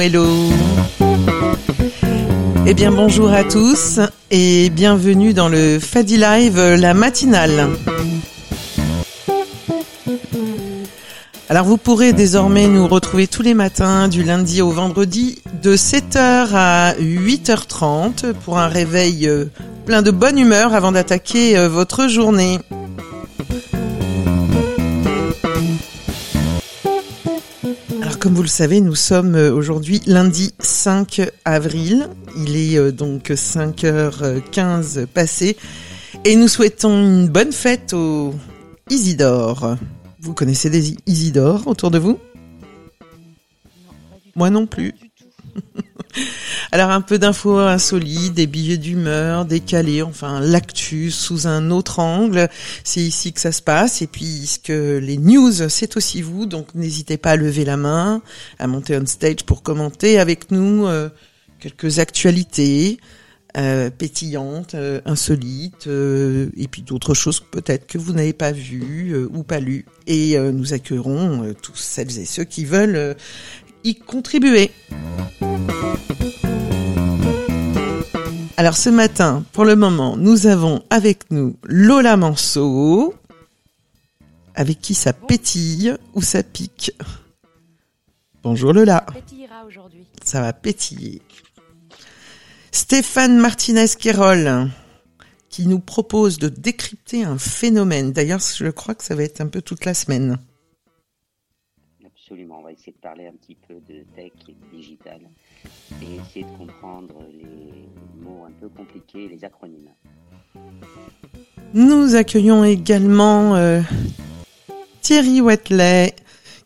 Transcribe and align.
Hello. 0.00 0.24
Eh 2.66 2.74
bien, 2.74 2.92
bonjour 2.92 3.32
à 3.32 3.42
tous 3.42 3.98
et 4.30 4.70
bienvenue 4.70 5.34
dans 5.34 5.48
le 5.48 5.80
Fadi 5.80 6.18
Live, 6.18 6.60
la 6.60 6.94
matinale. 6.94 7.70
Alors, 11.48 11.64
vous 11.64 11.78
pourrez 11.78 12.12
désormais 12.12 12.68
nous 12.68 12.86
retrouver 12.86 13.26
tous 13.26 13.42
les 13.42 13.54
matins, 13.54 14.06
du 14.06 14.22
lundi 14.22 14.62
au 14.62 14.70
vendredi, 14.70 15.42
de 15.62 15.74
7h 15.74 16.50
à 16.54 16.94
8h30 16.94 18.34
pour 18.34 18.58
un 18.58 18.68
réveil 18.68 19.26
euh, 19.26 19.46
plein 19.84 20.02
de 20.02 20.12
bonne 20.12 20.38
humeur 20.38 20.74
avant 20.74 20.92
d'attaquer 20.92 21.58
euh, 21.58 21.68
votre 21.68 22.06
journée. 22.06 22.60
Comme 28.28 28.36
vous 28.36 28.42
le 28.42 28.48
savez, 28.48 28.82
nous 28.82 28.94
sommes 28.94 29.36
euh, 29.36 29.50
aujourd'hui 29.50 30.02
lundi 30.04 30.52
5 30.58 31.30
avril. 31.46 32.10
Il 32.36 32.56
est 32.56 32.76
euh, 32.76 32.92
donc 32.92 33.30
5h15 33.30 35.06
passé 35.06 35.56
et 36.26 36.36
nous 36.36 36.46
souhaitons 36.46 36.90
une 36.90 37.28
bonne 37.28 37.52
fête 37.52 37.94
au 37.94 38.34
Isidore. 38.90 39.78
Vous 40.20 40.34
connaissez 40.34 40.68
des 40.68 40.94
Isidore 41.06 41.66
autour 41.68 41.90
de 41.90 41.98
vous? 41.98 42.18
Moi 44.36 44.50
non 44.50 44.66
plus. 44.66 44.92
Alors 46.70 46.90
un 46.90 47.00
peu 47.00 47.18
d'infos 47.18 47.58
insolites, 47.58 48.34
des 48.34 48.46
billets 48.46 48.76
d'humeur, 48.76 49.46
décalés, 49.46 50.02
enfin 50.02 50.40
l'actu 50.40 51.10
sous 51.10 51.46
un 51.46 51.70
autre 51.70 51.98
angle. 51.98 52.48
C'est 52.84 53.00
ici 53.00 53.32
que 53.32 53.40
ça 53.40 53.52
se 53.52 53.62
passe. 53.62 54.02
Et 54.02 54.06
puis 54.06 54.46
ce 54.46 54.58
que 54.58 54.98
les 54.98 55.16
news, 55.16 55.68
c'est 55.68 55.96
aussi 55.96 56.20
vous. 56.20 56.46
Donc 56.46 56.74
n'hésitez 56.74 57.16
pas 57.16 57.32
à 57.32 57.36
lever 57.36 57.64
la 57.64 57.76
main, 57.76 58.22
à 58.58 58.66
monter 58.66 58.98
on 58.98 59.06
stage 59.06 59.44
pour 59.44 59.62
commenter 59.62 60.18
avec 60.18 60.50
nous 60.50 60.86
euh, 60.86 61.08
quelques 61.60 61.98
actualités. 61.98 62.98
Euh, 63.56 63.88
pétillantes, 63.88 64.74
euh, 64.74 65.00
insolites, 65.06 65.88
et 65.88 66.68
puis 66.68 66.82
d'autres 66.82 67.14
choses 67.14 67.40
peut-être 67.40 67.86
que 67.86 67.96
vous 67.96 68.12
n'avez 68.12 68.34
pas 68.34 68.52
vues 68.52 69.16
ou 69.32 69.42
pas 69.42 69.58
lues. 69.58 69.86
Et 70.06 70.38
nous 70.38 70.74
accueillerons 70.74 71.54
tous 71.60 71.74
celles 71.74 72.18
et 72.18 72.26
ceux 72.26 72.44
qui 72.44 72.66
veulent 72.66 73.16
y 73.88 73.94
contribuer. 73.94 74.70
Alors 78.58 78.76
ce 78.76 78.90
matin, 78.90 79.44
pour 79.52 79.64
le 79.64 79.76
moment, 79.76 80.16
nous 80.18 80.46
avons 80.46 80.82
avec 80.90 81.30
nous 81.30 81.56
Lola 81.62 82.18
Manceau, 82.18 83.14
avec 84.54 84.80
qui 84.80 84.94
ça 84.94 85.14
pétille 85.14 85.94
ou 86.14 86.20
ça 86.20 86.42
pique. 86.42 86.92
Bonjour 88.42 88.74
Lola, 88.74 89.06
pétillera 89.14 89.64
aujourd'hui. 89.64 90.06
ça 90.22 90.42
va 90.42 90.52
pétiller. 90.52 91.22
Stéphane 92.72 93.38
Martinez-Quérol, 93.38 94.70
qui 95.48 95.66
nous 95.66 95.80
propose 95.80 96.38
de 96.38 96.48
décrypter 96.48 97.24
un 97.24 97.38
phénomène. 97.38 98.12
D'ailleurs, 98.12 98.40
je 98.40 98.68
crois 98.68 98.94
que 98.94 99.04
ça 99.04 99.14
va 99.14 99.22
être 99.22 99.40
un 99.40 99.46
peu 99.46 99.62
toute 99.62 99.86
la 99.86 99.94
semaine. 99.94 100.38
Absolument, 102.30 102.58
on 102.58 102.64
va 102.64 102.72
essayer 102.72 102.92
de 102.92 102.98
parler 102.98 103.26
un 103.26 103.32
petit 103.32 103.54
peu 103.54 103.76
de 103.88 104.04
tech 104.14 104.32
et 104.48 104.52
de 104.52 104.76
digital 104.76 105.18
et 106.02 106.16
essayer 106.16 106.44
de 106.44 106.58
comprendre 106.58 107.14
les 107.32 107.88
mots 108.20 108.44
un 108.44 108.50
peu 108.60 108.68
compliqués, 108.68 109.28
les 109.28 109.46
acronymes. 109.46 109.94
Nous 111.72 112.16
accueillons 112.16 112.64
également 112.64 113.56
euh, 113.56 113.80
Thierry 115.00 115.40
Wetley 115.40 116.14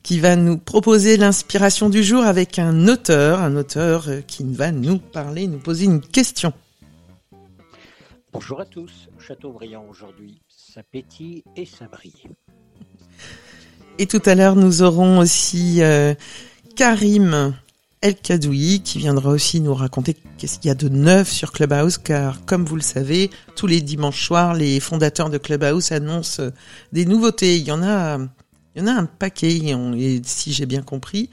qui 0.03 0.19
va 0.19 0.35
nous 0.35 0.59
proposer 0.59 1.17
l'inspiration 1.17 1.89
du 1.89 2.03
jour 2.03 2.25
avec 2.25 2.59
un 2.59 2.89
auteur, 2.89 3.39
un 3.39 3.55
auteur 3.55 4.09
euh, 4.09 4.21
qui 4.21 4.43
va 4.43 4.72
nous 4.72 4.99
parler, 4.99 5.47
nous 5.47 5.61
poser 5.61 5.84
une 5.84 6.01
question. 6.01 6.53
Bonjour 8.33 8.59
à 8.59 8.67
tous, 8.67 9.09
Châteaubriand 9.21 9.87
aujourd'hui, 9.89 10.43
ça 10.49 10.83
pétille 10.83 11.45
et 11.55 11.67
ça 11.67 11.87
brille. 11.87 12.25
Et 13.98 14.06
tout 14.06 14.22
à 14.25 14.34
l'heure, 14.34 14.56
nous 14.56 14.82
aurons 14.82 15.19
aussi 15.19 15.82
euh, 15.82 16.14
Karim 16.76 17.54
El 18.00 18.16
Kadoui 18.16 18.80
qui 18.82 18.98
viendra 18.98 19.30
aussi 19.30 19.60
nous 19.60 19.75
raconter 19.75 20.16
qu'est-ce 20.38 20.58
qu'il 20.58 20.69
y 20.69 20.72
a 20.72 20.75
de 20.75 20.88
neuf 20.88 21.30
sur 21.30 21.53
Clubhouse, 21.53 21.98
car 21.98 22.44
comme 22.47 22.64
vous 22.64 22.76
le 22.76 22.82
savez, 22.82 23.30
tous 23.54 23.66
les 23.66 23.80
dimanches 23.80 24.25
soirs, 24.26 24.54
les 24.54 24.80
fondateurs 24.80 25.30
de 25.30 25.38
Clubhouse 25.38 25.92
annoncent 25.92 26.42
euh, 26.42 26.50
des 26.92 27.04
nouveautés. 27.04 27.58
Il 27.58 27.64
y 27.64 27.70
en 27.70 27.82
a, 27.82 28.19
il 28.75 28.80
y 28.80 28.84
en 28.84 28.86
a 28.86 28.92
un 28.92 29.04
paquet. 29.04 29.56
Et, 29.56 30.22
si 30.24 30.53
j'ai 30.53 30.66
bien 30.66 30.82
compris, 30.82 31.28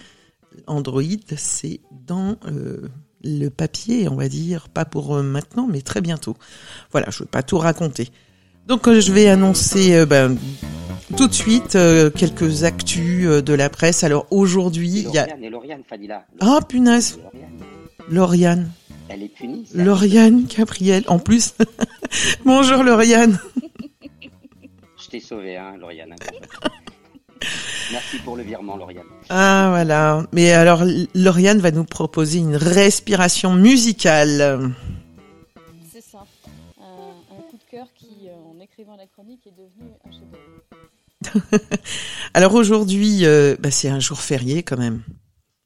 Android, 0.68 1.02
c'est 1.38 1.80
dans 2.06 2.36
euh, 2.46 2.90
le 3.24 3.48
papier, 3.50 4.10
on 4.10 4.16
va 4.16 4.28
dire, 4.28 4.68
pas 4.68 4.86
pour 4.86 5.16
maintenant, 5.24 5.68
mais 5.72 5.82
très 5.82 6.02
bientôt. 6.02 6.36
Voilà, 6.92 7.10
je 7.10 7.18
ne 7.18 7.20
veux 7.24 7.30
pas 7.30 7.42
tout 7.42 7.58
raconter. 7.58 8.10
Donc 8.68 8.88
je 8.88 9.12
vais 9.12 9.28
annoncer 9.30 10.06
ben, 10.06 10.38
tout 11.18 11.28
de 11.28 11.34
suite 11.34 11.76
euh, 11.76 12.10
quelques 12.10 12.64
actus 12.64 13.26
euh, 13.28 13.42
de 13.42 13.54
la 13.54 13.70
presse. 13.70 14.04
Alors 14.04 14.26
aujourd'hui, 14.32 14.90
il 14.90 15.12
y 15.12 15.18
a 15.18 15.26
Lauriane, 15.26 15.44
et 15.44 15.50
Lauriane 15.50 15.84
Fadila. 15.88 16.26
Ah, 16.40 16.60
punaise. 16.68 17.20
Lauriane, 18.10 18.72
Elle 19.10 19.24
est 19.24 19.28
punie. 19.30 19.66
ça. 19.66 19.78
Lauriane 19.84 20.46
Gabriel. 20.46 21.04
En 21.08 21.20
plus, 21.20 21.54
bonjour 22.46 22.84
Lauriane. 22.84 23.40
Je 25.02 25.08
t'ai 25.10 25.20
sauvé, 25.20 25.58
hein, 25.58 25.76
Lauriane. 25.80 26.16
Merci 27.92 28.18
pour 28.20 28.36
le 28.36 28.44
virement, 28.44 28.76
Lauriane. 28.78 29.06
Ah 29.30 29.68
voilà. 29.72 30.24
Mais 30.34 30.52
alors 30.52 30.84
Lauriane 31.16 31.60
va 31.60 31.72
nous 31.72 31.86
proposer 31.86 32.40
une 32.40 32.56
respiration 32.56 33.54
musicale. 33.54 34.74
C'est 35.92 36.02
ça. 36.04 36.20
Un, 36.80 36.84
un 37.38 37.42
coup 37.50 37.58
de 37.58 37.72
cœur 37.72 37.88
qui, 37.96 38.28
euh, 38.28 38.32
en 38.56 38.60
écrivant 38.62 38.96
la 38.98 39.06
chronique, 39.08 39.42
est 39.48 39.52
devenu. 39.52 39.90
Alors 42.34 42.54
aujourd'hui, 42.54 43.26
euh, 43.26 43.56
bah, 43.60 43.72
c'est 43.72 43.90
un 43.90 44.00
jour 44.00 44.20
férié 44.22 44.64
quand 44.64 44.78
même. 44.78 45.04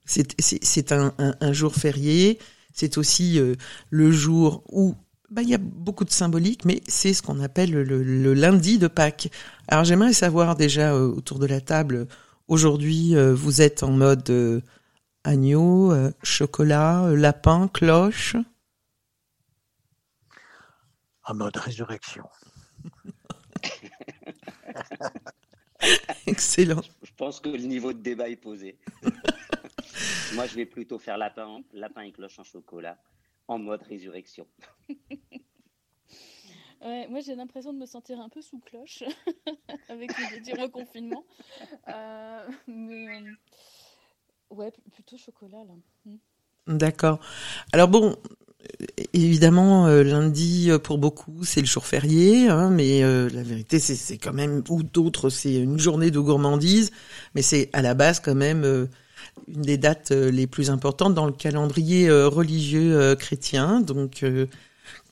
C'est 0.06 0.92
un, 0.92 1.14
un, 1.18 1.36
un 1.40 1.54
jour 1.54 1.76
férié. 1.76 2.40
C'est 2.74 2.98
aussi 2.98 3.40
euh, 3.40 3.56
le 3.90 4.12
jour 4.12 4.64
où 4.72 4.96
bah, 5.30 5.42
il 5.42 5.50
y 5.50 5.56
a 5.56 5.60
beaucoup 5.60 6.06
de 6.06 6.12
symbolique, 6.12 6.66
mais 6.66 6.82
c'est 6.88 7.14
ce 7.14 7.22
qu'on 7.24 7.40
appelle 7.40 7.72
le, 7.72 8.04
le 8.04 8.34
lundi 8.34 8.78
de 8.78 8.88
Pâques. 8.88 9.32
Alors 9.68 9.84
j'aimerais 9.84 10.14
savoir 10.14 10.56
déjà 10.56 10.94
euh, 10.94 11.08
autour 11.08 11.40
de 11.40 11.48
la 11.48 11.62
table, 11.62 12.08
aujourd'hui, 12.48 13.16
euh, 13.16 13.34
vous 13.34 13.62
êtes 13.62 13.84
en 13.84 13.92
mode 13.92 14.30
euh, 14.30 14.62
agneau, 15.24 15.94
chocolat, 16.24 17.10
lapin, 17.16 17.68
cloche? 17.70 18.36
En 21.26 21.34
mode 21.36 21.58
résurrection. 21.58 22.30
Excellent. 26.28 26.82
Je 27.04 27.12
pense 27.16 27.40
que 27.40 27.50
le 27.50 27.60
niveau 27.60 27.94
de 27.94 28.00
débat 28.00 28.30
est 28.30 28.36
posé. 28.36 28.78
Moi, 30.34 30.48
je 30.48 30.56
vais 30.56 30.66
plutôt 30.66 30.98
faire 30.98 31.18
lapin, 31.18 31.62
lapin 31.74 32.02
et 32.02 32.12
cloche 32.12 32.40
en 32.40 32.44
chocolat 32.44 32.98
en 33.48 33.60
mode 33.60 33.84
résurrection. 33.84 34.48
Ouais, 36.84 37.08
moi, 37.08 37.22
j'ai 37.22 37.34
l'impression 37.34 37.72
de 37.72 37.78
me 37.78 37.86
sentir 37.86 38.20
un 38.20 38.28
peu 38.28 38.42
sous 38.42 38.60
cloche 38.60 39.04
avec 39.88 40.12
le 40.18 40.44
du 40.44 40.52
reconfinement. 40.52 41.24
Euh, 41.88 42.50
mais 42.68 43.22
euh, 43.22 43.32
ouais, 44.50 44.74
plutôt 44.92 45.18
chocolat 45.18 45.64
là. 45.64 45.74
Hmm. 46.06 46.18
D'accord. 46.68 47.20
Alors 47.72 47.88
bon, 47.88 48.18
évidemment, 49.14 49.88
euh, 49.88 50.04
lundi 50.04 50.70
euh, 50.70 50.80
pour 50.80 50.98
beaucoup 50.98 51.44
c'est 51.44 51.62
le 51.62 51.68
jour 51.68 51.86
férié, 51.86 52.48
hein, 52.48 52.70
mais 52.70 53.04
euh, 53.04 53.30
la 53.34 53.44
vérité 53.44 53.80
c'est 53.80 54.18
quand 54.18 54.34
même 54.34 54.64
ou 54.70 54.84
d'autres 54.84 55.30
c'est 55.30 55.56
une 55.56 55.80
journée 55.80 56.12
de 56.12 56.20
gourmandise, 56.20 56.92
mais 57.36 57.42
c'est 57.42 57.70
à 57.74 57.82
la 57.82 57.94
base 57.94 58.20
quand 58.20 58.36
même 58.36 58.64
euh, 58.64 58.88
une 59.48 59.62
des 59.62 59.78
dates 59.78 60.12
les 60.12 60.48
plus 60.48 60.70
importantes 60.70 61.14
dans 61.14 61.26
le 61.26 61.32
calendrier 61.32 62.12
religieux 62.12 63.16
chrétien. 63.16 63.80
Donc 63.80 64.24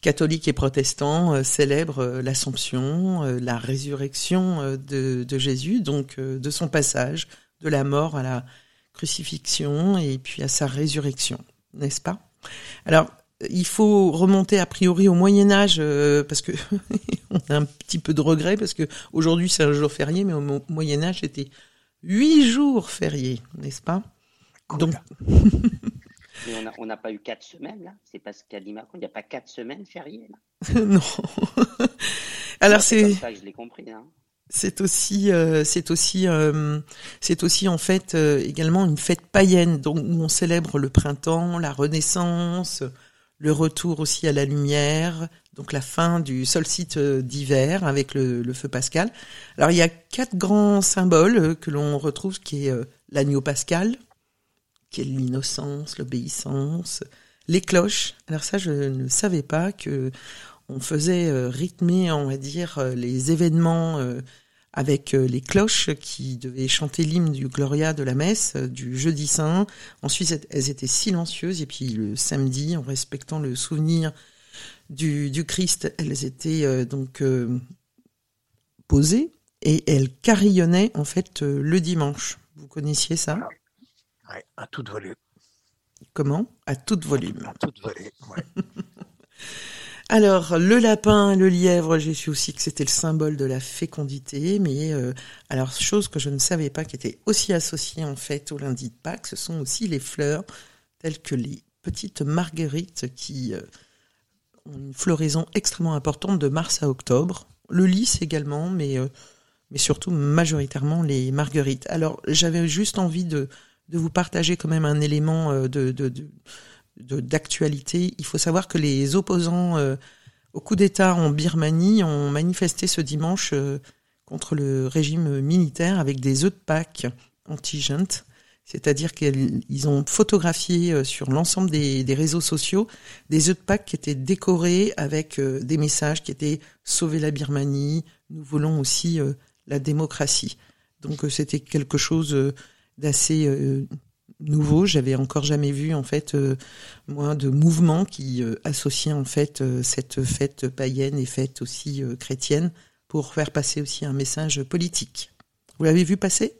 catholiques 0.02 0.48
et 0.48 0.54
protestants 0.54 1.44
célèbrent 1.44 2.20
l'Assomption, 2.22 3.24
la 3.24 3.58
résurrection 3.58 4.75
de, 4.75 5.24
de 5.24 5.38
Jésus, 5.38 5.81
donc 5.81 6.20
de 6.20 6.50
son 6.50 6.68
passage 6.68 7.30
de 7.62 7.70
la 7.70 7.84
mort 7.84 8.18
à 8.18 8.22
la 8.22 8.46
crucifixion 8.94 9.98
et 9.98 10.18
puis 10.18 10.44
à 10.44 10.48
sa 10.48 10.68
résurrection, 10.68 11.40
n'est-ce 11.74 12.02
pas? 12.02 12.20
Alors, 12.86 13.08
il 13.50 13.66
faut 13.66 14.12
remonter 14.12 14.60
a 14.60 14.66
priori 14.66 15.08
au 15.08 15.14
Moyen 15.14 15.52
Âge 15.52 15.78
euh, 15.80 16.24
parce 16.24 16.42
que 16.42 16.52
on 17.32 17.40
a 17.50 17.56
un 17.58 17.66
petit 17.66 18.00
peu 18.00 18.14
de 18.14 18.22
regret 18.22 18.58
parce 18.58 18.74
que 18.74 18.88
aujourd'hui 19.14 19.50
c'est 19.50 19.64
un 19.64 19.74
jour 19.74 19.92
férié, 19.92 20.24
mais 20.24 20.34
au 20.34 20.42
Mo- 20.42 20.64
Moyen 20.70 21.04
Âge 21.04 21.20
c'était 21.22 21.50
huit 22.04 22.48
jours 22.50 22.90
fériés, 22.90 23.42
n'est-ce 23.58 23.82
pas? 23.82 24.04
Donc, 24.78 24.94
Mais 26.48 26.54
on 26.78 26.86
n'a 26.86 26.98
pas 26.98 27.12
eu 27.12 27.20
quatre 27.20 27.44
semaines, 27.44 27.84
là 27.84 27.92
C'est 28.10 28.20
pas 28.20 28.34
ce 28.34 28.44
qu'a 28.50 28.60
dit 28.60 28.74
Macron. 28.74 28.92
Il 28.96 29.00
n'y 29.00 29.06
a 29.06 29.10
pas 29.10 29.22
quatre 29.22 29.50
semaines 29.50 29.86
fériées, 29.86 30.28
là 30.30 30.82
non. 30.86 31.00
Alors 32.60 32.82
C'est 32.82 33.02
comme 33.04 33.16
ça 33.16 33.32
que 33.32 33.40
je 33.40 33.44
l'ai 33.46 33.54
compris, 33.54 33.90
hein. 33.92 34.04
C'est 34.54 34.82
aussi, 34.82 35.32
euh, 35.32 35.64
c'est 35.64 35.92
aussi, 35.92 36.28
euh, 36.28 36.80
c'est 37.22 37.44
aussi 37.44 37.70
en 37.70 37.78
fait 37.78 38.16
euh, 38.16 38.40
également 38.44 38.86
une 38.86 38.98
fête 38.98 39.22
païenne, 39.22 39.80
donc 39.80 39.98
où 40.00 40.22
on 40.22 40.28
célèbre 40.28 40.78
le 40.78 40.90
printemps, 40.90 41.58
la 41.58 41.72
Renaissance, 41.72 42.84
le 43.42 43.52
retour 43.52 44.00
aussi 44.00 44.28
à 44.28 44.32
la 44.32 44.46
lumière, 44.46 45.28
donc 45.54 45.74
la 45.74 45.82
fin 45.82 46.20
du 46.20 46.46
solstice 46.46 46.98
d'hiver 46.98 47.84
avec 47.84 48.14
le, 48.14 48.54
feu 48.54 48.68
pascal. 48.68 49.12
Alors 49.58 49.72
il 49.72 49.78
y 49.78 49.82
a 49.82 49.90
quatre 49.90 50.36
grands 50.36 50.82
symboles 50.82 51.56
que 51.56 51.72
l'on 51.72 51.98
retrouve, 51.98 52.40
qui 52.40 52.68
est 52.68 52.74
l'agneau 53.10 53.42
pascal, 53.42 53.98
qui 54.92 55.02
est 55.02 55.06
l'innocence, 55.06 55.98
l'obéissance, 55.98 57.04
les 57.48 57.62
cloches. 57.62 58.14
Alors 58.28 58.44
ça, 58.44 58.60
je 58.60 58.72
ne 58.72 59.08
savais 59.08 59.44
pas 59.44 59.72
que 59.72 60.12
on 60.70 60.80
faisait 60.80 61.32
rythmer, 61.50 62.12
on 62.12 62.28
va 62.28 62.38
dire, 62.38 62.80
les 62.96 63.32
événements 63.32 64.00
avec 64.74 65.14
euh, 65.14 65.28
les 65.28 65.42
cloches 65.42 65.94
qui 65.96 66.38
devaient 66.38 66.68
chanter 66.68 67.04
l'hymne 67.04 67.32
du 67.32 67.48
Gloria 67.48 67.94
de 67.94 68.04
la 68.04 68.16
messe 68.16 68.54
euh, 68.56 68.68
du 68.68 68.98
jeudi 68.98 69.28
saint. 69.28 69.68
Ensuite, 70.02 70.48
elles 70.50 70.70
étaient 70.70 70.88
silencieuses 70.88 71.62
et 71.62 71.66
puis 71.66 71.90
le 71.90 72.16
samedi, 72.16 72.78
en 72.78 72.82
respectant 72.82 73.40
le 73.40 73.56
souvenir 73.56 74.14
du, 74.90 75.30
du 75.30 75.46
Christ, 75.46 75.94
elles 75.98 76.26
étaient 76.26 76.66
euh, 76.66 76.86
donc 76.86 77.24
posées 78.88 79.34
et 79.62 79.84
elles 79.92 80.14
carillonnaient 80.14 80.92
en 80.96 81.06
fait 81.06 81.42
le 81.42 81.80
dimanche. 81.82 82.40
Vous 82.56 82.68
connaissiez 82.68 83.16
ça? 83.16 83.40
Oui, 84.30 84.40
à 84.58 84.68
toute 84.68 84.90
volée. 84.90 85.14
Comment? 86.14 86.46
À 86.66 86.76
toute 86.76 87.06
volume. 87.06 87.44
À 87.46 87.54
toute 87.54 87.80
volée, 87.82 88.12
ouais. 88.30 88.64
Alors, 90.13 90.60
le 90.60 90.78
lapin, 90.78 91.38
le 91.38 91.48
lièvre, 91.48 91.98
j'ai 91.98 92.13
su 92.13 92.30
aussi 92.30 92.54
que 92.54 92.62
c'était 92.62 92.84
le 92.84 92.90
symbole 92.90 93.38
de 93.38 93.46
la 93.46 93.62
fécondité, 93.62 94.60
mais 94.60 94.92
euh, 94.92 95.13
alors 95.48 95.72
chose 95.72 96.10
que 96.10 96.19
je 96.19 96.30
ne 96.30 96.38
savais 96.38 96.69
pas 96.69 96.84
qui 96.84 96.98
était 96.98 97.19
aussi 97.25 97.54
associée 97.54 98.04
en 98.04 98.18
fait 98.18 98.52
au 98.52 98.58
lundi 98.58 98.90
de 98.90 98.96
Pâques, 99.02 99.28
ce 99.28 99.38
sont 99.38 99.62
aussi 99.62 99.88
les 99.88 100.00
fleurs 100.00 100.44
telles 101.00 101.22
que 101.22 101.34
les 101.34 101.63
petites 101.81 102.24
marguerites 102.24 103.06
qui 103.16 103.54
euh, 103.54 103.62
ont 104.66 104.78
une 104.80 104.94
floraison 104.94 105.46
extrêmement 105.54 105.96
importante 105.96 106.40
de 106.40 106.50
mars 106.50 106.84
à 106.84 106.90
octobre. 106.90 107.48
Le 107.69 107.86
lys 107.86 108.22
également, 108.22 108.69
mais 108.69 108.98
euh, 109.00 109.08
mais 109.69 109.78
surtout 109.78 110.12
majoritairement 110.12 111.04
les 111.04 111.31
marguerites. 111.31 111.88
Alors, 111.90 112.22
j'avais 112.28 112.68
juste 112.68 113.00
envie 113.00 113.24
de 113.24 113.48
de 113.88 113.98
vous 113.98 114.10
partager 114.10 114.58
quand 114.58 114.68
même 114.68 114.84
un 114.84 115.00
élément 115.00 115.54
de, 115.54 115.68
de, 115.68 116.10
de 116.10 116.28
d'actualité. 116.98 118.14
Il 118.18 118.26
faut 118.26 118.38
savoir 118.38 118.68
que 118.68 118.78
les 118.78 119.16
opposants 119.16 119.78
euh, 119.78 119.96
au 120.54 120.60
coup 120.60 120.76
d'État 120.76 121.16
en 121.16 121.30
Birmanie 121.30 122.04
ont 122.04 122.30
manifesté 122.30 122.88
ce 122.88 123.02
dimanche 123.02 123.52
euh, 123.54 123.80
contre 124.26 124.56
le 124.56 124.88
régime 124.88 125.40
militaire 125.42 126.00
avec 126.00 126.20
des 126.20 126.46
œufs 126.46 126.54
de 126.54 126.60
Pâques 126.60 127.08
anti-junte. 127.46 128.26
C'est-à-dire 128.64 129.12
qu'ils 129.14 129.88
ont 129.88 130.06
photographié 130.08 130.94
euh, 130.94 131.04
sur 131.04 131.32
l'ensemble 131.32 131.70
des, 131.70 132.06
réseaux 132.14 132.42
sociaux 132.42 132.88
des 133.30 133.50
œufs 133.50 133.58
de 133.58 133.64
Pâques 133.64 133.86
qui 133.86 133.96
étaient 133.96 134.16
décorés 134.16 134.94
avec 134.98 135.40
des 135.40 135.78
messages 135.78 136.24
qui 136.24 136.32
étaient 136.32 136.60
sauver 136.84 137.20
la 137.20 137.32
Birmanie, 137.32 138.06
nous 138.30 138.44
voulons 138.44 138.80
aussi 138.80 139.20
la 139.68 139.80
démocratie. 139.80 140.58
Donc 141.02 141.26
c'était 141.30 141.60
quelque 141.60 141.98
chose 141.98 142.54
d'assez 142.98 143.48
nouveau. 144.42 144.86
J'avais 144.86 145.16
encore 145.16 145.44
jamais 145.44 145.72
vu 145.72 145.94
en 145.94 146.04
fait 146.04 146.36
euh, 146.36 146.56
moi 147.08 147.36
de 147.36 147.50
mouvement 147.50 148.06
qui 148.06 148.44
euh, 148.44 148.56
associait 148.64 149.14
en 149.14 149.26
fait 149.26 149.62
euh, 149.62 149.84
cette 149.84 150.24
fête 150.24 150.68
païenne 150.68 151.18
et 151.18 151.26
fête 151.26 151.62
aussi 151.62 152.04
chrétienne 152.20 152.72
pour 153.08 153.34
faire 153.34 153.52
passer 153.52 153.82
aussi 153.82 154.06
un 154.06 154.14
message 154.14 154.64
politique. 154.64 155.32
Vous 155.78 155.86
l'avez 155.86 156.04
vu 156.04 156.18
passer? 156.18 156.54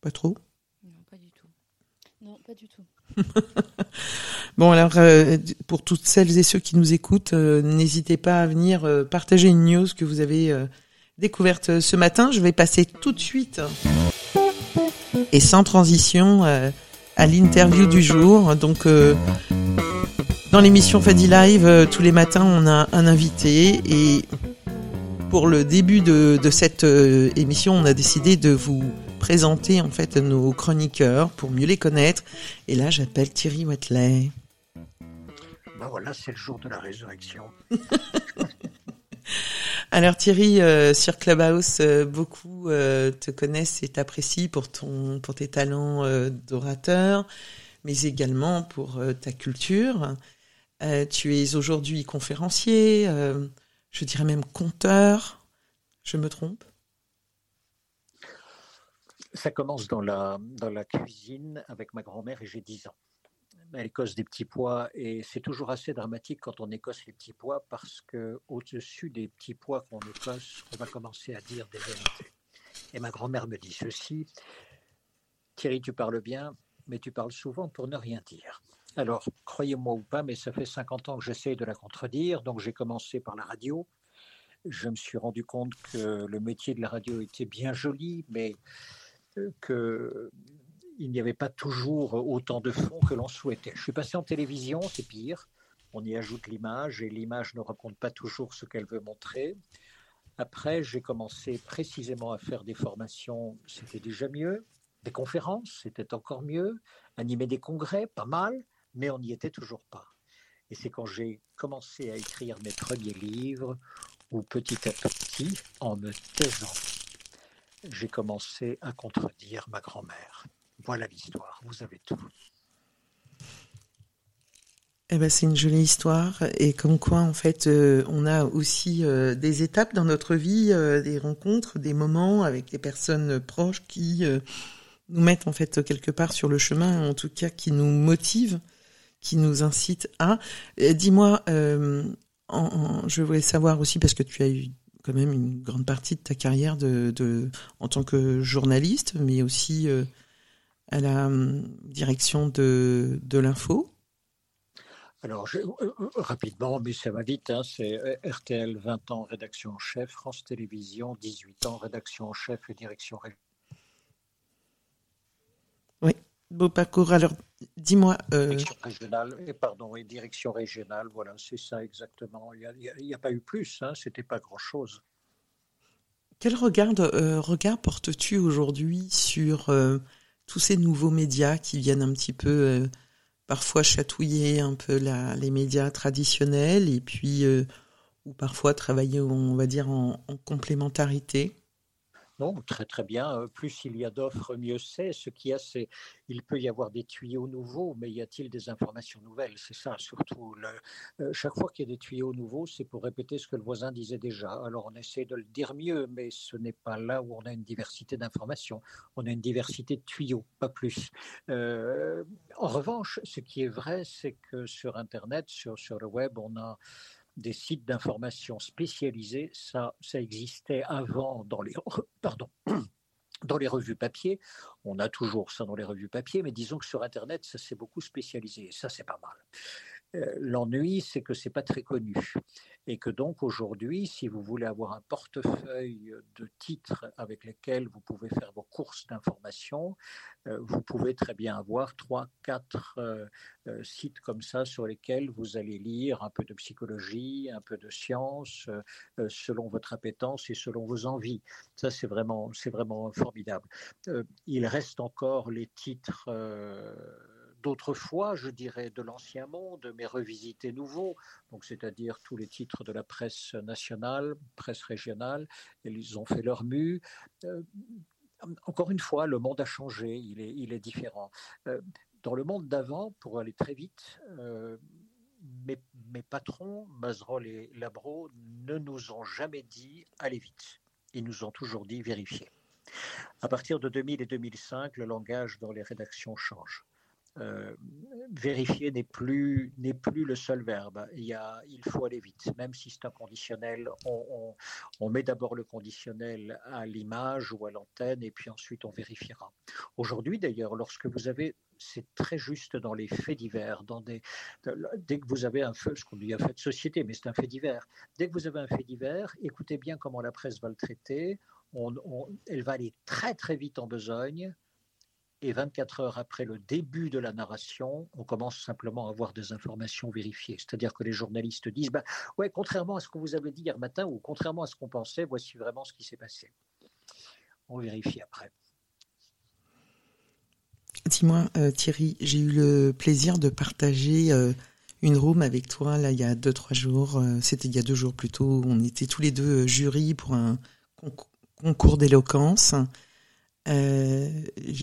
Pas 0.00 0.10
trop? 0.10 0.36
Non, 0.82 0.92
pas 1.10 1.16
du 1.16 1.30
tout. 1.30 1.46
Non, 2.20 2.38
pas 2.44 2.54
du 2.54 2.68
tout. 2.68 2.82
bon 4.56 4.70
alors 4.70 4.96
pour 5.66 5.82
toutes 5.82 6.06
celles 6.06 6.38
et 6.38 6.42
ceux 6.42 6.58
qui 6.58 6.76
nous 6.76 6.94
écoutent, 6.94 7.34
n'hésitez 7.34 8.16
pas 8.16 8.42
à 8.42 8.46
venir 8.46 9.06
partager 9.10 9.48
une 9.48 9.64
news 9.64 9.86
que 9.96 10.04
vous 10.04 10.20
avez 10.20 10.66
découverte 11.18 11.80
ce 11.80 11.96
matin. 11.96 12.30
Je 12.32 12.40
vais 12.40 12.52
passer 12.52 12.86
tout 12.86 13.12
de 13.12 13.20
suite 13.20 13.60
et 15.32 15.40
sans 15.40 15.64
transition 15.64 16.44
euh, 16.44 16.70
à 17.16 17.26
l'interview 17.26 17.86
du 17.86 18.02
jour. 18.02 18.56
Donc 18.56 18.86
euh, 18.86 19.14
dans 20.50 20.60
l'émission 20.60 21.00
Fadi 21.00 21.26
Live, 21.26 21.66
euh, 21.66 21.86
tous 21.86 22.02
les 22.02 22.12
matins, 22.12 22.44
on 22.44 22.66
a 22.66 22.88
un 22.92 23.06
invité 23.06 23.80
et 23.86 24.24
pour 25.30 25.46
le 25.46 25.64
début 25.64 26.00
de, 26.00 26.38
de 26.42 26.50
cette 26.50 26.84
émission, 26.84 27.72
on 27.72 27.86
a 27.86 27.94
décidé 27.94 28.36
de 28.36 28.50
vous 28.50 28.82
présenter 29.18 29.80
en 29.80 29.88
fait 29.88 30.18
nos 30.18 30.52
chroniqueurs 30.52 31.30
pour 31.30 31.50
mieux 31.50 31.64
les 31.64 31.78
connaître. 31.78 32.22
Et 32.68 32.74
là, 32.74 32.90
j'appelle 32.90 33.30
Thierry 33.30 33.64
Watley. 33.64 34.30
Ben 35.80 35.88
voilà, 35.88 36.12
c'est 36.12 36.32
le 36.32 36.36
jour 36.36 36.58
de 36.58 36.68
la 36.68 36.78
résurrection. 36.78 37.44
Alors 39.90 40.16
Thierry, 40.16 40.60
euh, 40.60 40.94
sur 40.94 41.18
Clubhouse, 41.18 41.80
euh, 41.80 42.04
beaucoup 42.04 42.68
euh, 42.68 43.10
te 43.10 43.30
connaissent 43.30 43.82
et 43.82 43.88
t'apprécient 43.88 44.48
pour 44.48 44.70
ton 44.70 45.20
pour 45.20 45.34
tes 45.34 45.48
talents 45.48 46.02
d'orateur, 46.30 47.26
mais 47.84 48.02
également 48.02 48.62
pour 48.62 49.00
ta 49.20 49.32
culture. 49.32 50.16
tu 51.10 51.36
es 51.36 51.54
aujourd'hui 51.54 52.04
conférencier, 52.04 53.06
je 53.90 54.04
dirais 54.04 54.24
même 54.24 54.44
conteur. 54.44 55.46
Je 56.02 56.16
me 56.16 56.28
trompe? 56.28 56.64
Ça 59.34 59.50
commence 59.50 59.88
dans 59.88 60.02
la 60.02 60.38
dans 60.40 60.70
la 60.70 60.84
cuisine 60.84 61.64
avec 61.68 61.94
ma 61.94 62.02
grand-mère 62.02 62.42
et 62.42 62.46
j'ai 62.46 62.60
10 62.60 62.88
ans 62.88 62.96
elle 63.74 63.86
écosse 63.86 64.14
des 64.14 64.24
petits 64.24 64.44
pois 64.44 64.90
et 64.94 65.22
c'est 65.22 65.40
toujours 65.40 65.70
assez 65.70 65.92
dramatique 65.94 66.40
quand 66.40 66.60
on 66.60 66.70
écosse 66.70 67.04
les 67.06 67.12
petits 67.12 67.32
pois 67.32 67.64
parce 67.68 68.00
que 68.02 68.40
au-dessus 68.48 69.10
des 69.10 69.28
petits 69.28 69.54
pois 69.54 69.82
qu'on 69.82 70.00
écosse, 70.00 70.64
on 70.72 70.76
va 70.76 70.86
commencer 70.86 71.34
à 71.34 71.40
dire 71.40 71.66
des 71.68 71.78
vérités. 71.78 72.32
Et 72.94 73.00
ma 73.00 73.10
grand-mère 73.10 73.46
me 73.46 73.56
dit 73.56 73.72
ceci 73.72 74.26
Thierry, 75.56 75.80
tu 75.80 75.92
parles 75.92 76.20
bien, 76.20 76.56
mais 76.86 76.98
tu 76.98 77.12
parles 77.12 77.32
souvent 77.32 77.68
pour 77.68 77.88
ne 77.88 77.96
rien 77.96 78.20
dire. 78.26 78.62
Alors, 78.96 79.24
croyez-moi 79.44 79.94
ou 79.94 80.02
pas, 80.02 80.22
mais 80.22 80.34
ça 80.34 80.52
fait 80.52 80.66
50 80.66 81.08
ans 81.08 81.18
que 81.18 81.24
j'essaye 81.24 81.56
de 81.56 81.64
la 81.64 81.74
contredire, 81.74 82.42
donc 82.42 82.60
j'ai 82.60 82.72
commencé 82.72 83.20
par 83.20 83.36
la 83.36 83.44
radio. 83.44 83.86
Je 84.66 84.88
me 84.88 84.96
suis 84.96 85.18
rendu 85.18 85.44
compte 85.44 85.74
que 85.92 86.26
le 86.26 86.40
métier 86.40 86.74
de 86.74 86.80
la 86.80 86.88
radio 86.88 87.20
était 87.20 87.46
bien 87.46 87.72
joli, 87.72 88.24
mais 88.28 88.54
euh, 89.38 89.50
que 89.60 90.30
il 90.98 91.10
n'y 91.10 91.20
avait 91.20 91.34
pas 91.34 91.48
toujours 91.48 92.14
autant 92.14 92.60
de 92.60 92.70
fonds 92.70 93.00
que 93.00 93.14
l'on 93.14 93.28
souhaitait. 93.28 93.72
Je 93.74 93.82
suis 93.82 93.92
passé 93.92 94.16
en 94.16 94.22
télévision, 94.22 94.80
c'est 94.82 95.06
pire. 95.06 95.48
On 95.92 96.04
y 96.04 96.16
ajoute 96.16 96.46
l'image 96.46 97.02
et 97.02 97.10
l'image 97.10 97.54
ne 97.54 97.60
raconte 97.60 97.96
pas 97.96 98.10
toujours 98.10 98.54
ce 98.54 98.64
qu'elle 98.64 98.86
veut 98.86 99.00
montrer. 99.00 99.56
Après, 100.38 100.82
j'ai 100.82 101.02
commencé 101.02 101.58
précisément 101.58 102.32
à 102.32 102.38
faire 102.38 102.64
des 102.64 102.74
formations, 102.74 103.58
c'était 103.66 104.00
déjà 104.00 104.28
mieux. 104.28 104.66
Des 105.02 105.12
conférences, 105.12 105.80
c'était 105.82 106.14
encore 106.14 106.42
mieux. 106.42 106.80
Animer 107.16 107.46
des 107.46 107.58
congrès, 107.58 108.06
pas 108.06 108.24
mal, 108.24 108.64
mais 108.94 109.10
on 109.10 109.18
n'y 109.18 109.32
était 109.32 109.50
toujours 109.50 109.82
pas. 109.90 110.14
Et 110.70 110.74
c'est 110.74 110.90
quand 110.90 111.04
j'ai 111.04 111.42
commencé 111.56 112.10
à 112.10 112.16
écrire 112.16 112.56
mes 112.64 112.70
premiers 112.70 113.12
livres 113.12 113.76
où 114.30 114.42
petit 114.42 114.88
à 114.88 114.92
petit, 114.92 115.58
en 115.80 115.96
me 115.96 116.10
taisant, 116.34 116.72
j'ai 117.90 118.08
commencé 118.08 118.78
à 118.80 118.92
contredire 118.92 119.68
ma 119.68 119.80
grand-mère. 119.80 120.46
Voilà 120.84 121.06
l'histoire, 121.06 121.60
vous 121.64 121.82
avez 121.82 122.00
tout. 122.04 122.18
Eh 125.14 125.18
ben, 125.18 125.28
c'est 125.28 125.44
une 125.44 125.54
jolie 125.54 125.82
histoire 125.82 126.42
et 126.56 126.72
comme 126.72 126.98
quoi 126.98 127.20
en 127.20 127.34
fait 127.34 127.66
euh, 127.66 128.02
on 128.08 128.24
a 128.24 128.46
aussi 128.46 129.04
euh, 129.04 129.34
des 129.34 129.62
étapes 129.62 129.92
dans 129.92 130.06
notre 130.06 130.34
vie, 130.34 130.70
euh, 130.72 131.02
des 131.02 131.18
rencontres, 131.18 131.78
des 131.78 131.92
moments 131.92 132.44
avec 132.44 132.70
des 132.70 132.78
personnes 132.78 133.38
proches 133.38 133.82
qui 133.86 134.24
nous 135.10 135.20
mettent 135.20 135.46
en 135.46 135.52
fait 135.52 135.84
quelque 135.84 136.10
part 136.10 136.32
sur 136.32 136.48
le 136.48 136.56
chemin, 136.56 137.06
en 137.10 137.12
tout 137.12 137.28
cas 137.28 137.50
qui 137.50 137.72
nous 137.72 137.84
motivent, 137.84 138.58
qui 139.20 139.36
nous 139.36 139.62
incitent 139.62 140.08
à. 140.18 140.38
Dis-moi, 140.78 141.42
je 141.46 143.22
voulais 143.22 143.42
savoir 143.42 143.80
aussi 143.80 143.98
parce 143.98 144.14
que 144.14 144.22
tu 144.22 144.42
as 144.42 144.48
eu 144.48 144.68
quand 145.02 145.12
même 145.12 145.32
une 145.32 145.60
grande 145.60 145.84
partie 145.84 146.16
de 146.16 146.20
ta 146.20 146.34
carrière 146.34 146.78
de, 146.78 147.10
de 147.10 147.50
en 147.80 147.88
tant 147.88 148.02
que 148.02 148.40
journaliste, 148.40 149.12
mais 149.20 149.42
aussi 149.42 149.88
à 150.90 151.00
la 151.00 151.26
hum, 151.26 151.64
direction 151.82 152.48
de, 152.48 153.20
de 153.22 153.38
l'info 153.38 153.92
alors, 155.24 155.48
euh, 155.54 155.64
euh, 155.82 156.08
rapidement, 156.16 156.80
mais 156.80 156.92
ça 156.92 157.12
va 157.12 157.22
vite, 157.22 157.50
hein, 157.50 157.62
c'est 157.62 157.96
euh, 157.96 158.16
RTL 158.24 158.76
20 158.76 159.10
ans 159.12 159.22
rédaction 159.22 159.70
en 159.70 159.78
chef, 159.78 160.10
France 160.10 160.42
Télévisions 160.42 161.16
18 161.20 161.66
ans 161.66 161.76
rédaction 161.76 162.28
en 162.28 162.32
chef 162.32 162.58
et 162.68 162.74
direction 162.74 163.18
régionale. 163.18 163.38
Oui, 166.02 166.12
beau 166.50 166.68
parcours. 166.68 167.12
Alors, 167.12 167.34
dis-moi. 167.76 168.18
Direction 168.30 168.74
régionale, 168.82 169.36
et 169.46 169.52
pardon, 169.52 169.94
et 169.94 170.02
direction 170.02 170.50
régionale, 170.50 171.06
voilà, 171.14 171.34
c'est 171.38 171.58
ça 171.58 171.84
exactement. 171.84 172.52
Il 172.54 172.68
n'y 172.98 173.12
a, 173.12 173.16
a, 173.16 173.18
pas 173.18 173.30
eu 173.30 173.40
plus, 173.40 173.78
hein, 173.82 173.92
c'était 173.94 174.24
pas 174.24 174.40
grand-chose. 174.40 175.04
Quel 176.40 176.56
regard, 176.56 176.88
regard 176.96 177.80
portes-tu 177.80 178.38
aujourd'hui 178.38 179.08
sur 179.08 179.70
tous 180.46 180.58
ces 180.58 180.76
nouveaux 180.76 181.10
médias 181.10 181.58
qui 181.58 181.78
viennent 181.78 182.02
un 182.02 182.12
petit 182.12 182.32
peu 182.32 182.88
parfois 183.46 183.82
chatouiller 183.82 184.60
un 184.60 184.74
peu 184.74 184.96
les 184.96 185.50
médias 185.50 185.90
traditionnels 185.90 186.88
et 186.88 187.00
puis 187.00 187.44
ou 188.24 188.32
parfois 188.34 188.74
travailler, 188.74 189.20
on 189.20 189.54
va 189.54 189.66
dire, 189.66 189.88
en 189.90 190.18
complémentarité 190.44 191.61
non, 192.42 192.60
très 192.62 192.84
très 192.84 193.04
bien. 193.04 193.38
Euh, 193.38 193.46
plus 193.46 193.84
il 193.84 193.96
y 193.96 194.04
a 194.04 194.10
d'offres, 194.10 194.56
mieux 194.56 194.78
c'est. 194.78 195.12
Ce 195.12 195.30
qu'il 195.30 195.52
y 195.52 195.54
a, 195.54 195.58
c'est 195.58 195.88
il 196.28 196.42
peut 196.42 196.58
y 196.58 196.68
avoir 196.68 196.90
des 196.90 197.04
tuyaux 197.04 197.46
nouveaux, 197.46 197.94
mais 198.00 198.10
y 198.10 198.20
a-t-il 198.20 198.50
des 198.50 198.68
informations 198.68 199.20
nouvelles? 199.20 199.54
C'est 199.56 199.74
ça 199.74 199.94
surtout. 199.98 200.56
Euh, 201.20 201.32
chaque 201.32 201.54
fois 201.54 201.70
qu'il 201.72 201.88
y 201.88 201.92
a 201.92 201.94
des 201.94 201.98
tuyaux 201.98 202.34
nouveaux, 202.34 202.66
c'est 202.66 202.84
pour 202.84 203.04
répéter 203.04 203.38
ce 203.38 203.46
que 203.46 203.54
le 203.54 203.62
voisin 203.62 203.92
disait 203.92 204.18
déjà. 204.18 204.50
Alors 204.64 204.90
on 204.92 204.94
essaie 204.96 205.24
de 205.24 205.36
le 205.36 205.44
dire 205.44 205.72
mieux, 205.74 206.08
mais 206.08 206.30
ce 206.32 206.56
n'est 206.56 206.72
pas 206.72 206.98
là 206.98 207.22
où 207.22 207.36
on 207.36 207.42
a 207.42 207.52
une 207.52 207.62
diversité 207.62 208.16
d'informations. 208.16 208.82
On 209.14 209.24
a 209.24 209.30
une 209.30 209.40
diversité 209.40 209.96
de 209.96 210.02
tuyaux, 210.02 210.44
pas 210.58 210.68
plus. 210.68 211.10
Euh, 211.48 212.24
en 212.56 212.66
revanche, 212.66 213.20
ce 213.22 213.38
qui 213.38 213.62
est 213.62 213.68
vrai, 213.68 214.02
c'est 214.04 214.36
que 214.50 214.66
sur 214.66 214.96
Internet, 214.96 215.44
sur, 215.48 215.78
sur 215.78 215.98
le 216.00 216.06
web, 216.06 216.36
on 216.38 216.56
a 216.56 216.76
des 217.36 217.52
sites 217.52 217.84
d'information 217.84 218.58
spécialisés, 218.58 219.50
ça, 219.54 219.94
existait 220.14 220.82
avant 220.84 221.44
dans 221.44 221.62
les, 221.62 221.74
dans 223.44 223.58
les 223.58 223.68
revues 223.68 223.96
papier. 223.96 224.38
On 224.84 224.98
a 224.98 225.08
toujours 225.08 225.50
ça 225.50 225.64
dans 225.64 225.74
les 225.74 225.84
revues 225.84 226.08
papier, 226.08 226.42
mais 226.42 226.52
disons 226.52 226.78
que 226.78 226.86
sur 226.86 227.02
Internet, 227.02 227.44
ça 227.44 227.58
s'est 227.58 227.74
beaucoup 227.74 228.00
spécialisé. 228.00 228.68
Et 228.68 228.72
ça, 228.72 228.88
c'est 228.88 229.04
pas 229.04 229.18
mal. 229.22 229.36
Euh, 230.14 230.34
l'ennui, 230.38 231.00
c'est 231.00 231.22
que 231.22 231.32
c'est 231.32 231.50
pas 231.50 231.62
très 231.62 231.82
connu 231.82 232.14
et 232.86 232.98
que 232.98 233.10
donc 233.10 233.42
aujourd'hui, 233.42 234.06
si 234.06 234.28
vous 234.28 234.42
voulez 234.42 234.66
avoir 234.66 234.92
un 234.92 235.00
portefeuille 235.08 236.12
de 236.36 236.48
titres 236.58 237.06
avec 237.16 237.44
lesquels 237.44 237.88
vous 237.88 238.00
pouvez 238.00 238.28
faire 238.28 238.52
vos 238.52 238.64
courses 238.64 239.06
d'information, 239.06 239.96
euh, 240.48 240.58
vous 240.60 240.82
pouvez 240.82 241.14
très 241.14 241.34
bien 241.34 241.56
avoir 241.56 241.94
trois, 241.96 242.28
quatre 242.42 242.98
euh, 242.98 243.26
sites 243.84 244.20
comme 244.20 244.42
ça 244.42 244.64
sur 244.64 244.86
lesquels 244.86 245.30
vous 245.30 245.56
allez 245.56 245.78
lire 245.78 246.22
un 246.22 246.30
peu 246.30 246.44
de 246.44 246.54
psychologie, 246.54 247.50
un 247.54 247.60
peu 247.60 247.76
de 247.76 247.88
science, 247.88 248.68
selon 249.28 249.68
votre 249.68 249.92
appétence 249.92 250.50
et 250.50 250.54
selon 250.54 250.84
vos 250.84 251.06
envies. 251.06 251.42
Ça, 251.76 251.90
c'est 251.90 252.06
vraiment, 252.06 252.50
c'est 252.52 252.70
vraiment 252.70 253.12
formidable. 253.12 253.68
il 254.46 254.66
reste 254.66 255.00
encore 255.00 255.50
les 255.50 255.68
titres 255.68 256.28
d'autrefois, 257.62 258.34
je 258.34 258.50
dirais, 258.50 258.90
de 258.90 259.02
l'ancien 259.02 259.46
monde, 259.46 259.92
mais 259.96 260.06
revisités 260.06 260.72
nouveaux, 260.72 261.16
donc 261.50 261.64
c'est-à-dire 261.64 262.18
tous 262.24 262.36
les 262.36 262.48
titres 262.48 262.84
de 262.84 262.92
la 262.92 263.02
presse 263.02 263.54
nationale, 263.54 264.34
presse 264.56 264.82
régionale, 264.82 265.48
ils 265.84 266.18
ont 266.18 266.26
fait 266.26 266.42
leur 266.42 266.64
mue. 266.64 267.00
Euh, 267.44 267.62
encore 268.66 268.90
une 268.90 268.98
fois, 268.98 269.26
le 269.26 269.38
monde 269.38 269.60
a 269.60 269.64
changé, 269.64 270.16
il 270.16 270.72
est, 270.72 270.80
différent. 270.80 271.30
Euh, 271.68 271.80
dans 272.22 272.34
le 272.34 272.44
monde 272.44 272.68
d'avant, 272.68 273.12
pour 273.20 273.38
aller 273.38 273.52
très 273.52 273.74
vite, 273.74 274.20
euh, 274.38 274.76
mes, 275.64 276.22
patrons, 276.22 276.86
Mazerol 276.86 277.46
et 277.46 277.70
Labro, 277.74 278.30
ne 278.66 278.78
nous 278.78 279.12
ont 279.12 279.24
jamais 279.24 279.62
dit 279.62 280.06
allez 280.18 280.38
vite. 280.38 280.80
Ils 281.14 281.24
nous 281.24 281.44
ont 281.44 281.50
toujours 281.50 281.86
dit 281.86 282.02
vérifiez. 282.02 282.50
À 283.40 283.48
partir 283.48 283.80
de 283.80 283.88
2000 283.88 284.22
et 284.22 284.26
2005, 284.26 284.96
le 284.96 285.04
langage 285.04 285.58
dans 285.58 285.72
les 285.72 285.82
rédactions 285.82 286.36
change. 286.36 286.84
Euh, 287.38 287.74
vérifier 288.30 288.90
n'est 288.90 289.02
plus, 289.02 289.72
n'est 289.78 289.94
plus 289.94 290.24
le 290.24 290.36
seul 290.36 290.62
verbe. 290.62 291.06
Il, 291.14 291.34
faut 291.88 292.04
aller 292.04 292.20
vite. 292.20 292.50
Même 292.58 292.74
si 292.74 292.90
c'est 292.90 293.04
un 293.06 293.10
conditionnel, 293.10 293.88
on, 294.04 295.08
met 295.08 295.22
d'abord 295.22 295.54
le 295.54 295.64
conditionnel 295.64 296.58
à 296.66 296.84
l'image 296.84 297.52
ou 297.52 297.66
à 297.66 297.70
l'antenne 297.70 298.22
et 298.22 298.30
puis 298.30 298.50
ensuite 298.50 298.84
on 298.84 298.90
vérifiera. 298.90 299.52
Aujourd'hui 299.96 300.38
d'ailleurs, 300.38 300.74
lorsque 300.74 301.06
vous 301.06 301.28
avez 301.28 301.54
c'est 301.78 302.06
très 302.14 302.38
juste 302.38 302.76
dans 302.76 302.94
les 302.94 303.08
faits 303.08 303.36
divers. 303.36 303.82
Dès 304.96 305.18
que 305.18 305.26
vous 305.26 305.44
avez 305.44 305.62
un 305.62 305.72
feu, 305.72 305.94
ce 305.96 306.04
qu'on 306.04 306.16
dit 306.16 306.32
un 306.32 306.38
fait 306.38 306.54
de 306.54 306.60
société, 306.60 307.02
mais 307.02 307.12
c'est 307.12 307.26
un 307.28 307.32
fait 307.32 307.48
divers. 307.48 307.88
Dès 308.18 308.28
que 308.28 308.32
vous 308.34 308.46
avez 308.46 308.60
un 308.60 308.68
fait 308.68 308.84
divers, 308.84 309.34
écoutez 309.40 309.78
bien 309.78 309.96
comment 309.96 310.20
la 310.20 310.30
presse 310.30 310.60
va 310.60 310.68
le 310.68 310.76
traiter. 310.76 311.40
Elle 312.46 312.62
va 312.62 312.72
aller 312.72 312.94
très 313.04 313.34
très 313.34 313.56
vite 313.56 313.80
en 313.80 313.88
besogne 313.88 314.54
et 315.42 315.52
24 315.52 316.00
heures 316.00 316.18
après 316.18 316.44
le 316.44 316.58
début 316.58 317.10
de 317.10 317.18
la 317.18 317.32
narration, 317.32 318.08
on 318.16 318.24
commence 318.24 318.58
simplement 318.58 319.08
à 319.08 319.10
avoir 319.10 319.32
des 319.32 319.52
informations 319.52 320.10
vérifiées. 320.10 320.56
C'est-à-dire 320.58 320.94
que 320.94 321.02
les 321.02 321.12
journalistes 321.12 321.68
disent 321.68 321.90
bah, 321.90 322.04
Ouais, 322.38 322.48
contrairement 322.48 322.96
à 322.96 323.00
ce 323.00 323.08
que 323.08 323.18
vous 323.18 323.34
avez 323.34 323.50
dit 323.50 323.62
hier 323.62 323.78
matin 323.78 324.04
ou 324.04 324.20
contrairement 324.20 324.62
à 324.62 324.66
ce 324.66 324.76
qu'on 324.76 324.88
pensait, 324.88 325.24
voici 325.24 325.58
vraiment 325.58 325.84
ce 325.84 325.92
qui 325.92 326.04
s'est 326.04 326.16
passé. 326.16 326.52
On 327.68 327.78
vérifie 327.78 328.22
après. 328.22 328.50
Dis-moi, 331.06 331.46
euh, 331.56 331.72
Thierry, 331.72 332.16
j'ai 332.20 332.38
eu 332.38 332.50
le 332.50 332.92
plaisir 332.96 333.38
de 333.38 333.48
partager 333.48 334.30
euh, 334.30 334.52
une 335.00 335.16
room 335.16 335.42
avec 335.42 335.66
toi 335.66 335.98
là 335.98 336.12
il 336.12 336.18
y 336.18 336.24
a 336.24 336.36
deux 336.36 336.52
trois 336.52 336.74
jours. 336.74 337.16
Euh, 337.16 337.40
c'était 337.40 337.66
il 337.66 337.74
y 337.74 337.78
a 337.78 337.82
deux 337.82 337.96
jours 337.96 338.14
plutôt. 338.14 338.62
On 338.64 338.80
était 338.80 339.06
tous 339.06 339.22
les 339.22 339.32
deux 339.32 339.66
jury 339.66 340.14
pour 340.14 340.34
un 340.34 340.58
concours 341.56 341.98
d'éloquence. 341.98 342.74
Euh, 343.68 344.28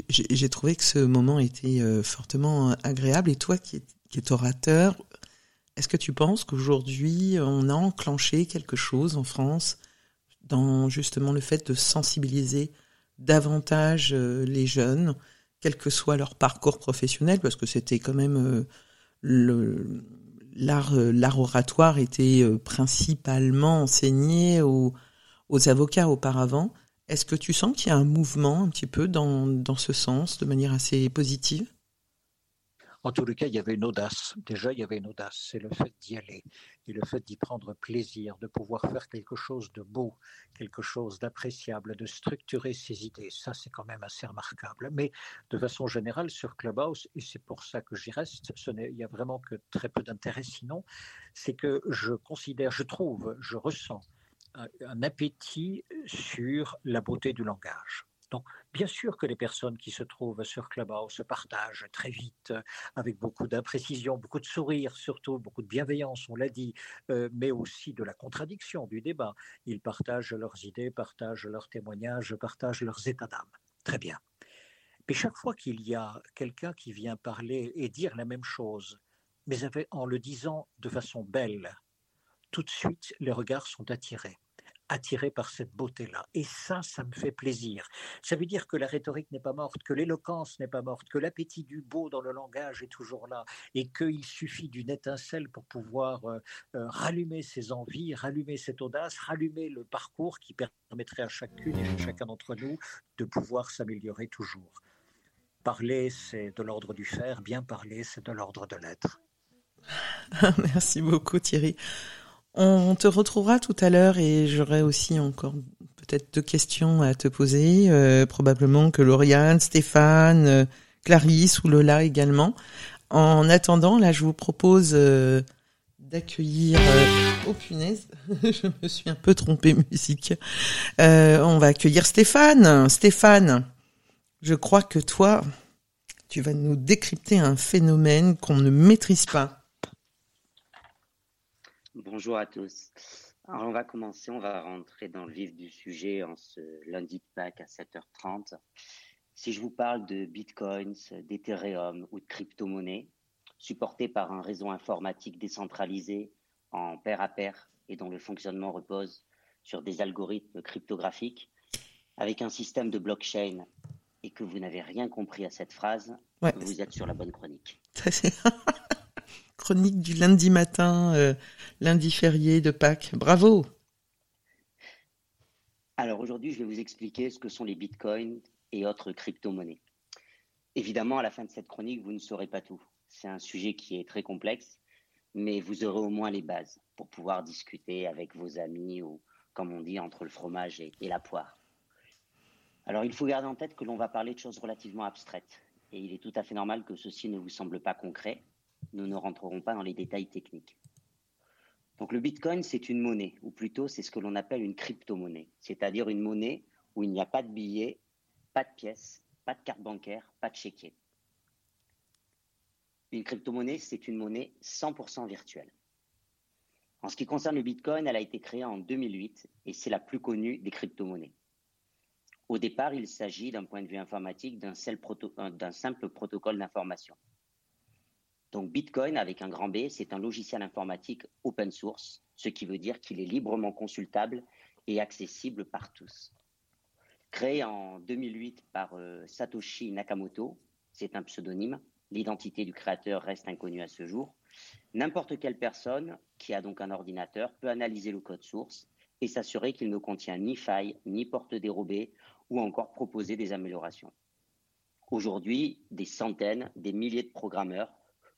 j'ai 0.09 0.49
trouvé 0.49 0.75
que 0.75 0.83
ce 0.83 0.99
moment 0.99 1.39
était 1.39 1.81
euh, 1.81 2.03
fortement 2.03 2.75
agréable. 2.83 3.29
Et 3.29 3.35
toi, 3.35 3.57
qui 3.57 3.77
es, 3.77 4.31
orateur, 4.31 4.95
est-ce 5.75 5.87
que 5.87 5.97
tu 5.97 6.13
penses 6.13 6.43
qu'aujourd'hui, 6.43 7.37
on 7.39 7.69
a 7.69 7.73
enclenché 7.73 8.45
quelque 8.45 8.75
chose 8.75 9.17
en 9.17 9.23
France 9.23 9.77
dans 10.43 10.89
justement 10.89 11.31
le 11.31 11.41
fait 11.41 11.67
de 11.67 11.73
sensibiliser 11.73 12.71
davantage 13.17 14.13
euh, 14.13 14.45
les 14.45 14.65
jeunes, 14.65 15.15
quel 15.61 15.75
que 15.75 15.89
soit 15.89 16.17
leur 16.17 16.35
parcours 16.35 16.79
professionnel, 16.79 17.39
parce 17.39 17.57
que 17.57 17.65
c'était 17.65 17.99
quand 17.99 18.13
même 18.13 18.65
l'art 19.21 21.39
oratoire 21.39 21.97
était 21.97 22.49
principalement 22.63 23.81
enseigné 23.81 24.61
aux 24.61 24.93
avocats 25.67 26.07
auparavant. 26.07 26.73
Est-ce 27.09 27.25
que 27.25 27.35
tu 27.35 27.53
sens 27.53 27.75
qu'il 27.75 27.87
y 27.87 27.91
a 27.91 27.97
un 27.97 28.05
mouvement 28.05 28.61
un 28.61 28.69
petit 28.69 28.85
peu 28.85 29.07
dans, 29.07 29.47
dans 29.47 29.75
ce 29.75 29.93
sens, 29.93 30.37
de 30.37 30.45
manière 30.45 30.71
assez 30.71 31.09
positive? 31.09 31.73
En 33.01 33.11
tous 33.11 33.25
les 33.25 33.33
cas, 33.33 33.47
il 33.47 33.55
y 33.55 33.57
avait 33.57 33.73
une 33.73 33.83
audace. 33.85 34.35
Déjà, 34.45 34.73
il 34.73 34.77
y 34.77 34.83
avait 34.83 34.97
une 34.97 35.07
audace. 35.07 35.47
C'est 35.49 35.57
le 35.57 35.69
fait 35.69 35.91
d'y 36.01 36.17
aller 36.17 36.43
et 36.85 36.93
le 36.93 37.01
fait 37.07 37.25
d'y 37.25 37.35
prendre 37.35 37.73
plaisir, 37.73 38.37
de 38.37 38.45
pouvoir 38.45 38.81
faire 38.91 39.09
quelque 39.09 39.35
chose 39.35 39.71
de 39.71 39.81
beau, 39.81 40.19
quelque 40.53 40.83
chose 40.83 41.17
d'appréciable, 41.17 41.95
de 41.95 42.05
structurer 42.05 42.73
ses 42.73 43.03
idées. 43.07 43.29
Ça, 43.31 43.55
c'est 43.55 43.71
quand 43.71 43.85
même 43.85 44.03
assez 44.03 44.27
remarquable. 44.27 44.89
Mais 44.91 45.11
de 45.49 45.57
façon 45.57 45.87
générale, 45.87 46.29
sur 46.29 46.55
Clubhouse, 46.57 47.07
et 47.15 47.21
c'est 47.21 47.43
pour 47.43 47.63
ça 47.63 47.81
que 47.81 47.95
j'y 47.95 48.11
reste, 48.11 48.51
ce 48.55 48.69
il 48.69 48.95
n'y 48.95 49.03
a 49.03 49.07
vraiment 49.07 49.39
que 49.39 49.55
très 49.71 49.89
peu 49.89 50.03
d'intérêt 50.03 50.43
sinon, 50.43 50.83
c'est 51.33 51.55
que 51.55 51.81
je 51.89 52.13
considère, 52.13 52.69
je 52.69 52.83
trouve, 52.83 53.35
je 53.39 53.57
ressens 53.57 54.03
un 54.55 55.03
appétit 55.03 55.83
sur 56.05 56.77
la 56.83 57.01
beauté 57.01 57.33
du 57.33 57.43
langage. 57.43 58.05
Donc, 58.31 58.45
bien 58.73 58.87
sûr 58.87 59.17
que 59.17 59.25
les 59.25 59.35
personnes 59.35 59.77
qui 59.77 59.91
se 59.91 60.03
trouvent 60.03 60.43
sur 60.43 60.69
Clubhouse 60.69 61.13
se 61.13 61.23
partagent 61.23 61.87
très 61.91 62.11
vite, 62.11 62.53
avec 62.95 63.17
beaucoup 63.17 63.47
d'imprécision, 63.47 64.17
beaucoup 64.17 64.39
de 64.39 64.45
sourire, 64.45 64.95
surtout 64.95 65.39
beaucoup 65.39 65.61
de 65.61 65.67
bienveillance, 65.67 66.27
on 66.29 66.35
l'a 66.35 66.49
dit, 66.49 66.73
euh, 67.09 67.29
mais 67.33 67.51
aussi 67.51 67.93
de 67.93 68.03
la 68.03 68.13
contradiction 68.13 68.85
du 68.87 69.01
débat. 69.01 69.33
Ils 69.65 69.81
partagent 69.81 70.33
leurs 70.33 70.63
idées, 70.63 70.91
partagent 70.91 71.45
leurs 71.45 71.69
témoignages, 71.69 72.35
partagent 72.35 72.81
leurs 72.81 73.07
états 73.07 73.27
d'âme. 73.27 73.49
Très 73.83 73.97
bien. 73.97 74.17
Mais 75.07 75.15
chaque 75.15 75.37
fois 75.37 75.55
qu'il 75.55 75.81
y 75.81 75.95
a 75.95 76.21
quelqu'un 76.35 76.73
qui 76.73 76.91
vient 76.91 77.15
parler 77.15 77.71
et 77.75 77.89
dire 77.89 78.15
la 78.15 78.25
même 78.25 78.43
chose, 78.43 78.99
mais 79.47 79.57
en 79.89 80.05
le 80.05 80.19
disant 80.19 80.67
de 80.77 80.89
façon 80.89 81.23
belle, 81.23 81.75
tout 82.51 82.63
de 82.63 82.69
suite, 82.69 83.13
les 83.19 83.31
regards 83.31 83.67
sont 83.67 83.89
attirés 83.91 84.37
attirés 84.89 85.29
par 85.29 85.49
cette 85.49 85.73
beauté-là. 85.73 86.25
Et 86.33 86.43
ça, 86.43 86.81
ça 86.81 87.03
me 87.03 87.11
fait 87.11 87.31
plaisir. 87.31 87.87
Ça 88.23 88.35
veut 88.35 88.45
dire 88.45 88.67
que 88.67 88.75
la 88.75 88.87
rhétorique 88.87 89.31
n'est 89.31 89.39
pas 89.39 89.53
morte, 89.53 89.81
que 89.83 89.93
l'éloquence 89.93 90.59
n'est 90.59 90.67
pas 90.67 90.81
morte, 90.81 91.07
que 91.09 91.19
l'appétit 91.19 91.63
du 91.63 91.81
beau 91.81 92.09
dans 92.09 92.21
le 92.21 92.31
langage 92.31 92.83
est 92.83 92.91
toujours 92.91 93.27
là, 93.27 93.45
et 93.75 93.87
qu'il 93.87 94.25
suffit 94.25 94.67
d'une 94.67 94.89
étincelle 94.89 95.47
pour 95.47 95.63
pouvoir 95.65 96.25
euh, 96.25 96.39
euh, 96.75 96.87
rallumer 96.87 97.43
ses 97.43 97.71
envies, 97.71 98.15
rallumer 98.15 98.57
cette 98.57 98.81
audace, 98.81 99.17
rallumer 99.19 99.69
le 99.69 99.83
parcours 99.83 100.39
qui 100.39 100.55
permettrait 100.55 101.23
à 101.23 101.29
chacune 101.29 101.77
et 101.77 101.97
chacun 101.99 102.25
d'entre 102.25 102.55
nous 102.55 102.77
de 103.17 103.25
pouvoir 103.25 103.69
s'améliorer 103.69 104.27
toujours. 104.27 104.73
Parler, 105.63 106.09
c'est 106.09 106.51
de 106.55 106.63
l'ordre 106.63 106.93
du 106.93 107.05
faire, 107.05 107.41
bien 107.41 107.61
parler, 107.61 108.03
c'est 108.03 108.25
de 108.25 108.31
l'ordre 108.31 108.65
de 108.65 108.75
l'être. 108.77 109.21
Merci 110.57 111.01
beaucoup 111.01 111.39
Thierry. 111.39 111.75
On 112.55 112.95
te 112.95 113.07
retrouvera 113.07 113.59
tout 113.59 113.75
à 113.79 113.89
l'heure 113.89 114.17
et 114.17 114.47
j'aurai 114.47 114.81
aussi 114.81 115.19
encore 115.19 115.53
peut-être 116.09 116.33
deux 116.33 116.41
questions 116.41 117.01
à 117.01 117.13
te 117.13 117.27
poser, 117.27 117.85
euh, 117.89 118.25
probablement 118.25 118.89
que 118.89 119.01
Lauriane, 119.01 119.59
Stéphane, 119.59 120.47
euh, 120.47 120.65
Clarisse 121.05 121.63
ou 121.63 121.67
Lola 121.67 122.03
également. 122.03 122.55
En 123.11 123.49
attendant, 123.49 123.99
là, 123.99 124.11
je 124.11 124.23
vous 124.23 124.33
propose 124.33 124.91
euh, 124.93 125.41
d'accueillir. 125.99 126.79
Oh 127.47 127.53
punaise, 127.53 128.07
je 128.43 128.67
me 128.81 128.87
suis 128.87 129.09
un 129.09 129.15
peu 129.15 129.35
trompée 129.35 129.75
musique. 129.91 130.33
on 130.97 131.57
va 131.59 131.67
accueillir 131.67 132.05
Stéphane. 132.05 132.89
Stéphane, 132.89 133.65
je 134.41 134.55
crois 134.55 134.81
que 134.81 134.99
toi, 134.99 135.41
tu 136.27 136.41
vas 136.41 136.53
nous 136.53 136.75
décrypter 136.75 137.39
un 137.39 137.55
phénomène 137.55 138.35
qu'on 138.35 138.57
ne 138.57 138.69
maîtrise 138.69 139.25
pas. 139.25 139.58
Bonjour 142.05 142.37
à 142.37 142.45
tous. 142.45 142.93
Alors 143.45 143.67
on 143.67 143.71
va 143.71 143.83
commencer, 143.83 144.31
on 144.31 144.39
va 144.39 144.61
rentrer 144.61 145.09
dans 145.09 145.25
le 145.25 145.33
vif 145.33 145.53
du 145.53 145.69
sujet 145.69 146.23
en 146.23 146.37
ce 146.37 146.61
lundi 146.89 147.17
de 147.17 147.23
Pâques 147.35 147.59
à 147.59 147.65
7h30. 147.65 148.53
Si 149.35 149.51
je 149.51 149.59
vous 149.59 149.69
parle 149.69 150.05
de 150.05 150.25
bitcoins, 150.25 150.95
d'Ethereum 151.23 152.07
ou 152.11 152.21
de 152.21 152.25
crypto-monnaies 152.25 153.09
supportés 153.57 154.07
par 154.07 154.31
un 154.31 154.41
réseau 154.41 154.69
informatique 154.69 155.37
décentralisé 155.37 156.31
en 156.71 156.97
pair 156.97 157.19
à 157.19 157.27
pair 157.27 157.69
et 157.89 157.97
dont 157.97 158.09
le 158.09 158.17
fonctionnement 158.17 158.71
repose 158.71 159.25
sur 159.63 159.81
des 159.81 159.99
algorithmes 159.99 160.61
cryptographiques, 160.61 161.51
avec 162.15 162.41
un 162.41 162.49
système 162.49 162.89
de 162.89 162.97
blockchain 162.97 163.65
et 164.23 164.31
que 164.31 164.45
vous 164.45 164.59
n'avez 164.59 164.81
rien 164.81 165.09
compris 165.09 165.45
à 165.45 165.49
cette 165.49 165.73
phrase, 165.73 166.17
vous 166.41 166.81
êtes 166.81 166.93
sur 166.93 167.05
la 167.05 167.13
bonne 167.13 167.33
chronique. 167.33 167.81
chronique 169.59 169.99
du 169.99 170.13
lundi 170.13 170.49
matin, 170.49 171.13
euh, 171.15 171.33
lundi 171.81 172.11
férié 172.11 172.61
de 172.61 172.71
Pâques. 172.71 173.11
Bravo. 173.13 173.65
Alors 175.97 176.21
aujourd'hui, 176.21 176.53
je 176.53 176.59
vais 176.59 176.63
vous 176.63 176.79
expliquer 176.79 177.29
ce 177.29 177.37
que 177.37 177.49
sont 177.49 177.65
les 177.65 177.75
bitcoins 177.75 178.39
et 178.71 178.85
autres 178.85 179.11
crypto-monnaies. 179.11 179.81
Évidemment, 180.75 181.19
à 181.19 181.23
la 181.23 181.29
fin 181.29 181.43
de 181.43 181.51
cette 181.51 181.67
chronique, 181.67 182.01
vous 182.01 182.13
ne 182.13 182.19
saurez 182.19 182.47
pas 182.47 182.61
tout. 182.61 182.81
C'est 183.09 183.27
un 183.27 183.39
sujet 183.39 183.73
qui 183.73 183.99
est 183.99 184.07
très 184.07 184.23
complexe, 184.23 184.79
mais 185.35 185.59
vous 185.59 185.83
aurez 185.83 185.99
au 185.99 186.09
moins 186.09 186.31
les 186.31 186.41
bases 186.41 186.79
pour 186.95 187.09
pouvoir 187.09 187.43
discuter 187.43 188.07
avec 188.07 188.35
vos 188.35 188.57
amis 188.59 189.01
ou, 189.01 189.19
comme 189.53 189.73
on 189.73 189.81
dit, 189.81 189.99
entre 189.99 190.23
le 190.23 190.29
fromage 190.29 190.79
et 190.79 190.93
la 191.01 191.19
poire. 191.19 191.59
Alors, 192.85 193.03
il 193.03 193.13
faut 193.13 193.25
garder 193.25 193.47
en 193.47 193.55
tête 193.55 193.75
que 193.75 193.83
l'on 193.83 193.97
va 193.97 194.07
parler 194.07 194.33
de 194.33 194.39
choses 194.39 194.57
relativement 194.57 195.03
abstraites. 195.03 195.61
Et 195.91 195.99
il 195.99 196.13
est 196.13 196.23
tout 196.23 196.33
à 196.35 196.43
fait 196.43 196.55
normal 196.55 196.83
que 196.85 196.95
ceci 196.95 197.27
ne 197.27 197.37
vous 197.37 197.49
semble 197.49 197.79
pas 197.81 197.93
concret. 197.93 198.41
Nous 198.93 199.07
ne 199.07 199.15
rentrerons 199.15 199.61
pas 199.61 199.73
dans 199.73 199.81
les 199.81 199.93
détails 199.93 200.27
techniques. 200.27 200.77
Donc, 201.97 202.13
le 202.13 202.19
Bitcoin, 202.19 202.63
c'est 202.63 202.89
une 202.89 203.01
monnaie, 203.01 203.35
ou 203.41 203.51
plutôt, 203.51 203.87
c'est 203.87 204.01
ce 204.01 204.11
que 204.11 204.19
l'on 204.19 204.35
appelle 204.35 204.61
une 204.61 204.75
crypto-monnaie, 204.75 205.49
c'est-à-dire 205.59 206.09
une 206.09 206.21
monnaie 206.21 206.63
où 206.95 207.03
il 207.03 207.11
n'y 207.11 207.21
a 207.21 207.25
pas 207.25 207.43
de 207.43 207.49
billets, 207.49 207.99
pas 208.53 208.63
de 208.63 208.69
pièces, 208.75 209.21
pas 209.45 209.53
de 209.53 209.61
carte 209.63 209.81
bancaire, 209.81 210.31
pas 210.39 210.49
de 210.49 210.55
chéquier. 210.55 210.93
Une 213.11 213.23
crypto-monnaie, 213.23 213.79
c'est 213.79 214.07
une 214.07 214.17
monnaie 214.17 214.53
100% 214.61 215.27
virtuelle. 215.27 215.71
En 217.01 217.09
ce 217.09 217.15
qui 217.15 217.25
concerne 217.25 217.55
le 217.55 217.61
Bitcoin, 217.61 218.07
elle 218.07 218.15
a 218.15 218.21
été 218.21 218.39
créée 218.39 218.65
en 218.65 218.77
2008 218.77 219.47
et 219.65 219.73
c'est 219.73 219.89
la 219.89 219.99
plus 219.99 220.19
connue 220.19 220.57
des 220.57 220.71
crypto-monnaies. 220.71 221.33
Au 222.49 222.57
départ, 222.57 222.93
il 222.93 223.07
s'agit 223.07 223.51
d'un 223.51 223.65
point 223.65 223.81
de 223.81 223.87
vue 223.87 223.97
informatique 223.97 224.59
d'un 224.59 224.73
simple 224.73 226.09
protocole 226.09 226.57
d'information. 226.57 227.15
Donc 228.51 228.71
Bitcoin 228.71 229.17
avec 229.17 229.41
un 229.41 229.49
grand 229.49 229.69
B, 229.69 229.89
c'est 229.89 230.13
un 230.13 230.19
logiciel 230.19 230.61
informatique 230.61 231.25
open 231.43 231.71
source, 231.71 232.23
ce 232.35 232.49
qui 232.49 232.65
veut 232.65 232.79
dire 232.79 232.99
qu'il 232.99 233.19
est 233.19 233.25
librement 233.25 233.71
consultable 233.71 234.43
et 234.87 234.99
accessible 234.99 235.65
par 235.65 235.93
tous. 235.93 236.33
Créé 237.31 237.63
en 237.63 237.99
2008 237.99 238.65
par 238.71 238.95
euh, 238.95 239.23
Satoshi 239.27 239.91
Nakamoto, 239.91 240.59
c'est 240.91 241.15
un 241.15 241.21
pseudonyme, 241.21 241.79
l'identité 242.09 242.65
du 242.65 242.73
créateur 242.73 243.21
reste 243.21 243.47
inconnue 243.47 243.83
à 243.83 243.87
ce 243.87 244.07
jour, 244.07 244.33
n'importe 244.95 245.39
quelle 245.39 245.59
personne 245.59 246.17
qui 246.39 246.55
a 246.55 246.61
donc 246.61 246.81
un 246.81 246.89
ordinateur 246.89 247.53
peut 247.55 247.69
analyser 247.69 248.11
le 248.11 248.19
code 248.19 248.41
source 248.41 248.89
et 249.21 249.27
s'assurer 249.27 249.73
qu'il 249.73 249.89
ne 249.89 249.97
contient 249.97 250.37
ni 250.39 250.55
faille, 250.55 250.97
ni 251.05 251.25
porte 251.25 251.53
dérobée 251.53 252.13
ou 252.49 252.59
encore 252.59 252.91
proposer 252.93 253.35
des 253.35 253.53
améliorations. 253.53 254.11
Aujourd'hui, 255.11 255.79
des 255.91 256.05
centaines, 256.05 256.71
des 256.75 256.93
milliers 256.93 257.23
de 257.23 257.31
programmeurs 257.31 257.91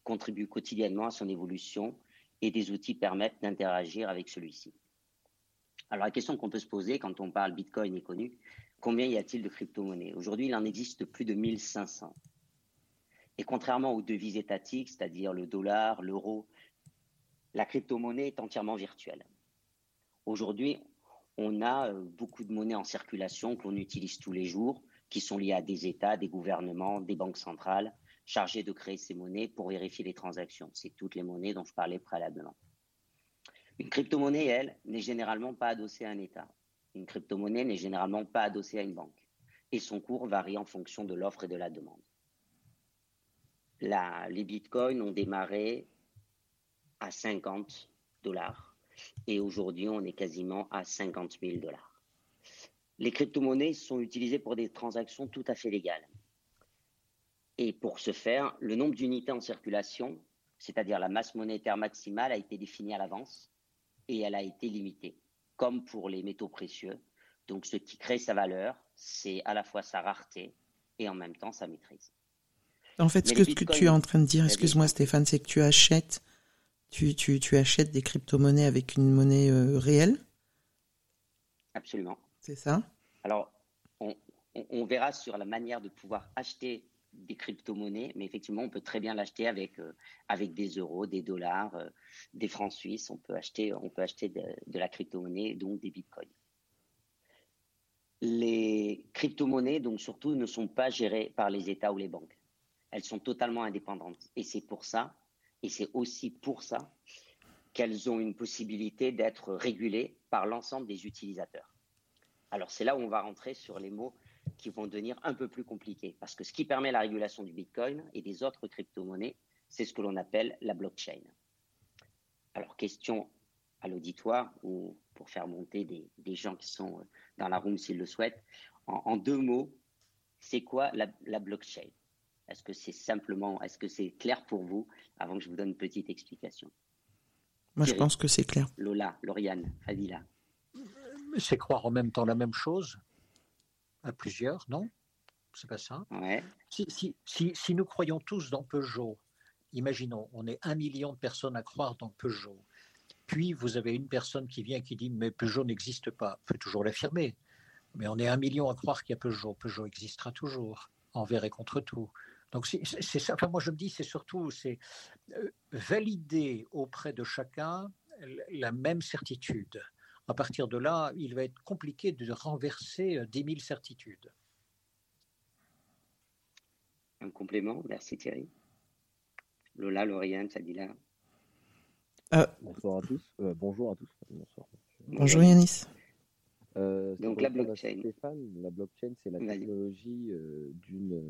contribuent 0.04 0.48
quotidiennement 0.48 1.06
à 1.06 1.12
son 1.12 1.30
évolution 1.30 1.96
et 2.42 2.52
des 2.52 2.72
outils 2.72 2.96
permettent 2.96 3.42
d'interagir 3.42 4.10
avec 4.10 4.30
celui-ci. 4.30 4.74
Alors 5.90 6.06
la 6.06 6.12
question 6.12 6.38
qu'on 6.38 6.50
peut 6.50 6.60
se 6.60 6.68
poser 6.68 7.00
quand 7.00 7.20
on 7.20 7.32
parle 7.32 7.54
Bitcoin 7.54 7.96
est 7.96 8.02
connue, 8.02 8.38
combien 8.80 9.06
y 9.06 9.18
a-t-il 9.18 9.44
de 9.44 9.50
crypto-monnaies? 9.50 10.14
Aujourd'hui, 10.14 10.48
il 10.48 10.56
en 10.56 10.66
existe 10.66 11.06
plus 11.06 11.26
de 11.26 11.34
1500. 11.34 12.16
Et 13.38 13.44
contrairement 13.44 13.94
aux 13.94 14.02
devises 14.02 14.38
étatiques, 14.38 14.90
c'est-à-dire 14.90 15.34
le 15.34 15.46
dollar, 15.46 16.02
l'euro, 16.02 16.48
la 17.54 17.66
crypto-monnaie 17.66 18.28
est 18.28 18.40
entièrement 18.40 18.76
virtuelle. 18.76 19.26
Aujourd'hui, 20.26 20.78
on 21.38 21.62
a 21.62 21.90
euh, 21.90 22.04
beaucoup 22.04 22.44
de 22.44 22.54
monnaies 22.54 22.76
en 22.76 22.84
circulation 22.84 23.56
qu'on 23.56 23.76
utilise 23.76 24.20
tous 24.20 24.32
les 24.32 24.46
jours, 24.46 24.82
qui 25.10 25.20
sont 25.20 25.38
liées 25.38 25.54
à 25.54 25.62
des 25.62 25.88
États, 25.88 26.18
des 26.18 26.30
gouvernements, 26.30 27.02
des 27.02 27.16
banques 27.16 27.38
centrales, 27.38 27.94
chargées 28.32 28.63
de 28.63 28.72
créer 28.72 28.96
ces 28.96 29.13
monnaies 29.13 29.50
pour 29.50 29.67
vérifier 29.70 30.06
les 30.06 30.13
transactions. 30.13 30.72
C'est 30.74 30.96
toutes 30.96 31.15
les 31.15 31.24
monnaies 31.24 31.54
dont 31.54 31.65
je 31.65 31.74
parlais 31.74 32.00
préalablement. 32.00 32.56
Une 33.78 33.89
crypto-monnaie, 33.89 34.46
elle, 34.46 34.78
n'est 34.86 35.02
généralement 35.02 35.54
pas 35.54 35.70
adossée 35.70 36.06
à 36.06 36.12
un 36.12 36.17
État. 36.17 36.48
Une 36.96 37.06
crypto-monnaie 37.06 37.65
n'est 37.65 37.78
généralement 37.78 38.26
pas 38.26 38.44
adossée 38.44 38.80
à 38.80 38.84
une 38.84 38.94
banque. 38.94 39.22
Et 39.74 39.80
son 39.80 40.00
cours 40.00 40.28
varie 40.28 40.58
en 40.58 40.63
fonction 40.63 41.04
de 41.04 41.13
l'offre 41.13 41.44
et 41.44 41.48
de 41.50 41.58
la 41.58 41.70
demande. 41.70 42.02
les 43.82 44.44
bitcoins 44.46 45.02
ont 45.02 45.12
démarré 45.12 45.89
à 47.02 47.12
50 47.12 47.89
dollars 48.24 48.78
et 49.28 49.39
aujourd'hui, 49.39 49.89
on 49.89 50.04
est 50.06 50.13
quasiment 50.13 50.70
à 50.70 50.86
50 50.86 51.38
000 51.41 51.58
dollars. 51.58 52.02
Les 52.98 53.12
crypto-monnaies 53.12 53.74
sont 53.74 54.00
utilisées 54.00 54.39
pour 54.39 54.56
des 54.56 54.70
transactions 54.70 55.28
tout 55.28 55.44
à 55.48 55.56
fait 55.56 55.72
légales. 55.72 56.08
Et 57.63 57.74
pour 57.74 58.00
ce 58.00 58.12
faire, 58.12 58.58
le 58.60 58.74
nombre 58.74 58.95
d'unités 58.95 59.32
en 59.32 59.39
circulation, 59.39 60.17
c'est-à-dire 60.58 60.97
la 60.97 61.10
masse 61.10 61.36
monétaire 61.36 61.78
maximale, 61.78 62.32
a 62.32 62.36
été 62.36 62.58
définie 62.58 62.95
à 62.95 62.97
l'avance 62.97 63.52
et 64.08 64.21
elle 64.21 64.34
a 64.34 64.41
été 64.41 64.67
limitée, 64.67 65.15
comme 65.58 65.86
pour 65.86 66.10
les 66.10 66.24
métaux 66.24 66.50
précieux. 66.50 67.00
Donc, 67.47 67.67
ce 67.67 67.78
qui 67.78 67.97
crée 67.97 68.17
sa 68.17 68.34
valeur, 68.34 68.76
c'est 68.95 69.43
à 69.45 69.54
la 69.54 69.63
fois 69.63 69.84
sa 69.84 70.02
rareté 70.02 70.56
et 70.97 71.08
en 71.08 71.13
même 71.13 71.36
temps 71.36 71.52
sa 71.52 71.67
maîtrise. 71.67 72.12
En 72.97 73.10
fait, 73.10 73.28
ce 73.28 73.34
que, 73.36 73.43
tu 73.43 73.86
es 73.86 73.89
en 73.89 74.02
train 74.02 74.17
de 74.17 74.26
dire, 74.26 74.43
excuse-moi 74.43 74.88
Stéphane, 74.88 75.28
c'est 75.28 75.38
que 75.38 75.47
tu 75.47 75.62
achètes 75.62 76.24
tu, 76.89 77.13
tu, 77.13 77.39
tu 77.39 77.58
achètes 77.58 77.91
des 77.91 78.02
crypto-monnaies 78.02 78.65
avec 78.65 78.95
une 78.95 79.12
monnaie 79.12 79.52
euh, 79.52 79.78
réelle 79.78 80.17
Absolument. 81.76 82.17
C'est 82.39 82.56
ça? 82.56 82.82
Alors, 83.24 83.54
on, 84.00 84.15
on, 84.56 84.84
verra 84.86 85.12
sur 85.12 85.38
la 85.38 85.45
manière 85.45 85.80
de 85.80 85.89
pouvoir 85.89 86.28
acheter 86.36 86.90
des 87.13 87.36
crypto-monnaies, 87.36 88.12
mais 88.15 88.26
effectivement, 88.26 88.63
on 88.63 88.69
peut 88.69 88.82
très 88.82 89.00
bien 89.00 89.13
l'acheter 89.13 89.47
avec, 89.47 89.80
euh, 89.80 89.93
avec 90.28 90.54
des 90.54 90.69
euros, 90.69 91.06
des 91.06 91.21
dollars, 91.21 91.76
euh, 91.76 91.89
des 92.34 92.47
francs 92.47 92.71
suisses. 92.71 93.10
On 93.10 93.17
peut 93.17 93.36
acheter, 93.36 93.74
on 93.74 93.89
peut 93.89 94.02
acheter 94.02 94.30
de, 94.30 94.41
de 94.67 94.80
la 94.80 94.88
crypto-monnaie, 94.88 95.56
donc 95.56 95.80
des 95.80 95.91
bitcoins. 95.91 96.30
Les 98.21 99.06
crypto-monnaies, 99.13 99.80
donc 99.80 100.00
surtout, 100.00 100.36
ne 100.36 100.45
sont 100.45 100.67
pas 100.67 100.89
gérées 100.89 101.34
par 101.36 101.50
les 101.50 101.69
États 101.69 101.91
ou 101.91 101.97
les 101.97 102.08
banques. 102.08 102.38
Elles 102.91 103.04
sont 103.04 103.19
totalement 103.19 103.63
indépendantes. 103.63 104.30
Et 104.36 104.43
c'est 104.43 104.62
pour 104.62 104.86
ça 104.86 105.15
et 105.63 105.69
c'est 105.69 105.89
aussi 105.93 106.32
pour 106.32 106.63
ça 106.63 106.91
qu'elles 107.74 108.10
ont 108.10 108.19
une 108.19 108.36
possibilité 108.36 109.12
d'être 109.12 109.54
régulées 109.54 110.17
par 110.30 110.45
l'ensemble 110.45 110.88
des 110.88 111.06
utilisateurs. 111.06 111.74
Alors 112.50 112.69
c'est 112.69 112.84
là 112.84 112.97
où 112.97 113.00
on 113.00 113.08
va 113.08 113.21
rentrer 113.21 113.54
sur 113.54 113.80
les 113.80 113.91
mots 113.91 114.13
qui 114.62 114.69
vont 114.69 114.88
devenir 114.88 115.19
un 115.24 115.34
peu 115.34 115.47
plus 115.47 115.65
compliqués, 115.65 116.15
parce 116.19 116.36
que 116.36 116.43
ce 116.43 116.54
qui 116.54 116.63
permet 116.63 116.91
la 116.91 117.00
régulation 117.02 117.43
du 117.43 117.52
Bitcoin 117.52 118.04
et 118.13 118.21
des 118.21 118.43
autres 118.43 118.67
crypto-monnaies, 118.67 119.36
c'est 119.67 119.86
ce 119.86 119.93
que 119.93 120.02
l'on 120.02 120.15
appelle 120.15 120.58
la 120.62 120.74
blockchain. 120.74 121.21
Alors 122.54 122.78
question 122.78 123.30
à 123.82 123.88
l'auditoire, 123.88 124.54
ou 124.63 124.95
pour 125.15 125.30
faire 125.30 125.47
monter 125.47 125.84
des, 125.84 126.36
gens 126.36 126.56
qui 126.56 126.67
sont 126.67 127.06
dans 127.38 127.47
la 127.47 127.58
room 127.58 127.78
s'ils 127.78 127.97
le 127.97 128.06
souhaitent, 128.06 128.43
en, 128.86 129.17
deux 129.17 129.38
mots, 129.38 129.76
c'est 130.39 130.62
quoi 130.62 130.91
la 130.93 131.39
blockchain? 131.39 131.89
Est-ce 132.52 132.63
que 132.63 132.74
c'est 132.74 132.91
simplement, 132.91 133.62
est-ce 133.62 133.78
que 133.78 133.88
c'est 133.88 134.12
clair 134.12 134.45
pour 134.45 134.63
vous? 134.63 134.88
Avant 135.17 135.38
que 135.38 135.43
je 135.43 135.50
vous 135.50 135.56
donne 135.56 135.69
une 135.69 135.78
petite 135.78 136.10
explication. 136.10 136.69
Moi, 137.76 137.86
je 137.86 137.93
pense 137.93 138.17
que 138.17 138.28
c'est 138.28 138.43
clair. 138.43 138.67
Lola, 138.78 139.17
Lauriane, 139.21 139.71
Fadila. 139.86 140.21
C'est 141.38 141.58
croire 141.58 141.86
en 141.86 141.91
même 141.91 142.12
temps 142.12 142.26
la 142.26 142.36
même 142.36 142.54
chose 142.54 143.00
à 144.04 144.12
plusieurs, 144.12 144.66
non? 144.70 144.88
C'est 145.54 145.70
pas 145.70 145.78
ça? 145.78 146.06
Ouais. 146.12 146.44
si, 146.70 147.16
si, 147.26 147.76
nous 147.76 147.86
croyons 147.86 148.20
tous 148.20 148.50
dans 148.50 148.64
Peugeot, 148.64 149.20
imaginons, 149.74 150.30
on 150.32 150.48
est 150.48 150.60
un 150.62 150.76
million 150.76 151.14
de 151.14 151.18
personnes 151.18 151.56
à 151.58 151.64
croire 151.64 151.96
dans 151.96 152.10
Peugeot. 152.10 152.64
Puis 153.28 153.54
vous 153.54 153.78
avez 153.78 153.94
une 153.94 154.08
personne 154.08 154.48
qui 154.48 154.64
vient 154.64 154.82
qui 154.82 154.96
dit 154.96 155.10
mais 155.10 155.32
Peugeot 155.32 155.64
n'existe 155.64 156.12
pas. 156.12 156.40
On 156.42 156.46
peut 156.46 156.58
toujours 156.58 156.84
l'affirmer. 156.84 157.36
Mais 157.96 158.08
on 158.08 158.18
est 158.18 158.28
un 158.28 158.38
million 158.38 158.70
à 158.70 158.76
croire 158.76 159.04
qu'il 159.04 159.14
y 159.14 159.18
a 159.18 159.20
Peugeot. 159.20 159.54
Peugeot 159.56 159.86
existera 159.86 160.32
toujours, 160.32 160.90
envers 161.14 161.44
et 161.44 161.50
contre 161.50 161.82
tout. 161.82 162.10
Donc 162.52 162.68
c'est 162.68 163.20
ça. 163.20 163.34
Enfin, 163.34 163.48
moi 163.48 163.62
je 163.62 163.72
me 163.72 163.76
dis, 163.76 163.90
c'est 163.90 164.04
surtout 164.04 164.52
c'est 164.52 164.80
valider 165.72 166.66
auprès 166.72 167.14
de 167.14 167.24
chacun 167.24 167.92
la 168.52 168.72
même 168.72 169.02
certitude. 169.02 169.82
À 170.27 170.34
partir 170.34 170.67
de 170.67 170.77
là, 170.77 171.12
il 171.15 171.36
va 171.36 171.43
être 171.43 171.62
compliqué 171.63 172.12
de 172.12 172.31
renverser 172.31 173.19
10 173.27 173.43
000 173.43 173.60
certitudes. 173.60 174.31
Un 177.21 177.29
complément, 177.29 177.84
merci 177.88 178.17
Thierry. 178.17 178.47
Lola, 179.75 180.05
Lauriane, 180.05 180.49
Sadila. 180.49 180.95
Euh, 182.34 182.47
bonsoir 182.62 182.97
à 182.97 183.01
tous. 183.01 183.21
Euh, 183.39 183.53
bonjour 183.53 183.91
à 183.91 183.95
tous. 183.95 184.10
Bonsoir. 184.29 184.67
Bonjour 185.07 185.43
Yanis. 185.43 185.84
Euh, 186.77 187.15
Donc 187.19 187.41
la 187.41 187.49
blockchain. 187.49 187.97
Stéphane, 187.99 188.62
la 188.62 188.69
blockchain, 188.69 189.13
c'est 189.23 189.29
la 189.29 189.39
technologie 189.39 190.31
d'une. 190.75 191.21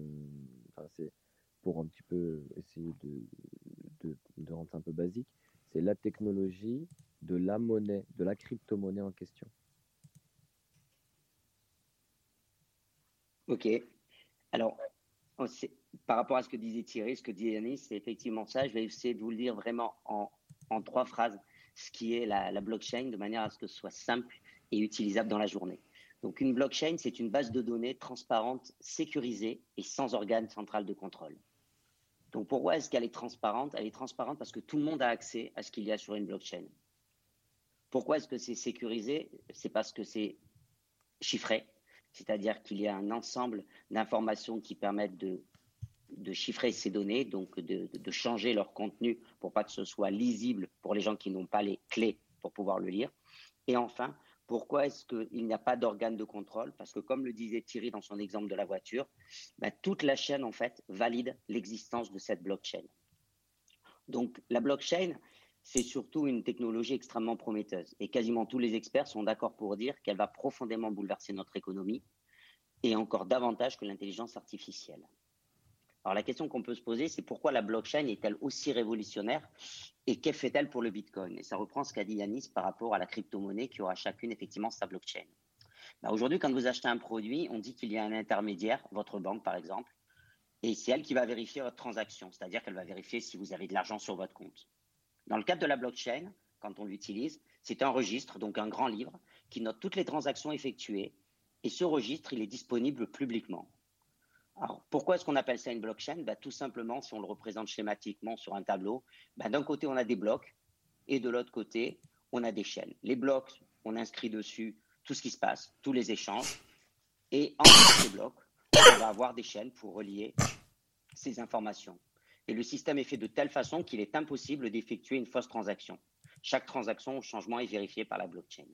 Enfin, 0.75 0.87
c'est 0.95 1.11
pour 1.63 1.79
un 1.79 1.85
petit 1.85 2.03
peu 2.03 2.43
essayer 2.55 2.93
de, 3.03 3.23
de, 4.01 4.17
de 4.37 4.53
rendre 4.53 4.69
un 4.73 4.81
peu 4.81 4.91
basique, 4.91 5.27
c'est 5.71 5.81
la 5.81 5.95
technologie 5.95 6.87
de 7.21 7.35
la 7.35 7.59
monnaie, 7.59 8.05
de 8.17 8.23
la 8.23 8.35
crypto-monnaie 8.35 9.01
en 9.01 9.11
question. 9.11 9.47
Ok. 13.47 13.67
Alors, 14.51 14.77
par 16.05 16.17
rapport 16.17 16.37
à 16.37 16.43
ce 16.43 16.49
que 16.49 16.57
disait 16.57 16.83
Thierry, 16.83 17.17
ce 17.17 17.23
que 17.23 17.31
dit 17.31 17.49
Yanis, 17.49 17.77
c'est 17.77 17.95
effectivement 17.95 18.45
ça. 18.45 18.67
Je 18.67 18.73
vais 18.73 18.83
essayer 18.83 19.13
de 19.13 19.19
vous 19.19 19.31
le 19.31 19.37
dire 19.37 19.55
vraiment 19.55 19.95
en, 20.05 20.31
trois 20.83 21.05
phrases, 21.05 21.39
ce 21.75 21.91
qui 21.91 22.15
est 22.15 22.25
la, 22.25 22.61
blockchain, 22.61 23.09
de 23.09 23.17
manière 23.17 23.41
à 23.41 23.49
ce 23.49 23.57
que 23.57 23.67
ce 23.67 23.75
soit 23.75 23.91
simple 23.91 24.39
et 24.71 24.79
utilisable 24.79 25.29
dans 25.29 25.37
la 25.37 25.47
journée. 25.47 25.81
Donc 26.21 26.39
une 26.39 26.53
blockchain, 26.53 26.95
c'est 26.97 27.19
une 27.19 27.29
base 27.29 27.51
de 27.51 27.61
données 27.61 27.97
transparente, 27.97 28.71
sécurisée 28.79 29.61
et 29.75 29.83
sans 29.83 30.13
organe 30.13 30.47
central 30.47 30.85
de 30.85 30.93
contrôle. 30.93 31.35
Donc 32.31 32.47
pourquoi 32.47 32.77
est-ce 32.77 32.89
qu'elle 32.89 33.03
est 33.03 33.13
transparente? 33.13 33.73
Elle 33.75 33.87
est 33.87 33.93
transparente 33.93 34.37
parce 34.37 34.51
que 34.51 34.59
tout 34.59 34.77
le 34.77 34.83
monde 34.83 35.01
a 35.01 35.09
accès 35.09 35.51
à 35.55 35.63
ce 35.63 35.71
qu'il 35.71 35.83
y 35.83 35.91
a 35.91 35.97
sur 35.97 36.15
une 36.15 36.25
blockchain. 36.25 36.63
Pourquoi 37.91 38.17
est-ce 38.17 38.27
que 38.27 38.37
c'est 38.37 38.55
sécurisé? 38.55 39.29
C'est 39.53 39.69
parce 39.69 39.91
que 39.91 40.03
c'est 40.03 40.37
chiffré, 41.21 41.67
c'est-à-dire 42.13 42.63
qu'il 42.63 42.79
y 42.81 42.87
a 42.87 42.95
un 42.95 43.11
ensemble 43.11 43.65
d'informations 43.91 44.59
qui 44.59 44.75
permettent 44.75 45.17
de, 45.17 45.43
chiffrer 46.33 46.71
ces 46.71 46.89
données, 46.89 47.25
donc 47.25 47.59
de, 47.59 48.11
changer 48.11 48.53
leur 48.53 48.73
contenu 48.73 49.19
pour 49.39 49.51
pas 49.51 49.63
que 49.63 49.71
ce 49.71 49.85
soit 49.85 50.09
lisible 50.09 50.69
pour 50.81 50.95
les 50.95 51.01
gens 51.01 51.17
qui 51.17 51.29
n'ont 51.29 51.45
pas 51.45 51.61
les 51.61 51.79
clés 51.89 52.17
pour 52.41 52.53
pouvoir 52.53 52.79
le 52.79 52.87
lire. 52.87 53.11
Et 53.67 53.75
enfin, 53.75 54.15
pourquoi 54.47 54.85
est-ce 54.85 55.05
qu'il 55.05 55.45
n'y 55.45 55.53
a 55.53 55.59
pas 55.59 55.75
d'organe 55.75 56.17
de 56.17 56.23
contrôle? 56.23 56.73
Parce 56.77 56.91
que 56.91 56.99
comme 56.99 57.25
le 57.25 57.33
disait 57.33 57.61
Thierry 57.61 57.91
dans 57.91 58.01
son 58.01 58.19
exemple 58.19 58.47
de 58.47 58.55
la 58.55 58.65
voiture, 58.65 59.07
bah, 59.59 59.69
toute 59.69 60.03
la 60.03 60.15
chaîne 60.15 60.43
en 60.43 60.51
fait 60.51 60.81
valide 60.87 61.37
l'existence 61.49 62.11
de 62.11 62.19
cette 62.19 62.41
blockchain. 62.41 62.83
Donc 64.07 64.41
la 64.49 64.59
blockchain, 64.59 65.13
c'est 65.63 65.83
surtout 65.83 66.27
une 66.27 66.43
technologie 66.43 66.93
extrêmement 66.93 67.35
prometteuse. 67.35 67.95
Et 67.99 68.09
quasiment 68.09 68.45
tous 68.45 68.59
les 68.59 68.75
experts 68.75 69.07
sont 69.07 69.23
d'accord 69.23 69.55
pour 69.55 69.77
dire 69.77 70.01
qu'elle 70.01 70.17
va 70.17 70.27
profondément 70.27 70.91
bouleverser 70.91 71.33
notre 71.33 71.55
économie 71.55 72.03
et 72.83 72.95
encore 72.95 73.25
davantage 73.25 73.77
que 73.77 73.85
l'intelligence 73.85 74.37
artificielle. 74.37 75.07
Alors 76.03 76.15
la 76.15 76.23
question 76.23 76.47
qu'on 76.49 76.63
peut 76.63 76.73
se 76.73 76.81
poser, 76.81 77.07
c'est 77.07 77.21
pourquoi 77.21 77.51
la 77.51 77.61
blockchain 77.61 78.07
est-elle 78.07 78.35
aussi 78.41 78.71
révolutionnaire 78.71 79.47
et 80.07 80.19
qu'est 80.19 80.33
fait-elle 80.33 80.69
pour 80.69 80.81
le 80.81 80.89
Bitcoin? 80.89 81.37
Et 81.37 81.43
ça 81.43 81.57
reprend 81.57 81.83
ce 81.83 81.93
qu'a 81.93 82.03
dit 82.03 82.15
Yanis 82.15 82.49
par 82.53 82.63
rapport 82.63 82.95
à 82.95 82.97
la 82.97 83.05
crypto-monnaie 83.05 83.67
qui 83.67 83.83
aura 83.83 83.93
chacune 83.93 84.31
effectivement 84.31 84.71
sa 84.71 84.87
blockchain. 84.87 85.25
Bah, 86.01 86.09
aujourd'hui, 86.09 86.39
quand 86.39 86.51
vous 86.51 86.65
achetez 86.65 86.87
un 86.87 86.97
produit, 86.97 87.47
on 87.51 87.59
dit 87.59 87.75
qu'il 87.75 87.91
y 87.91 87.99
a 87.99 88.03
un 88.03 88.13
intermédiaire, 88.13 88.83
votre 88.91 89.19
banque 89.19 89.43
par 89.43 89.55
exemple, 89.55 89.95
et 90.63 90.73
c'est 90.73 90.91
elle 90.91 91.03
qui 91.03 91.13
va 91.13 91.25
vérifier 91.25 91.61
votre 91.61 91.75
transaction, 91.75 92.31
c'est-à-dire 92.31 92.63
qu'elle 92.63 92.73
va 92.73 92.83
vérifier 92.83 93.19
si 93.19 93.37
vous 93.37 93.53
avez 93.53 93.67
de 93.67 93.73
l'argent 93.73 93.99
sur 93.99 94.15
votre 94.15 94.33
compte. 94.33 94.67
Dans 95.27 95.37
le 95.37 95.43
cadre 95.43 95.61
de 95.61 95.67
la 95.67 95.77
blockchain, 95.77 96.31
quand 96.59 96.79
on 96.79 96.85
l'utilise, 96.85 97.41
c'est 97.63 97.81
un 97.81 97.89
registre, 97.89 98.39
donc 98.39 98.57
un 98.57 98.67
grand 98.67 98.87
livre, 98.87 99.19
qui 99.49 99.61
note 99.61 99.79
toutes 99.79 99.95
les 99.95 100.05
transactions 100.05 100.51
effectuées, 100.51 101.13
et 101.63 101.69
ce 101.69 101.83
registre, 101.83 102.33
il 102.33 102.41
est 102.41 102.47
disponible 102.47 103.07
publiquement. 103.07 103.69
Alors, 104.59 104.83
pourquoi 104.89 105.15
est-ce 105.15 105.25
qu'on 105.25 105.35
appelle 105.35 105.59
ça 105.59 105.71
une 105.71 105.81
blockchain? 105.81 106.23
Bah, 106.23 106.35
Tout 106.35 106.51
simplement, 106.51 107.01
si 107.01 107.13
on 107.13 107.19
le 107.19 107.25
représente 107.25 107.67
schématiquement 107.67 108.37
sur 108.37 108.55
un 108.55 108.63
tableau, 108.63 109.03
bah, 109.37 109.49
d'un 109.49 109.63
côté, 109.63 109.87
on 109.87 109.95
a 109.95 110.03
des 110.03 110.15
blocs 110.15 110.55
et 111.07 111.19
de 111.19 111.29
l'autre 111.29 111.51
côté, 111.51 111.99
on 112.31 112.43
a 112.43 112.51
des 112.51 112.63
chaînes. 112.63 112.93
Les 113.03 113.15
blocs, 113.15 113.61
on 113.85 113.95
inscrit 113.95 114.29
dessus 114.29 114.77
tout 115.03 115.13
ce 115.13 115.21
qui 115.21 115.31
se 115.31 115.37
passe, 115.37 115.73
tous 115.81 115.93
les 115.93 116.11
échanges. 116.11 116.59
Et 117.31 117.55
entre 117.57 118.01
ces 118.01 118.09
blocs, 118.09 118.39
on 118.75 118.99
va 118.99 119.07
avoir 119.07 119.33
des 119.33 119.43
chaînes 119.43 119.71
pour 119.71 119.93
relier 119.93 120.33
ces 121.13 121.39
informations. 121.39 121.97
Et 122.51 122.53
le 122.53 122.63
système 122.63 122.99
est 122.99 123.05
fait 123.05 123.15
de 123.15 123.27
telle 123.27 123.47
façon 123.47 123.81
qu'il 123.81 124.01
est 124.01 124.13
impossible 124.13 124.71
d'effectuer 124.71 125.15
une 125.15 125.25
fausse 125.25 125.47
transaction. 125.47 125.97
Chaque 126.41 126.65
transaction 126.65 127.17
ou 127.17 127.21
changement 127.21 127.59
est 127.59 127.65
vérifié 127.65 128.03
par 128.03 128.17
la 128.17 128.27
blockchain. 128.27 128.65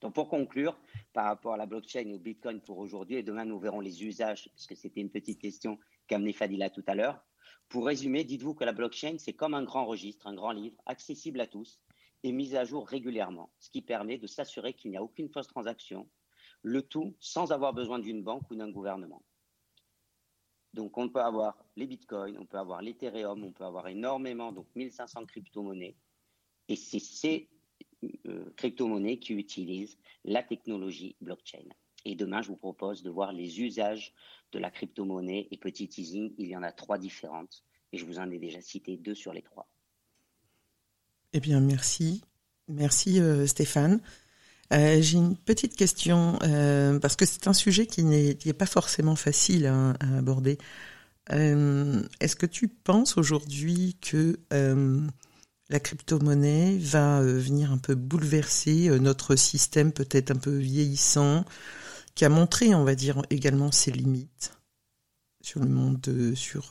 Donc 0.00 0.14
pour 0.14 0.30
conclure, 0.30 0.80
par 1.12 1.26
rapport 1.26 1.52
à 1.52 1.56
la 1.58 1.66
blockchain 1.66 2.08
et 2.08 2.14
au 2.14 2.18
Bitcoin 2.18 2.62
pour 2.62 2.78
aujourd'hui, 2.78 3.16
et 3.16 3.22
demain 3.22 3.44
nous 3.44 3.58
verrons 3.58 3.80
les 3.80 4.02
usages, 4.02 4.48
parce 4.54 4.66
que 4.66 4.74
c'était 4.74 5.02
une 5.02 5.10
petite 5.10 5.42
question 5.42 5.78
qu'a 6.06 6.16
amené 6.16 6.32
Fadila 6.32 6.70
tout 6.70 6.82
à 6.86 6.94
l'heure. 6.94 7.22
Pour 7.68 7.84
résumer, 7.84 8.24
dites-vous 8.24 8.54
que 8.54 8.64
la 8.64 8.72
blockchain, 8.72 9.16
c'est 9.18 9.34
comme 9.34 9.52
un 9.52 9.62
grand 9.62 9.84
registre, 9.84 10.26
un 10.26 10.34
grand 10.34 10.52
livre, 10.52 10.80
accessible 10.86 11.42
à 11.42 11.46
tous 11.46 11.82
et 12.22 12.32
mis 12.32 12.56
à 12.56 12.64
jour 12.64 12.88
régulièrement, 12.88 13.52
ce 13.58 13.68
qui 13.68 13.82
permet 13.82 14.16
de 14.16 14.26
s'assurer 14.26 14.72
qu'il 14.72 14.90
n'y 14.90 14.96
a 14.96 15.02
aucune 15.02 15.28
fausse 15.28 15.48
transaction, 15.48 16.08
le 16.62 16.80
tout 16.80 17.14
sans 17.20 17.52
avoir 17.52 17.74
besoin 17.74 17.98
d'une 17.98 18.22
banque 18.22 18.50
ou 18.50 18.56
d'un 18.56 18.70
gouvernement. 18.70 19.22
Donc 20.74 20.98
on 20.98 21.08
peut 21.08 21.20
avoir 21.20 21.56
les 21.76 21.86
bitcoins, 21.86 22.36
on 22.38 22.46
peut 22.46 22.58
avoir 22.58 22.82
l'Ethereum, 22.82 23.44
on 23.44 23.52
peut 23.52 23.64
avoir 23.64 23.86
énormément, 23.86 24.50
donc 24.50 24.66
1500 24.74 25.24
crypto-monnaies. 25.26 25.94
Et 26.68 26.74
c'est 26.74 26.98
ces 26.98 27.48
euh, 28.26 28.52
crypto-monnaies 28.56 29.18
qui 29.18 29.34
utilisent 29.34 29.96
la 30.24 30.42
technologie 30.42 31.14
blockchain. 31.20 31.68
Et 32.04 32.16
demain, 32.16 32.42
je 32.42 32.48
vous 32.48 32.56
propose 32.56 33.02
de 33.02 33.10
voir 33.10 33.32
les 33.32 33.60
usages 33.60 34.12
de 34.52 34.58
la 34.58 34.70
crypto-monnaie. 34.70 35.46
Et 35.52 35.56
petit 35.56 35.88
teasing, 35.88 36.34
il 36.38 36.48
y 36.48 36.56
en 36.56 36.62
a 36.62 36.72
trois 36.72 36.98
différentes. 36.98 37.62
Et 37.92 37.96
je 37.96 38.04
vous 38.04 38.18
en 38.18 38.30
ai 38.30 38.38
déjà 38.38 38.60
cité 38.60 38.96
deux 38.96 39.14
sur 39.14 39.32
les 39.32 39.42
trois. 39.42 39.68
Eh 41.32 41.40
bien, 41.40 41.60
merci. 41.60 42.22
Merci 42.66 43.20
euh, 43.20 43.46
Stéphane. 43.46 44.00
Euh, 44.72 45.00
j'ai 45.00 45.18
une 45.18 45.36
petite 45.36 45.76
question, 45.76 46.38
parce 47.00 47.16
que 47.16 47.26
c'est 47.26 47.46
un 47.48 47.52
sujet 47.52 47.86
qui 47.86 48.02
n'est 48.04 48.34
pas 48.52 48.66
forcément 48.66 49.16
facile 49.16 49.66
à 49.66 49.94
aborder. 50.16 50.58
Est-ce 51.30 52.36
que 52.36 52.46
tu 52.46 52.68
penses 52.68 53.16
aujourd'hui 53.16 53.96
que 54.00 54.38
la 55.70 55.80
crypto-monnaie 55.80 56.76
va 56.78 57.20
euh, 57.20 57.38
venir 57.38 57.72
un 57.72 57.78
peu 57.78 57.94
bouleverser 57.94 58.88
euh, 58.88 58.98
notre 58.98 59.34
système 59.34 59.92
peut-être 59.92 60.30
un 60.30 60.36
peu 60.36 60.56
vieillissant, 60.56 61.44
qui 62.14 62.24
a 62.24 62.28
montré, 62.28 62.74
on 62.74 62.84
va 62.84 62.94
dire, 62.94 63.22
également 63.30 63.72
ses 63.72 63.90
limites 63.90 64.52
sur 65.40 65.60
le 65.60 65.70
monde, 65.70 66.06
euh, 66.08 66.34
sur 66.34 66.70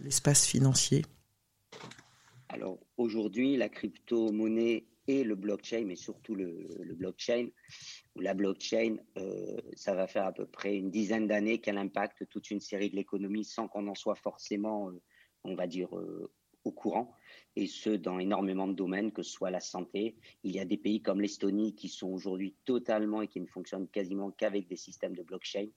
l'espace 0.00 0.44
financier? 0.44 1.04
Alors 2.48 2.78
aujourd'hui, 2.96 3.56
la 3.56 3.68
crypto-monnaie 3.68 4.84
et 5.08 5.24
le 5.24 5.34
blockchain, 5.34 5.84
mais 5.86 5.96
surtout 5.96 6.34
le, 6.34 6.94
blockchain, 6.94 7.48
ou 8.14 8.20
la 8.20 8.34
blockchain, 8.34 8.96
ça 9.74 9.94
va 9.94 10.06
faire 10.06 10.24
à 10.24 10.32
peu 10.32 10.46
près 10.46 10.76
une 10.76 10.90
dizaine 10.90 11.26
d'années 11.26 11.60
qu'elle 11.60 11.78
impacte 11.78 12.28
toute 12.28 12.50
une 12.50 12.60
série 12.60 12.90
de 12.90 12.96
l'économie 12.96 13.44
sans 13.44 13.68
qu'on 13.68 13.86
en 13.88 13.94
soit 13.94 14.16
forcément, 14.16 14.90
on 15.44 15.54
va 15.54 15.66
dire, 15.66 15.88
au 16.66 16.72
courant, 16.72 17.14
et 17.54 17.66
ce, 17.66 17.90
dans 17.90 18.18
énormément 18.18 18.66
de 18.66 18.74
domaines, 18.74 19.12
que 19.12 19.22
ce 19.22 19.30
soit 19.30 19.50
la 19.50 19.60
santé. 19.60 20.16
Il 20.42 20.54
y 20.54 20.58
a 20.58 20.64
des 20.64 20.76
pays 20.76 21.00
comme 21.00 21.20
l'Estonie 21.20 21.74
qui 21.74 21.88
sont 21.88 22.08
aujourd'hui 22.08 22.54
totalement 22.64 23.22
et 23.22 23.28
qui 23.28 23.40
ne 23.40 23.46
fonctionnent 23.46 23.88
quasiment 23.88 24.30
qu'avec 24.30 24.68
des 24.68 24.76
systèmes 24.76 25.14
de 25.14 25.22
blockchain 25.22 25.68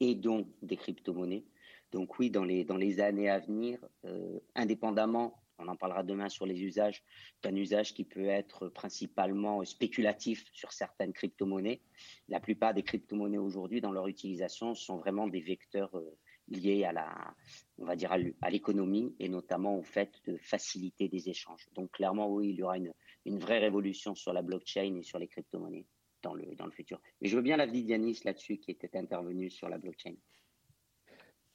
et 0.00 0.14
donc 0.14 0.48
des 0.62 0.76
crypto-monnaies. 0.76 1.44
Donc 1.92 2.18
oui, 2.18 2.30
dans 2.30 2.44
les, 2.44 2.64
dans 2.64 2.76
les 2.76 3.00
années 3.00 3.28
à 3.28 3.38
venir, 3.38 3.78
euh, 4.04 4.40
indépendamment, 4.54 5.34
on 5.58 5.68
en 5.68 5.76
parlera 5.76 6.02
demain 6.02 6.28
sur 6.28 6.46
les 6.46 6.62
usages, 6.62 7.02
d'un 7.42 7.54
usage 7.54 7.94
qui 7.94 8.04
peut 8.04 8.26
être 8.26 8.68
principalement 8.68 9.64
spéculatif 9.64 10.44
sur 10.52 10.72
certaines 10.72 11.12
crypto-monnaies. 11.12 11.80
La 12.28 12.40
plupart 12.40 12.74
des 12.74 12.82
crypto-monnaies 12.82 13.38
aujourd'hui, 13.38 13.80
dans 13.80 13.92
leur 13.92 14.08
utilisation, 14.08 14.74
sont 14.74 14.96
vraiment 14.96 15.28
des 15.28 15.40
vecteurs 15.40 15.96
euh, 15.96 16.18
lié 16.48 16.84
à 16.84 16.92
la, 16.92 17.34
on 17.78 17.84
va 17.84 17.96
dire 17.96 18.12
à 18.12 18.50
l'économie 18.50 19.14
et 19.18 19.28
notamment 19.28 19.78
au 19.78 19.82
fait 19.82 20.12
de 20.26 20.36
faciliter 20.38 21.08
des 21.08 21.28
échanges. 21.28 21.66
Donc 21.74 21.92
clairement, 21.92 22.28
oui, 22.30 22.50
il 22.50 22.56
y 22.56 22.62
aura 22.62 22.76
une, 22.78 22.92
vraie 23.38 23.58
révolution 23.58 24.14
sur 24.14 24.32
la 24.32 24.42
blockchain 24.42 24.96
et 24.96 25.02
sur 25.02 25.18
les 25.18 25.28
crypto-monnaies 25.28 25.86
dans 26.22 26.34
le, 26.34 26.70
futur. 26.70 27.00
Et 27.20 27.28
je 27.28 27.36
veux 27.36 27.42
bien 27.42 27.56
l'avis 27.56 27.84
d'Yanis 27.84 28.20
là-dessus 28.24 28.58
qui 28.58 28.70
était 28.70 28.96
intervenu 28.96 29.50
sur 29.50 29.68
la 29.68 29.78
blockchain. 29.78 30.14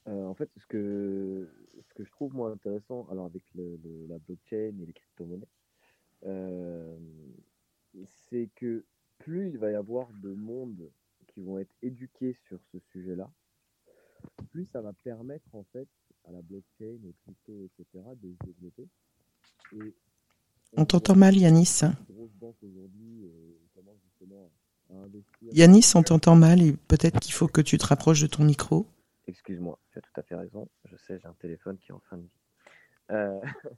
Euh, 0.10 0.26
en 0.26 0.34
fait, 0.34 0.50
ce 0.58 0.65
que, 0.65 1.48
ce 1.88 1.93
que 1.93 2.04
je 2.04 2.12
trouve 2.12 2.34
moins 2.34 2.52
intéressant, 2.52 3.08
alors 3.12 3.26
avec 3.26 3.43
le, 3.54 3.80
la 4.08 4.17
blockchain 4.17 4.74
et 4.82 4.86
les 4.86 4.93
crypto-monnaies, 4.93 5.48
euh, 6.26 6.98
c'est 8.30 8.50
que 8.56 8.86
plus 9.19 9.50
il 9.50 9.58
va 9.58 9.72
y 9.72 9.76
avoir 9.76 10.10
de 10.24 10.34
monde 10.34 10.89
qui 11.28 11.41
vont 11.41 11.60
être 11.60 11.74
éduqués 11.84 12.36
sur 12.48 12.60
ce 12.72 12.80
sujet-là, 12.91 13.30
plus 14.52 14.65
ça 14.74 14.82
va 14.82 14.93
permettre 14.93 15.54
en 15.54 15.63
fait 15.72 15.88
à 16.26 16.32
la 16.32 16.41
blockchain, 16.41 16.98
aux 17.08 17.13
crypto, 17.24 17.65
etc. 17.65 18.04
de 18.22 18.34
se 18.34 18.45
développer. 18.48 18.88
Et 19.74 19.93
on 20.76 20.86
t'entend 20.86 21.15
mal, 21.15 21.36
Yanis. 21.36 21.82
Yanis, 25.52 25.91
on 25.95 26.04
t'entend 26.04 26.36
mal 26.36 26.62
et 26.62 26.74
peut-être 26.88 27.19
qu'il 27.19 27.34
faut 27.34 27.48
que 27.48 27.62
tu 27.62 27.78
te 27.78 27.86
rapproches 27.86 28.22
de 28.22 28.28
ton 28.28 28.43
micro. 28.43 28.88
Excuse-moi, 29.29 29.79
tu 29.91 29.99
as 29.99 30.01
tout 30.01 30.11
à 30.15 30.23
fait 30.23 30.35
raison. 30.35 30.67
Je 30.85 30.97
sais, 30.97 31.19
j'ai 31.19 31.27
un 31.27 31.33
téléphone 31.33 31.77
qui 31.77 31.91
est 31.91 31.93
en 31.93 31.99
fin 31.99 32.17
de 32.17 32.23
vie. 32.23 32.39
Euh, 33.11 33.39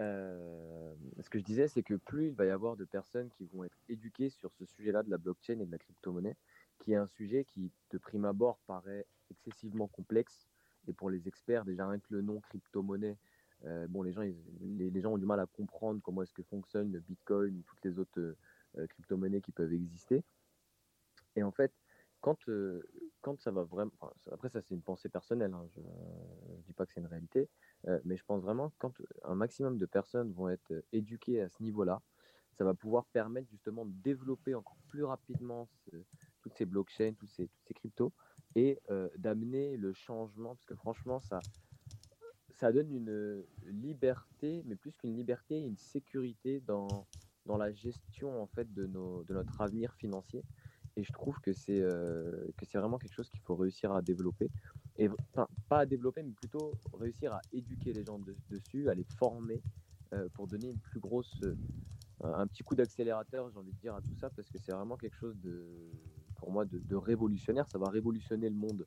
euh, 0.00 0.94
ce 1.20 1.30
que 1.30 1.38
je 1.38 1.44
disais, 1.44 1.68
c'est 1.68 1.84
que 1.84 1.94
plus 1.94 2.28
il 2.28 2.34
va 2.34 2.44
y 2.44 2.50
avoir 2.50 2.76
de 2.76 2.84
personnes 2.84 3.30
qui 3.30 3.46
vont 3.46 3.62
être 3.62 3.78
éduquées 3.88 4.30
sur 4.30 4.52
ce 4.52 4.64
sujet-là 4.66 5.04
de 5.04 5.10
la 5.10 5.18
blockchain 5.18 5.60
et 5.60 5.66
de 5.66 5.70
la 5.70 5.78
crypto-monnaie, 5.78 6.36
qui 6.80 6.92
est 6.92 6.96
un 6.96 7.06
sujet 7.06 7.44
qui, 7.44 7.70
de 7.92 7.98
prime 7.98 8.24
abord, 8.24 8.58
paraît 8.66 9.06
excessivement 9.30 9.86
complexe. 9.86 10.48
Et 10.88 10.92
pour 10.92 11.08
les 11.08 11.28
experts, 11.28 11.64
déjà 11.64 11.86
rien 11.86 12.00
que 12.00 12.12
le 12.12 12.22
nom 12.22 12.40
crypto-monnaie, 12.40 13.16
euh, 13.66 13.86
bon, 13.86 14.02
les 14.02 14.12
gens, 14.12 14.22
les, 14.60 15.00
gens 15.00 15.12
ont 15.12 15.18
du 15.18 15.26
mal 15.26 15.38
à 15.38 15.46
comprendre 15.46 16.00
comment 16.02 16.22
est-ce 16.22 16.34
que 16.34 16.42
fonctionne 16.42 16.90
le 16.90 16.98
Bitcoin 16.98 17.56
ou 17.58 17.62
toutes 17.62 17.84
les 17.84 17.98
autres 18.00 18.34
crypto-monnaies 18.88 19.40
qui 19.40 19.52
peuvent 19.52 19.72
exister. 19.72 20.24
Et 21.36 21.44
en 21.44 21.52
fait, 21.52 21.72
quand, 22.20 22.38
quand 23.20 23.40
ça 23.40 23.50
va 23.50 23.64
vraiment. 23.64 23.92
après, 24.30 24.48
ça, 24.48 24.60
c'est 24.60 24.74
une 24.74 24.82
pensée 24.82 25.08
personnelle, 25.08 25.54
hein, 25.54 25.66
je 25.74 25.80
ne 25.80 26.62
dis 26.66 26.72
pas 26.72 26.86
que 26.86 26.92
c'est 26.92 27.00
une 27.00 27.06
réalité, 27.06 27.48
mais 28.04 28.16
je 28.16 28.24
pense 28.24 28.42
vraiment 28.42 28.70
que 28.70 28.76
quand 28.78 28.92
un 29.24 29.34
maximum 29.34 29.78
de 29.78 29.86
personnes 29.86 30.32
vont 30.32 30.48
être 30.48 30.84
éduquées 30.92 31.40
à 31.40 31.48
ce 31.48 31.62
niveau-là, 31.62 32.02
ça 32.52 32.64
va 32.64 32.74
pouvoir 32.74 33.06
permettre 33.06 33.48
justement 33.48 33.86
de 33.86 33.92
développer 34.02 34.54
encore 34.54 34.76
plus 34.88 35.04
rapidement 35.04 35.68
toutes 36.42 36.54
ces 36.54 36.66
blockchains, 36.66 37.14
toutes 37.14 37.30
ces, 37.30 37.48
toutes 37.48 37.66
ces 37.66 37.74
cryptos, 37.74 38.12
et 38.54 38.80
d'amener 39.16 39.76
le 39.76 39.92
changement, 39.92 40.54
parce 40.54 40.66
que 40.66 40.74
franchement, 40.74 41.20
ça, 41.20 41.40
ça 42.50 42.72
donne 42.72 42.92
une 42.92 43.44
liberté, 43.64 44.62
mais 44.66 44.76
plus 44.76 44.92
qu'une 44.96 45.16
liberté, 45.16 45.58
une 45.58 45.78
sécurité 45.78 46.60
dans, 46.60 47.06
dans 47.46 47.56
la 47.56 47.72
gestion 47.72 48.42
en 48.42 48.46
fait 48.46 48.72
de, 48.72 48.86
nos, 48.86 49.24
de 49.24 49.34
notre 49.34 49.60
avenir 49.60 49.94
financier. 49.94 50.44
Et 50.96 51.04
je 51.04 51.12
trouve 51.12 51.38
que 51.40 51.52
c'est 51.52 51.80
euh, 51.80 52.48
que 52.56 52.66
c'est 52.66 52.78
vraiment 52.78 52.98
quelque 52.98 53.14
chose 53.14 53.30
qu'il 53.30 53.40
faut 53.40 53.54
réussir 53.54 53.92
à 53.92 54.02
développer. 54.02 54.50
Et 54.96 55.08
enfin, 55.32 55.48
pas 55.68 55.80
à 55.80 55.86
développer, 55.86 56.22
mais 56.22 56.32
plutôt 56.32 56.72
réussir 56.92 57.32
à 57.32 57.40
éduquer 57.52 57.92
les 57.92 58.04
gens 58.04 58.20
dessus, 58.50 58.88
à 58.88 58.94
les 58.94 59.04
former 59.04 59.62
euh, 60.12 60.28
pour 60.34 60.46
donner 60.46 60.68
une 60.68 60.78
plus 60.78 61.00
grosse, 61.00 61.42
euh, 61.42 61.54
un 62.22 62.46
petit 62.46 62.62
coup 62.62 62.74
d'accélérateur, 62.74 63.50
j'ai 63.50 63.58
envie 63.58 63.72
de 63.72 63.78
dire, 63.78 63.94
à 63.94 64.02
tout 64.02 64.14
ça, 64.14 64.30
parce 64.30 64.50
que 64.50 64.58
c'est 64.58 64.72
vraiment 64.72 64.96
quelque 64.96 65.16
chose 65.16 65.38
de, 65.40 65.64
pour 66.36 66.50
moi, 66.50 66.64
de, 66.64 66.96
révolutionnaire. 66.96 67.68
Ça 67.68 67.78
va 67.78 67.88
révolutionner 67.88 68.48
le 68.48 68.56
monde 68.56 68.84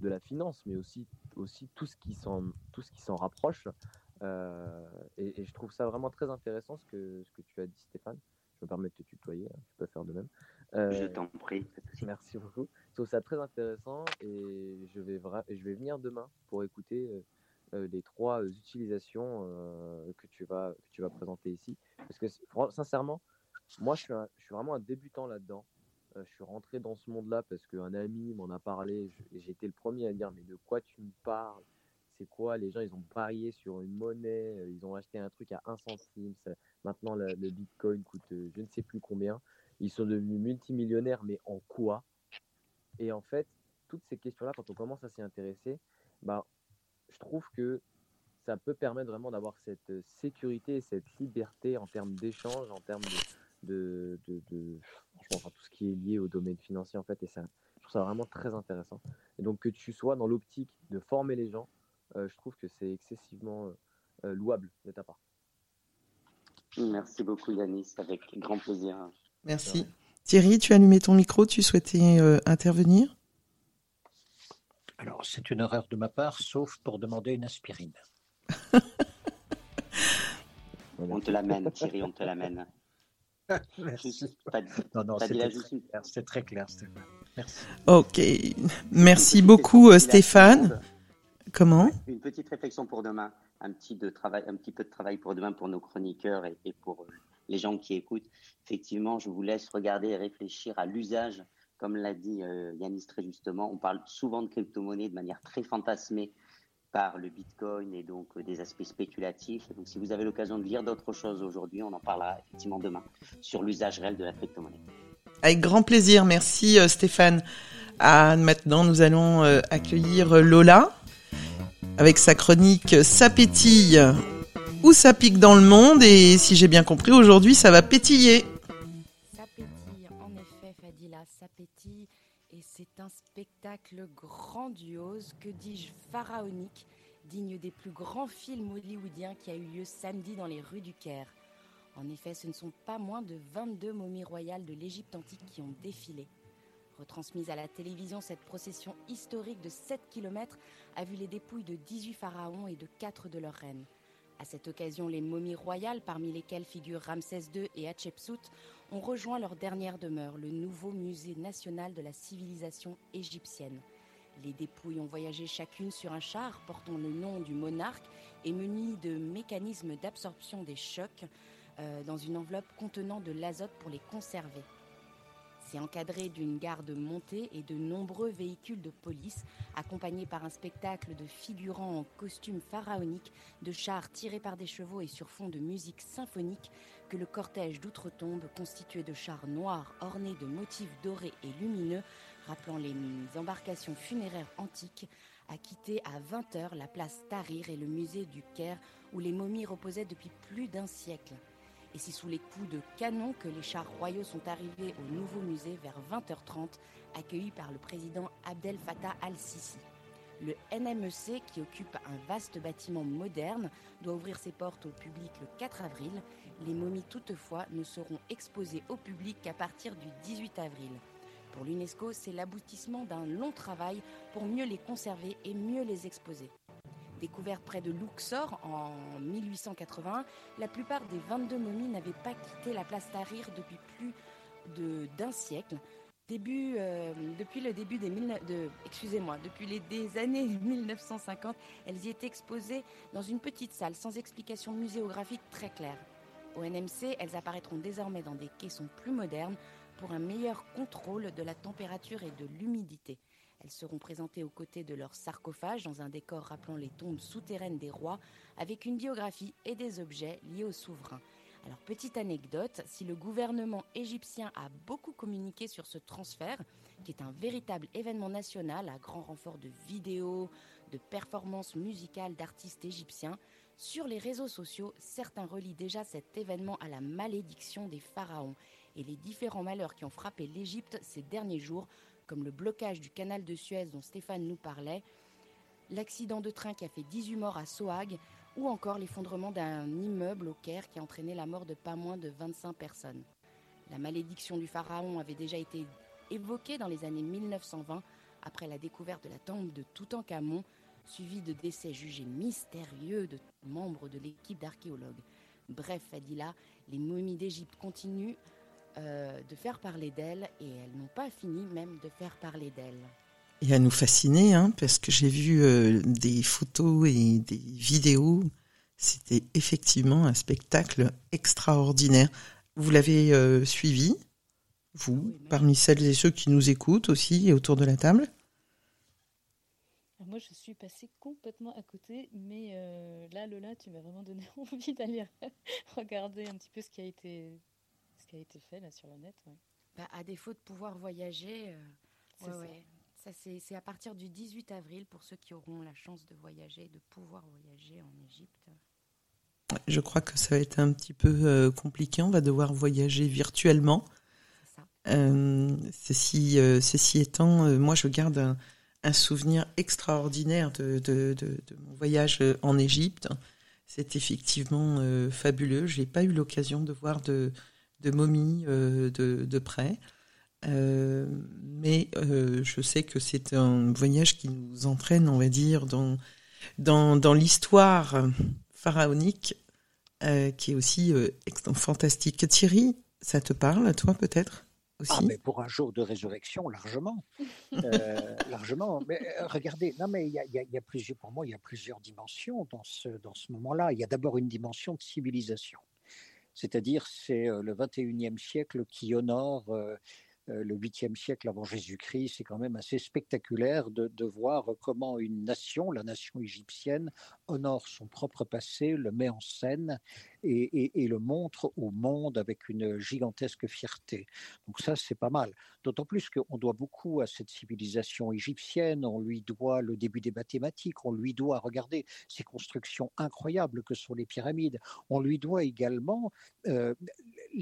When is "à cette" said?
154.38-154.68, 417.20-417.48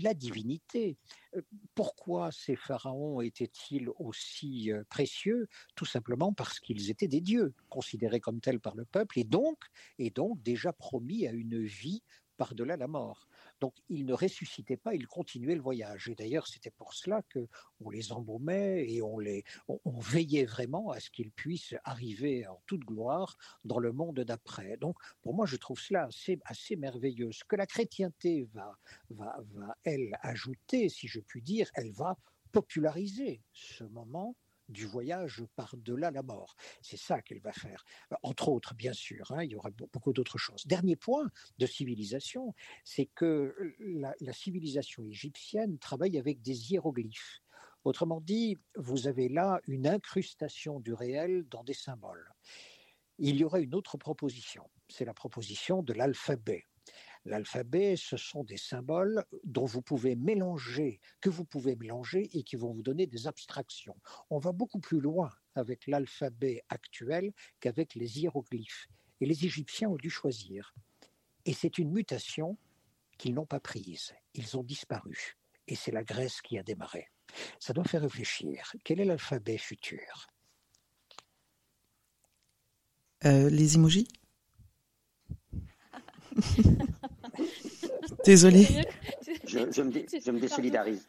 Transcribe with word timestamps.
la 0.02 0.14
divinité. 0.14 0.96
Euh, 1.36 1.42
pourquoi 1.74 2.32
ces 2.32 2.56
pharaons 2.56 3.20
étaient-ils 3.20 3.88
aussi 3.98 4.72
euh, 4.72 4.82
précieux? 4.88 5.48
Tout 5.74 5.84
simplement 5.84 6.32
parce 6.32 6.60
qu'ils 6.60 6.90
étaient 6.90 7.08
des 7.08 7.20
dieux, 7.20 7.54
considérés 7.68 8.20
comme 8.20 8.40
tels 8.40 8.60
par 8.60 8.74
le 8.74 8.84
peuple, 8.84 9.18
et 9.18 9.24
donc, 9.24 9.58
et 9.98 10.10
donc 10.10 10.42
déjà 10.42 10.72
promis 10.72 11.26
à 11.26 11.32
une 11.32 11.62
vie 11.62 12.02
par-delà 12.36 12.76
la 12.76 12.88
mort. 12.88 13.28
Donc 13.64 13.80
ils 13.88 14.04
ne 14.04 14.12
ressuscitaient 14.12 14.76
pas, 14.76 14.94
ils 14.94 15.06
continuaient 15.06 15.54
le 15.54 15.62
voyage. 15.62 16.10
Et 16.10 16.14
d'ailleurs, 16.14 16.46
c'était 16.46 16.70
pour 16.70 16.92
cela 16.92 17.22
que 17.30 17.48
on 17.80 17.88
les 17.88 18.12
embaumait 18.12 18.84
et 18.86 19.00
on 19.00 19.18
les 19.18 19.42
on, 19.68 19.98
veillait 20.00 20.44
vraiment 20.44 20.90
à 20.90 21.00
ce 21.00 21.08
qu'ils 21.08 21.30
puissent 21.30 21.74
arriver 21.82 22.46
en 22.46 22.60
toute 22.66 22.82
gloire 22.84 23.38
dans 23.64 23.78
le 23.78 23.90
monde 23.90 24.20
d'après. 24.20 24.76
Donc 24.76 24.98
pour 25.22 25.32
moi, 25.32 25.46
je 25.46 25.56
trouve 25.56 25.80
cela 25.80 26.04
assez, 26.04 26.38
assez 26.44 26.76
merveilleux. 26.76 27.32
Ce 27.32 27.42
que 27.42 27.56
la 27.56 27.64
chrétienté 27.64 28.46
va, 28.52 28.76
va, 29.08 29.34
va 29.54 29.74
elle 29.84 30.14
ajouter, 30.20 30.90
si 30.90 31.08
je 31.08 31.20
puis 31.20 31.40
dire, 31.40 31.70
elle 31.72 31.92
va 31.92 32.18
populariser 32.52 33.40
ce 33.54 33.84
moment 33.84 34.36
du 34.68 34.86
voyage 34.86 35.42
par-delà 35.56 36.10
la 36.10 36.22
mort. 36.22 36.56
C'est 36.82 36.96
ça 36.96 37.22
qu'elle 37.22 37.40
va 37.40 37.52
faire. 37.52 37.84
Entre 38.22 38.48
autres, 38.48 38.74
bien 38.74 38.92
sûr, 38.92 39.30
hein, 39.32 39.42
il 39.44 39.52
y 39.52 39.56
aura 39.56 39.70
beaucoup 39.92 40.12
d'autres 40.12 40.38
choses. 40.38 40.66
Dernier 40.66 40.96
point 40.96 41.30
de 41.58 41.66
civilisation, 41.66 42.54
c'est 42.84 43.06
que 43.06 43.54
la, 43.78 44.14
la 44.20 44.32
civilisation 44.32 45.04
égyptienne 45.04 45.78
travaille 45.78 46.18
avec 46.18 46.40
des 46.42 46.72
hiéroglyphes. 46.72 47.40
Autrement 47.84 48.20
dit, 48.20 48.58
vous 48.76 49.08
avez 49.08 49.28
là 49.28 49.60
une 49.66 49.86
incrustation 49.86 50.80
du 50.80 50.94
réel 50.94 51.44
dans 51.50 51.62
des 51.64 51.74
symboles. 51.74 52.32
Il 53.18 53.36
y 53.36 53.44
aura 53.44 53.60
une 53.60 53.74
autre 53.74 53.98
proposition, 53.98 54.68
c'est 54.88 55.04
la 55.04 55.14
proposition 55.14 55.82
de 55.82 55.92
l'alphabet. 55.92 56.64
L'alphabet, 57.26 57.96
ce 57.96 58.18
sont 58.18 58.44
des 58.44 58.58
symboles 58.58 59.24
dont 59.44 59.64
vous 59.64 59.80
pouvez 59.80 60.14
mélanger, 60.14 61.00
que 61.22 61.30
vous 61.30 61.44
pouvez 61.44 61.74
mélanger 61.74 62.28
et 62.36 62.42
qui 62.42 62.56
vont 62.56 62.72
vous 62.72 62.82
donner 62.82 63.06
des 63.06 63.26
abstractions. 63.26 63.96
On 64.28 64.38
va 64.38 64.52
beaucoup 64.52 64.78
plus 64.78 65.00
loin 65.00 65.30
avec 65.54 65.86
l'alphabet 65.86 66.62
actuel 66.68 67.32
qu'avec 67.60 67.94
les 67.94 68.20
hiéroglyphes. 68.20 68.88
Et 69.20 69.26
les 69.26 69.46
Égyptiens 69.46 69.88
ont 69.88 69.96
dû 69.96 70.10
choisir. 70.10 70.74
Et 71.46 71.54
c'est 71.54 71.78
une 71.78 71.92
mutation 71.92 72.58
qu'ils 73.16 73.34
n'ont 73.34 73.46
pas 73.46 73.60
prise. 73.60 74.12
Ils 74.34 74.58
ont 74.58 74.62
disparu. 74.62 75.36
Et 75.66 75.76
c'est 75.76 75.92
la 75.92 76.04
Grèce 76.04 76.42
qui 76.42 76.58
a 76.58 76.62
démarré. 76.62 77.08
Ça 77.58 77.72
doit 77.72 77.84
faire 77.84 78.02
réfléchir. 78.02 78.74
Quel 78.84 79.00
est 79.00 79.04
l'alphabet 79.06 79.56
futur? 79.56 80.26
Les 83.22 83.76
emojis? 83.76 84.08
Désolé. 88.24 88.66
Je, 89.46 89.58
je, 89.70 89.82
me 89.82 89.92
je, 89.92 90.30
me 90.30 90.40
désolidarise. 90.40 91.06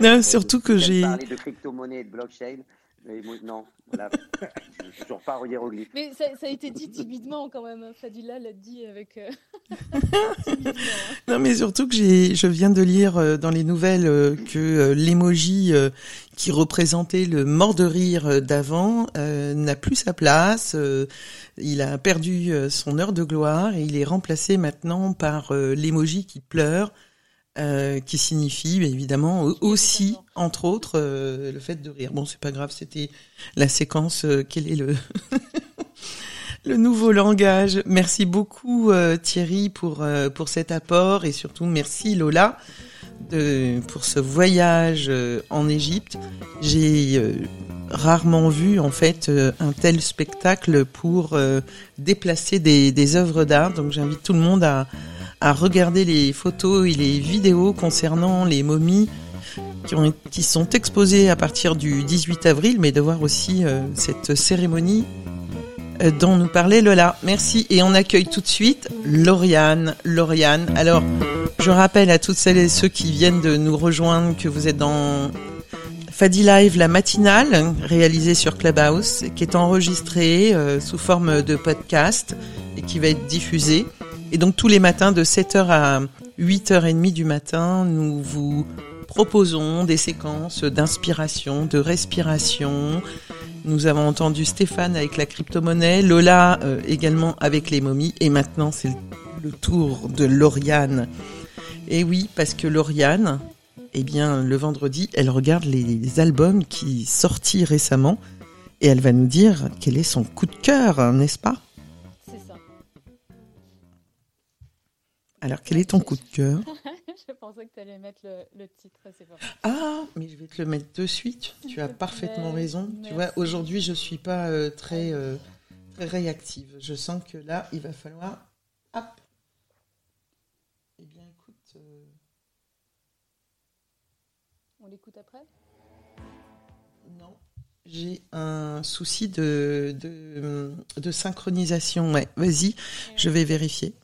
Non, 0.00 0.22
surtout 0.22 0.60
que 0.60 0.76
j'ai. 0.76 1.02
parler 1.02 1.26
de 1.26 1.36
crypto-monnaie 1.36 2.00
et 2.00 2.04
de 2.04 2.10
blockchain. 2.10 2.58
Mais 3.04 3.20
non, 3.42 3.64
voilà. 3.92 4.10
je 4.40 5.00
ne 5.00 5.02
toujours 5.02 5.20
pas 5.20 5.40
hiéroglyphe. 5.46 5.88
Mais 5.94 6.12
ça, 6.12 6.24
ça, 6.38 6.46
a 6.46 6.50
été 6.50 6.70
dit 6.70 6.90
timidement 6.90 7.48
quand 7.48 7.62
même. 7.62 7.82
Hein. 7.82 7.92
Fadila 8.00 8.38
l'a 8.38 8.52
dit 8.52 8.84
avec. 8.86 9.18
Euh... 9.18 9.30
Hein. 10.12 10.72
non, 11.28 11.38
mais 11.38 11.54
surtout 11.54 11.86
que 11.86 11.94
j'ai, 11.94 12.34
je 12.34 12.46
viens 12.48 12.70
de 12.70 12.82
lire 12.82 13.16
euh, 13.16 13.36
dans 13.36 13.50
les 13.50 13.62
nouvelles 13.62 14.06
euh, 14.06 14.34
que 14.34 14.58
euh, 14.58 14.94
l'emoji 14.94 15.72
qui 16.36 16.50
représentait 16.50 17.24
le 17.24 17.44
mort 17.44 17.74
de 17.74 17.84
rire 17.84 18.42
d'avant 18.42 19.06
n'a 19.14 19.76
plus 19.76 19.96
sa 19.96 20.12
place. 20.12 20.74
il 21.58 21.82
a 21.82 21.98
perdu 21.98 22.52
son 22.70 22.98
heure 22.98 23.12
de 23.12 23.22
gloire 23.22 23.74
et 23.74 23.82
il 23.82 23.96
est 23.96 24.04
remplacé 24.04 24.56
maintenant 24.56 25.12
par 25.12 25.52
l'emoji 25.52 26.24
qui 26.24 26.40
pleure. 26.40 26.92
Euh, 27.60 28.00
qui 28.00 28.16
signifie 28.16 28.82
évidemment 28.82 29.42
aussi, 29.60 30.16
entre 30.34 30.64
autres, 30.64 30.92
euh, 30.94 31.52
le 31.52 31.60
fait 31.60 31.82
de 31.82 31.90
rire. 31.90 32.10
Bon, 32.14 32.24
c'est 32.24 32.40
pas 32.40 32.52
grave, 32.52 32.70
c'était 32.70 33.10
la 33.54 33.68
séquence. 33.68 34.24
Euh, 34.24 34.46
quel 34.48 34.66
est 34.66 34.76
le 34.76 34.96
le 36.64 36.78
nouveau 36.78 37.12
langage 37.12 37.82
Merci 37.84 38.24
beaucoup 38.24 38.92
Thierry 39.22 39.68
pour 39.68 40.06
pour 40.34 40.48
cet 40.48 40.72
apport 40.72 41.26
et 41.26 41.32
surtout 41.32 41.66
merci 41.66 42.14
Lola 42.14 42.56
pour 43.88 44.04
ce 44.04 44.18
voyage 44.18 45.10
en 45.50 45.68
Égypte. 45.68 46.18
J'ai 46.60 47.22
rarement 47.90 48.48
vu 48.48 48.80
en 48.80 48.90
fait 48.90 49.30
un 49.60 49.72
tel 49.72 50.00
spectacle 50.00 50.84
pour 50.84 51.38
déplacer 51.98 52.58
des, 52.58 53.16
œuvres 53.16 53.44
d'art. 53.44 53.72
Donc 53.72 53.92
j'invite 53.92 54.22
tout 54.22 54.32
le 54.32 54.40
monde 54.40 54.64
à 54.64 55.52
regarder 55.52 56.04
les 56.04 56.32
photos 56.32 56.88
et 56.88 56.94
les 56.94 57.18
vidéos 57.20 57.72
concernant 57.72 58.44
les 58.44 58.62
momies 58.62 59.08
qui, 59.86 59.94
ont, 59.94 60.12
qui 60.30 60.42
sont 60.42 60.68
exposées 60.70 61.30
à 61.30 61.36
partir 61.36 61.76
du 61.76 62.02
18 62.04 62.46
avril, 62.46 62.76
mais 62.78 62.92
de 62.92 63.00
voir 63.00 63.22
aussi 63.22 63.64
euh, 63.64 63.80
cette 63.94 64.34
cérémonie 64.34 65.04
euh, 65.26 65.30
dont 66.18 66.36
nous 66.36 66.48
parlait 66.48 66.80
Lola. 66.80 67.16
Merci. 67.22 67.66
Et 67.70 67.82
on 67.82 67.94
accueille 67.94 68.26
tout 68.26 68.40
de 68.40 68.46
suite 68.46 68.88
Lauriane. 69.04 69.94
Lauriane. 70.04 70.66
Alors, 70.76 71.02
je 71.58 71.70
rappelle 71.70 72.10
à 72.10 72.18
toutes 72.18 72.36
celles 72.36 72.56
et 72.56 72.68
ceux 72.68 72.88
qui 72.88 73.10
viennent 73.10 73.40
de 73.40 73.56
nous 73.56 73.76
rejoindre 73.76 74.36
que 74.36 74.48
vous 74.48 74.66
êtes 74.66 74.78
dans 74.78 75.30
Fadi 76.10 76.42
Live, 76.42 76.76
la 76.76 76.88
matinale, 76.88 77.74
réalisée 77.82 78.34
sur 78.34 78.58
Clubhouse, 78.58 79.24
qui 79.34 79.42
est 79.42 79.54
enregistrée 79.54 80.54
euh, 80.54 80.80
sous 80.80 80.98
forme 80.98 81.42
de 81.42 81.56
podcast 81.56 82.36
et 82.76 82.82
qui 82.82 82.98
va 82.98 83.08
être 83.08 83.26
diffusée. 83.26 83.86
Et 84.32 84.38
donc 84.38 84.54
tous 84.54 84.68
les 84.68 84.78
matins 84.80 85.12
de 85.12 85.24
7h 85.24 85.66
à 85.70 86.00
8h30 86.38 87.12
du 87.12 87.24
matin, 87.24 87.84
nous 87.84 88.22
vous 88.22 88.66
proposons 89.06 89.84
des 89.84 89.96
séquences 89.96 90.62
d'inspiration, 90.62 91.66
de 91.66 91.78
respiration. 91.78 93.02
Nous 93.64 93.86
avons 93.86 94.08
entendu 94.08 94.44
Stéphane 94.44 94.96
avec 94.96 95.16
la 95.16 95.26
crypto-monnaie, 95.26 96.02
Lola 96.02 96.58
euh, 96.62 96.80
également 96.86 97.36
avec 97.40 97.70
les 97.70 97.80
momies, 97.80 98.14
et 98.20 98.30
maintenant 98.30 98.72
c'est 98.72 98.96
le 99.42 99.52
tour 99.52 100.08
de 100.08 100.24
Lauriane. 100.24 101.08
Et 101.88 102.02
oui, 102.02 102.28
parce 102.34 102.54
que 102.54 102.66
Lauriane, 102.66 103.38
eh 103.92 104.02
bien, 104.02 104.42
le 104.42 104.56
vendredi, 104.56 105.10
elle 105.12 105.28
regarde 105.28 105.64
les 105.64 106.20
albums 106.20 106.64
qui 106.64 107.04
sortis 107.04 107.64
récemment, 107.64 108.18
et 108.80 108.86
elle 108.86 109.00
va 109.00 109.12
nous 109.12 109.26
dire 109.26 109.68
quel 109.78 109.98
est 109.98 110.02
son 110.02 110.24
coup 110.24 110.46
de 110.46 110.56
cœur, 110.56 111.12
n'est-ce 111.12 111.38
pas? 111.38 111.56
Alors, 115.42 115.62
quel 115.62 115.78
est 115.78 115.90
ton 115.90 116.00
coup 116.00 116.16
de 116.16 116.22
cœur? 116.22 116.60
Je 117.28 117.32
pensais 117.32 117.66
que 117.66 117.74
tu 117.74 117.80
allais 117.80 117.98
mettre 117.98 118.26
le, 118.56 118.66
titre, 118.66 119.00
c'est 119.16 119.26
pas 119.26 119.36
Ah, 119.62 120.04
mais 120.16 120.28
je 120.28 120.36
vais 120.36 120.46
te 120.46 120.60
le 120.60 120.66
mettre 120.66 120.92
de 121.00 121.06
suite. 121.06 121.54
Tu 121.68 121.80
as 121.80 121.88
parfaitement 121.88 122.52
raison. 122.52 122.90
Tu 123.02 123.12
vois, 123.14 123.30
aujourd'hui, 123.36 123.80
je 123.80 123.92
suis 123.92 124.18
pas 124.18 124.48
euh, 124.48 124.70
très, 124.70 125.12
euh, 125.12 125.36
très 125.94 126.06
réactive. 126.06 126.76
Je 126.78 126.94
sens 126.94 127.22
que 127.24 127.38
là, 127.38 127.68
il 127.72 127.80
va 127.80 127.92
falloir. 127.92 128.46
Hop 128.94 129.04
Eh 130.98 131.06
bien, 131.06 131.22
écoute. 131.22 131.72
Euh, 131.76 132.04
On 134.80 134.88
l'écoute 134.88 135.16
après? 135.18 135.44
Non. 137.18 137.36
J'ai 137.86 138.22
un 138.32 138.82
souci 138.82 139.28
de, 139.28 139.94
de, 139.98 140.74
de 140.96 141.10
synchronisation. 141.10 142.12
Ouais, 142.12 142.28
vas-y, 142.36 142.74
je 143.16 143.30
vais 143.30 143.44
vérifier. 143.44 143.94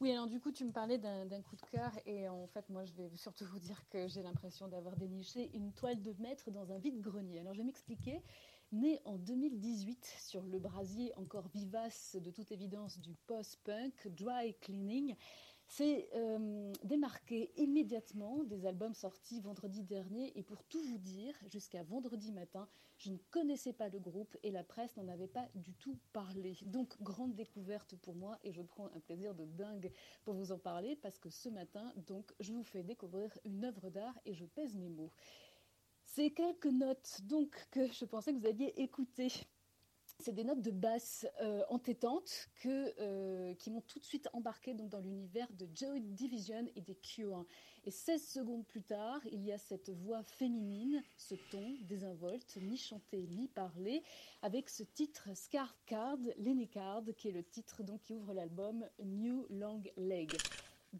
Oui, 0.00 0.12
alors 0.12 0.28
du 0.28 0.38
coup, 0.38 0.52
tu 0.52 0.64
me 0.64 0.70
parlais 0.70 0.96
d'un 0.98 1.42
coup 1.42 1.56
de 1.56 1.66
cœur 1.72 1.90
et 2.06 2.28
en 2.28 2.46
fait, 2.46 2.68
moi, 2.70 2.84
je 2.84 2.92
vais 2.92 3.10
surtout 3.16 3.44
vous 3.46 3.58
dire 3.58 3.88
que 3.88 4.06
j'ai 4.06 4.22
l'impression 4.22 4.68
d'avoir 4.68 4.96
déniché 4.96 5.50
une 5.54 5.72
toile 5.72 6.00
de 6.00 6.14
maître 6.20 6.52
dans 6.52 6.70
un 6.70 6.78
vide-grenier. 6.78 7.40
Alors, 7.40 7.52
je 7.52 7.58
vais 7.58 7.64
m'expliquer. 7.64 8.22
Né 8.70 9.00
en 9.06 9.16
2018 9.16 10.04
sur 10.20 10.44
le 10.44 10.58
brasier 10.58 11.14
encore 11.16 11.48
vivace 11.48 12.18
de 12.22 12.30
toute 12.30 12.52
évidence 12.52 13.00
du 13.00 13.14
post-punk, 13.26 14.08
Dry 14.08 14.54
Cleaning, 14.60 15.16
c'est 15.68 16.08
euh, 16.14 16.72
démarqué 16.82 17.52
immédiatement 17.56 18.42
des 18.44 18.64
albums 18.64 18.94
sortis 18.94 19.40
vendredi 19.40 19.82
dernier 19.82 20.32
et 20.36 20.42
pour 20.42 20.64
tout 20.64 20.82
vous 20.82 20.96
dire, 20.96 21.34
jusqu'à 21.52 21.82
vendredi 21.82 22.32
matin, 22.32 22.66
je 22.96 23.10
ne 23.10 23.18
connaissais 23.30 23.74
pas 23.74 23.90
le 23.90 23.98
groupe 23.98 24.34
et 24.42 24.50
la 24.50 24.64
presse 24.64 24.96
n'en 24.96 25.08
avait 25.08 25.28
pas 25.28 25.46
du 25.54 25.74
tout 25.74 25.98
parlé. 26.14 26.56
Donc 26.62 27.00
grande 27.02 27.34
découverte 27.34 27.96
pour 27.96 28.14
moi 28.14 28.38
et 28.44 28.52
je 28.52 28.62
prends 28.62 28.86
un 28.86 29.00
plaisir 29.00 29.34
de 29.34 29.44
dingue 29.44 29.92
pour 30.24 30.34
vous 30.34 30.52
en 30.52 30.58
parler 30.58 30.96
parce 30.96 31.18
que 31.18 31.28
ce 31.28 31.50
matin, 31.50 31.92
donc, 32.06 32.32
je 32.40 32.54
vous 32.54 32.64
fais 32.64 32.82
découvrir 32.82 33.30
une 33.44 33.64
œuvre 33.66 33.90
d'art 33.90 34.18
et 34.24 34.32
je 34.32 34.46
pèse 34.46 34.74
mes 34.74 34.88
mots. 34.88 35.12
C'est 36.06 36.30
quelques 36.30 36.66
notes 36.66 37.20
donc 37.24 37.68
que 37.70 37.92
je 37.92 38.06
pensais 38.06 38.32
que 38.32 38.38
vous 38.38 38.46
alliez 38.46 38.72
écouter 38.78 39.28
c'est 40.20 40.32
des 40.32 40.42
notes 40.42 40.62
de 40.62 40.72
basse 40.72 41.26
euh, 41.40 41.62
entêtantes 41.68 42.48
euh, 42.66 43.54
qui 43.54 43.70
m'ont 43.70 43.82
tout 43.82 44.00
de 44.00 44.04
suite 44.04 44.28
embarqué 44.32 44.74
dans 44.74 45.00
l'univers 45.00 45.46
de 45.52 45.68
Joy 45.72 46.00
Division 46.00 46.66
et 46.74 46.80
des 46.80 46.96
Cure. 46.96 47.46
Et 47.84 47.90
16 47.90 48.26
secondes 48.26 48.66
plus 48.66 48.82
tard, 48.82 49.20
il 49.30 49.44
y 49.44 49.52
a 49.52 49.58
cette 49.58 49.90
voix 49.90 50.22
féminine, 50.24 51.02
ce 51.16 51.36
ton 51.50 51.76
désinvolte, 51.82 52.58
ni 52.60 52.76
chanté 52.76 53.28
ni 53.28 53.46
parlé, 53.48 54.02
avec 54.42 54.68
ce 54.68 54.82
titre 54.82 55.28
Scar 55.34 55.74
Card, 55.86 56.18
Lenny 56.38 56.68
Card, 56.68 57.04
qui 57.16 57.28
est 57.28 57.32
le 57.32 57.44
titre 57.44 57.84
donc, 57.84 58.02
qui 58.02 58.12
ouvre 58.12 58.34
l'album 58.34 58.84
New 59.04 59.46
Long 59.50 59.82
Leg. 59.96 60.36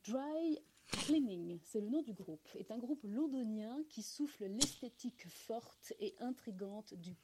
Dry 0.04 0.58
Cleaning, 0.86 1.58
c'est 1.64 1.80
le 1.80 1.88
nom 1.88 2.02
du 2.02 2.12
groupe, 2.12 2.48
est 2.54 2.70
un 2.70 2.78
groupe 2.78 3.02
londonien 3.02 3.82
qui 3.90 4.02
souffle 4.02 4.46
l'esthétique 4.46 5.28
forte 5.28 5.92
et 5.98 6.14
intrigante 6.20 6.94
du 6.94 7.14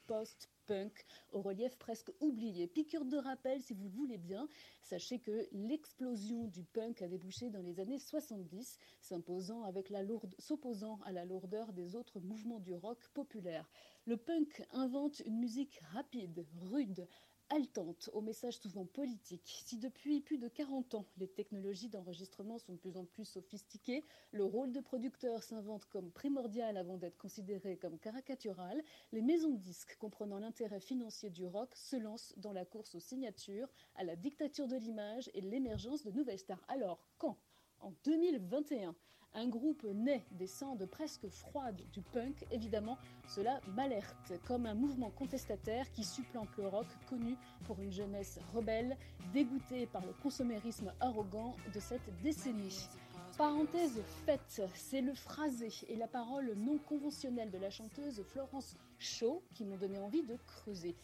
post-punk 0.65 1.05
au 1.31 1.41
relief 1.41 1.77
presque 1.77 2.11
oublié. 2.19 2.67
Piqûre 2.67 3.05
de 3.05 3.17
rappel 3.17 3.61
si 3.61 3.73
vous 3.73 3.83
le 3.83 3.89
voulez 3.89 4.17
bien, 4.17 4.47
sachez 4.83 5.19
que 5.19 5.47
l'explosion 5.51 6.45
du 6.45 6.63
punk 6.63 7.01
a 7.01 7.07
débouché 7.07 7.49
dans 7.49 7.61
les 7.61 7.79
années 7.79 7.99
70, 7.99 8.79
s'imposant 9.01 9.63
avec 9.63 9.89
la 9.89 10.03
lourde, 10.03 10.35
s'opposant 10.39 10.99
à 11.05 11.11
la 11.11 11.25
lourdeur 11.25 11.73
des 11.73 11.95
autres 11.95 12.19
mouvements 12.19 12.59
du 12.59 12.73
rock 12.73 13.07
populaire. 13.13 13.69
Le 14.05 14.17
punk 14.17 14.65
invente 14.71 15.21
une 15.25 15.39
musique 15.39 15.79
rapide, 15.93 16.45
rude, 16.71 17.07
haletante, 17.49 18.09
au 18.13 18.21
message 18.21 18.57
souvent 18.57 18.85
politique. 18.85 19.61
Si 19.65 19.77
depuis 19.77 20.21
plus 20.21 20.37
de 20.37 20.47
40 20.47 20.95
ans, 20.95 21.05
les 21.17 21.27
technologies 21.27 21.89
d'enregistrement 21.89 22.57
sont 22.57 22.73
de 22.73 22.77
plus 22.77 22.97
en 22.97 23.05
plus 23.05 23.25
sophistiquées, 23.25 24.03
le 24.31 24.43
rôle 24.43 24.71
de 24.71 24.79
producteur 24.79 25.43
s'invente 25.43 25.85
comme 25.85 26.11
primordial 26.11 26.77
avant 26.77 26.97
d'être 26.97 27.17
considéré 27.17 27.77
comme 27.77 27.99
caricatural, 27.99 28.83
les 29.11 29.21
maisons 29.21 29.51
de 29.51 29.59
disques 29.59 29.97
comprenant 29.97 30.39
l'intérêt 30.39 30.79
financier 30.79 31.29
du 31.29 31.45
rock 31.45 31.75
se 31.75 31.95
lancent 31.95 32.33
dans 32.37 32.53
la 32.53 32.65
course 32.65 32.95
aux 32.95 32.99
signatures, 32.99 33.71
à 33.95 34.03
la 34.03 34.15
dictature 34.15 34.67
de 34.67 34.77
l'image 34.77 35.29
et 35.33 35.41
l'émergence 35.41 36.03
de 36.03 36.11
nouvelles 36.11 36.39
stars. 36.39 36.63
Alors, 36.67 36.99
quand? 37.17 37.37
En 37.79 37.93
2021 38.05 38.95
un 39.35 39.47
groupe 39.47 39.83
né 39.83 40.25
des 40.31 40.47
cendres 40.47 40.87
presque 40.87 41.27
froides 41.27 41.81
du 41.91 42.01
punk, 42.01 42.45
évidemment, 42.51 42.97
cela 43.27 43.59
m'alerte, 43.75 44.33
comme 44.47 44.65
un 44.65 44.73
mouvement 44.73 45.11
contestataire 45.11 45.91
qui 45.91 46.03
supplante 46.03 46.49
le 46.57 46.67
rock 46.67 46.87
connu 47.09 47.35
pour 47.65 47.79
une 47.79 47.91
jeunesse 47.91 48.39
rebelle, 48.53 48.97
dégoûtée 49.33 49.87
par 49.87 50.05
le 50.05 50.13
consommérisme 50.23 50.93
arrogant 51.01 51.55
de 51.73 51.79
cette 51.79 52.09
décennie. 52.23 52.87
Parenthèse 53.37 54.01
faite, 54.25 54.61
c'est 54.73 55.01
le 55.01 55.13
phrasé 55.13 55.69
et 55.89 55.97
la 55.97 56.07
parole 56.07 56.53
non 56.55 56.77
conventionnelle 56.77 57.51
de 57.51 57.57
la 57.57 57.69
chanteuse 57.69 58.23
Florence 58.23 58.77
Shaw 58.97 59.43
qui 59.53 59.65
m'ont 59.65 59.75
donné 59.75 59.97
envie 59.99 60.23
de 60.23 60.37
creuser. 60.47 60.95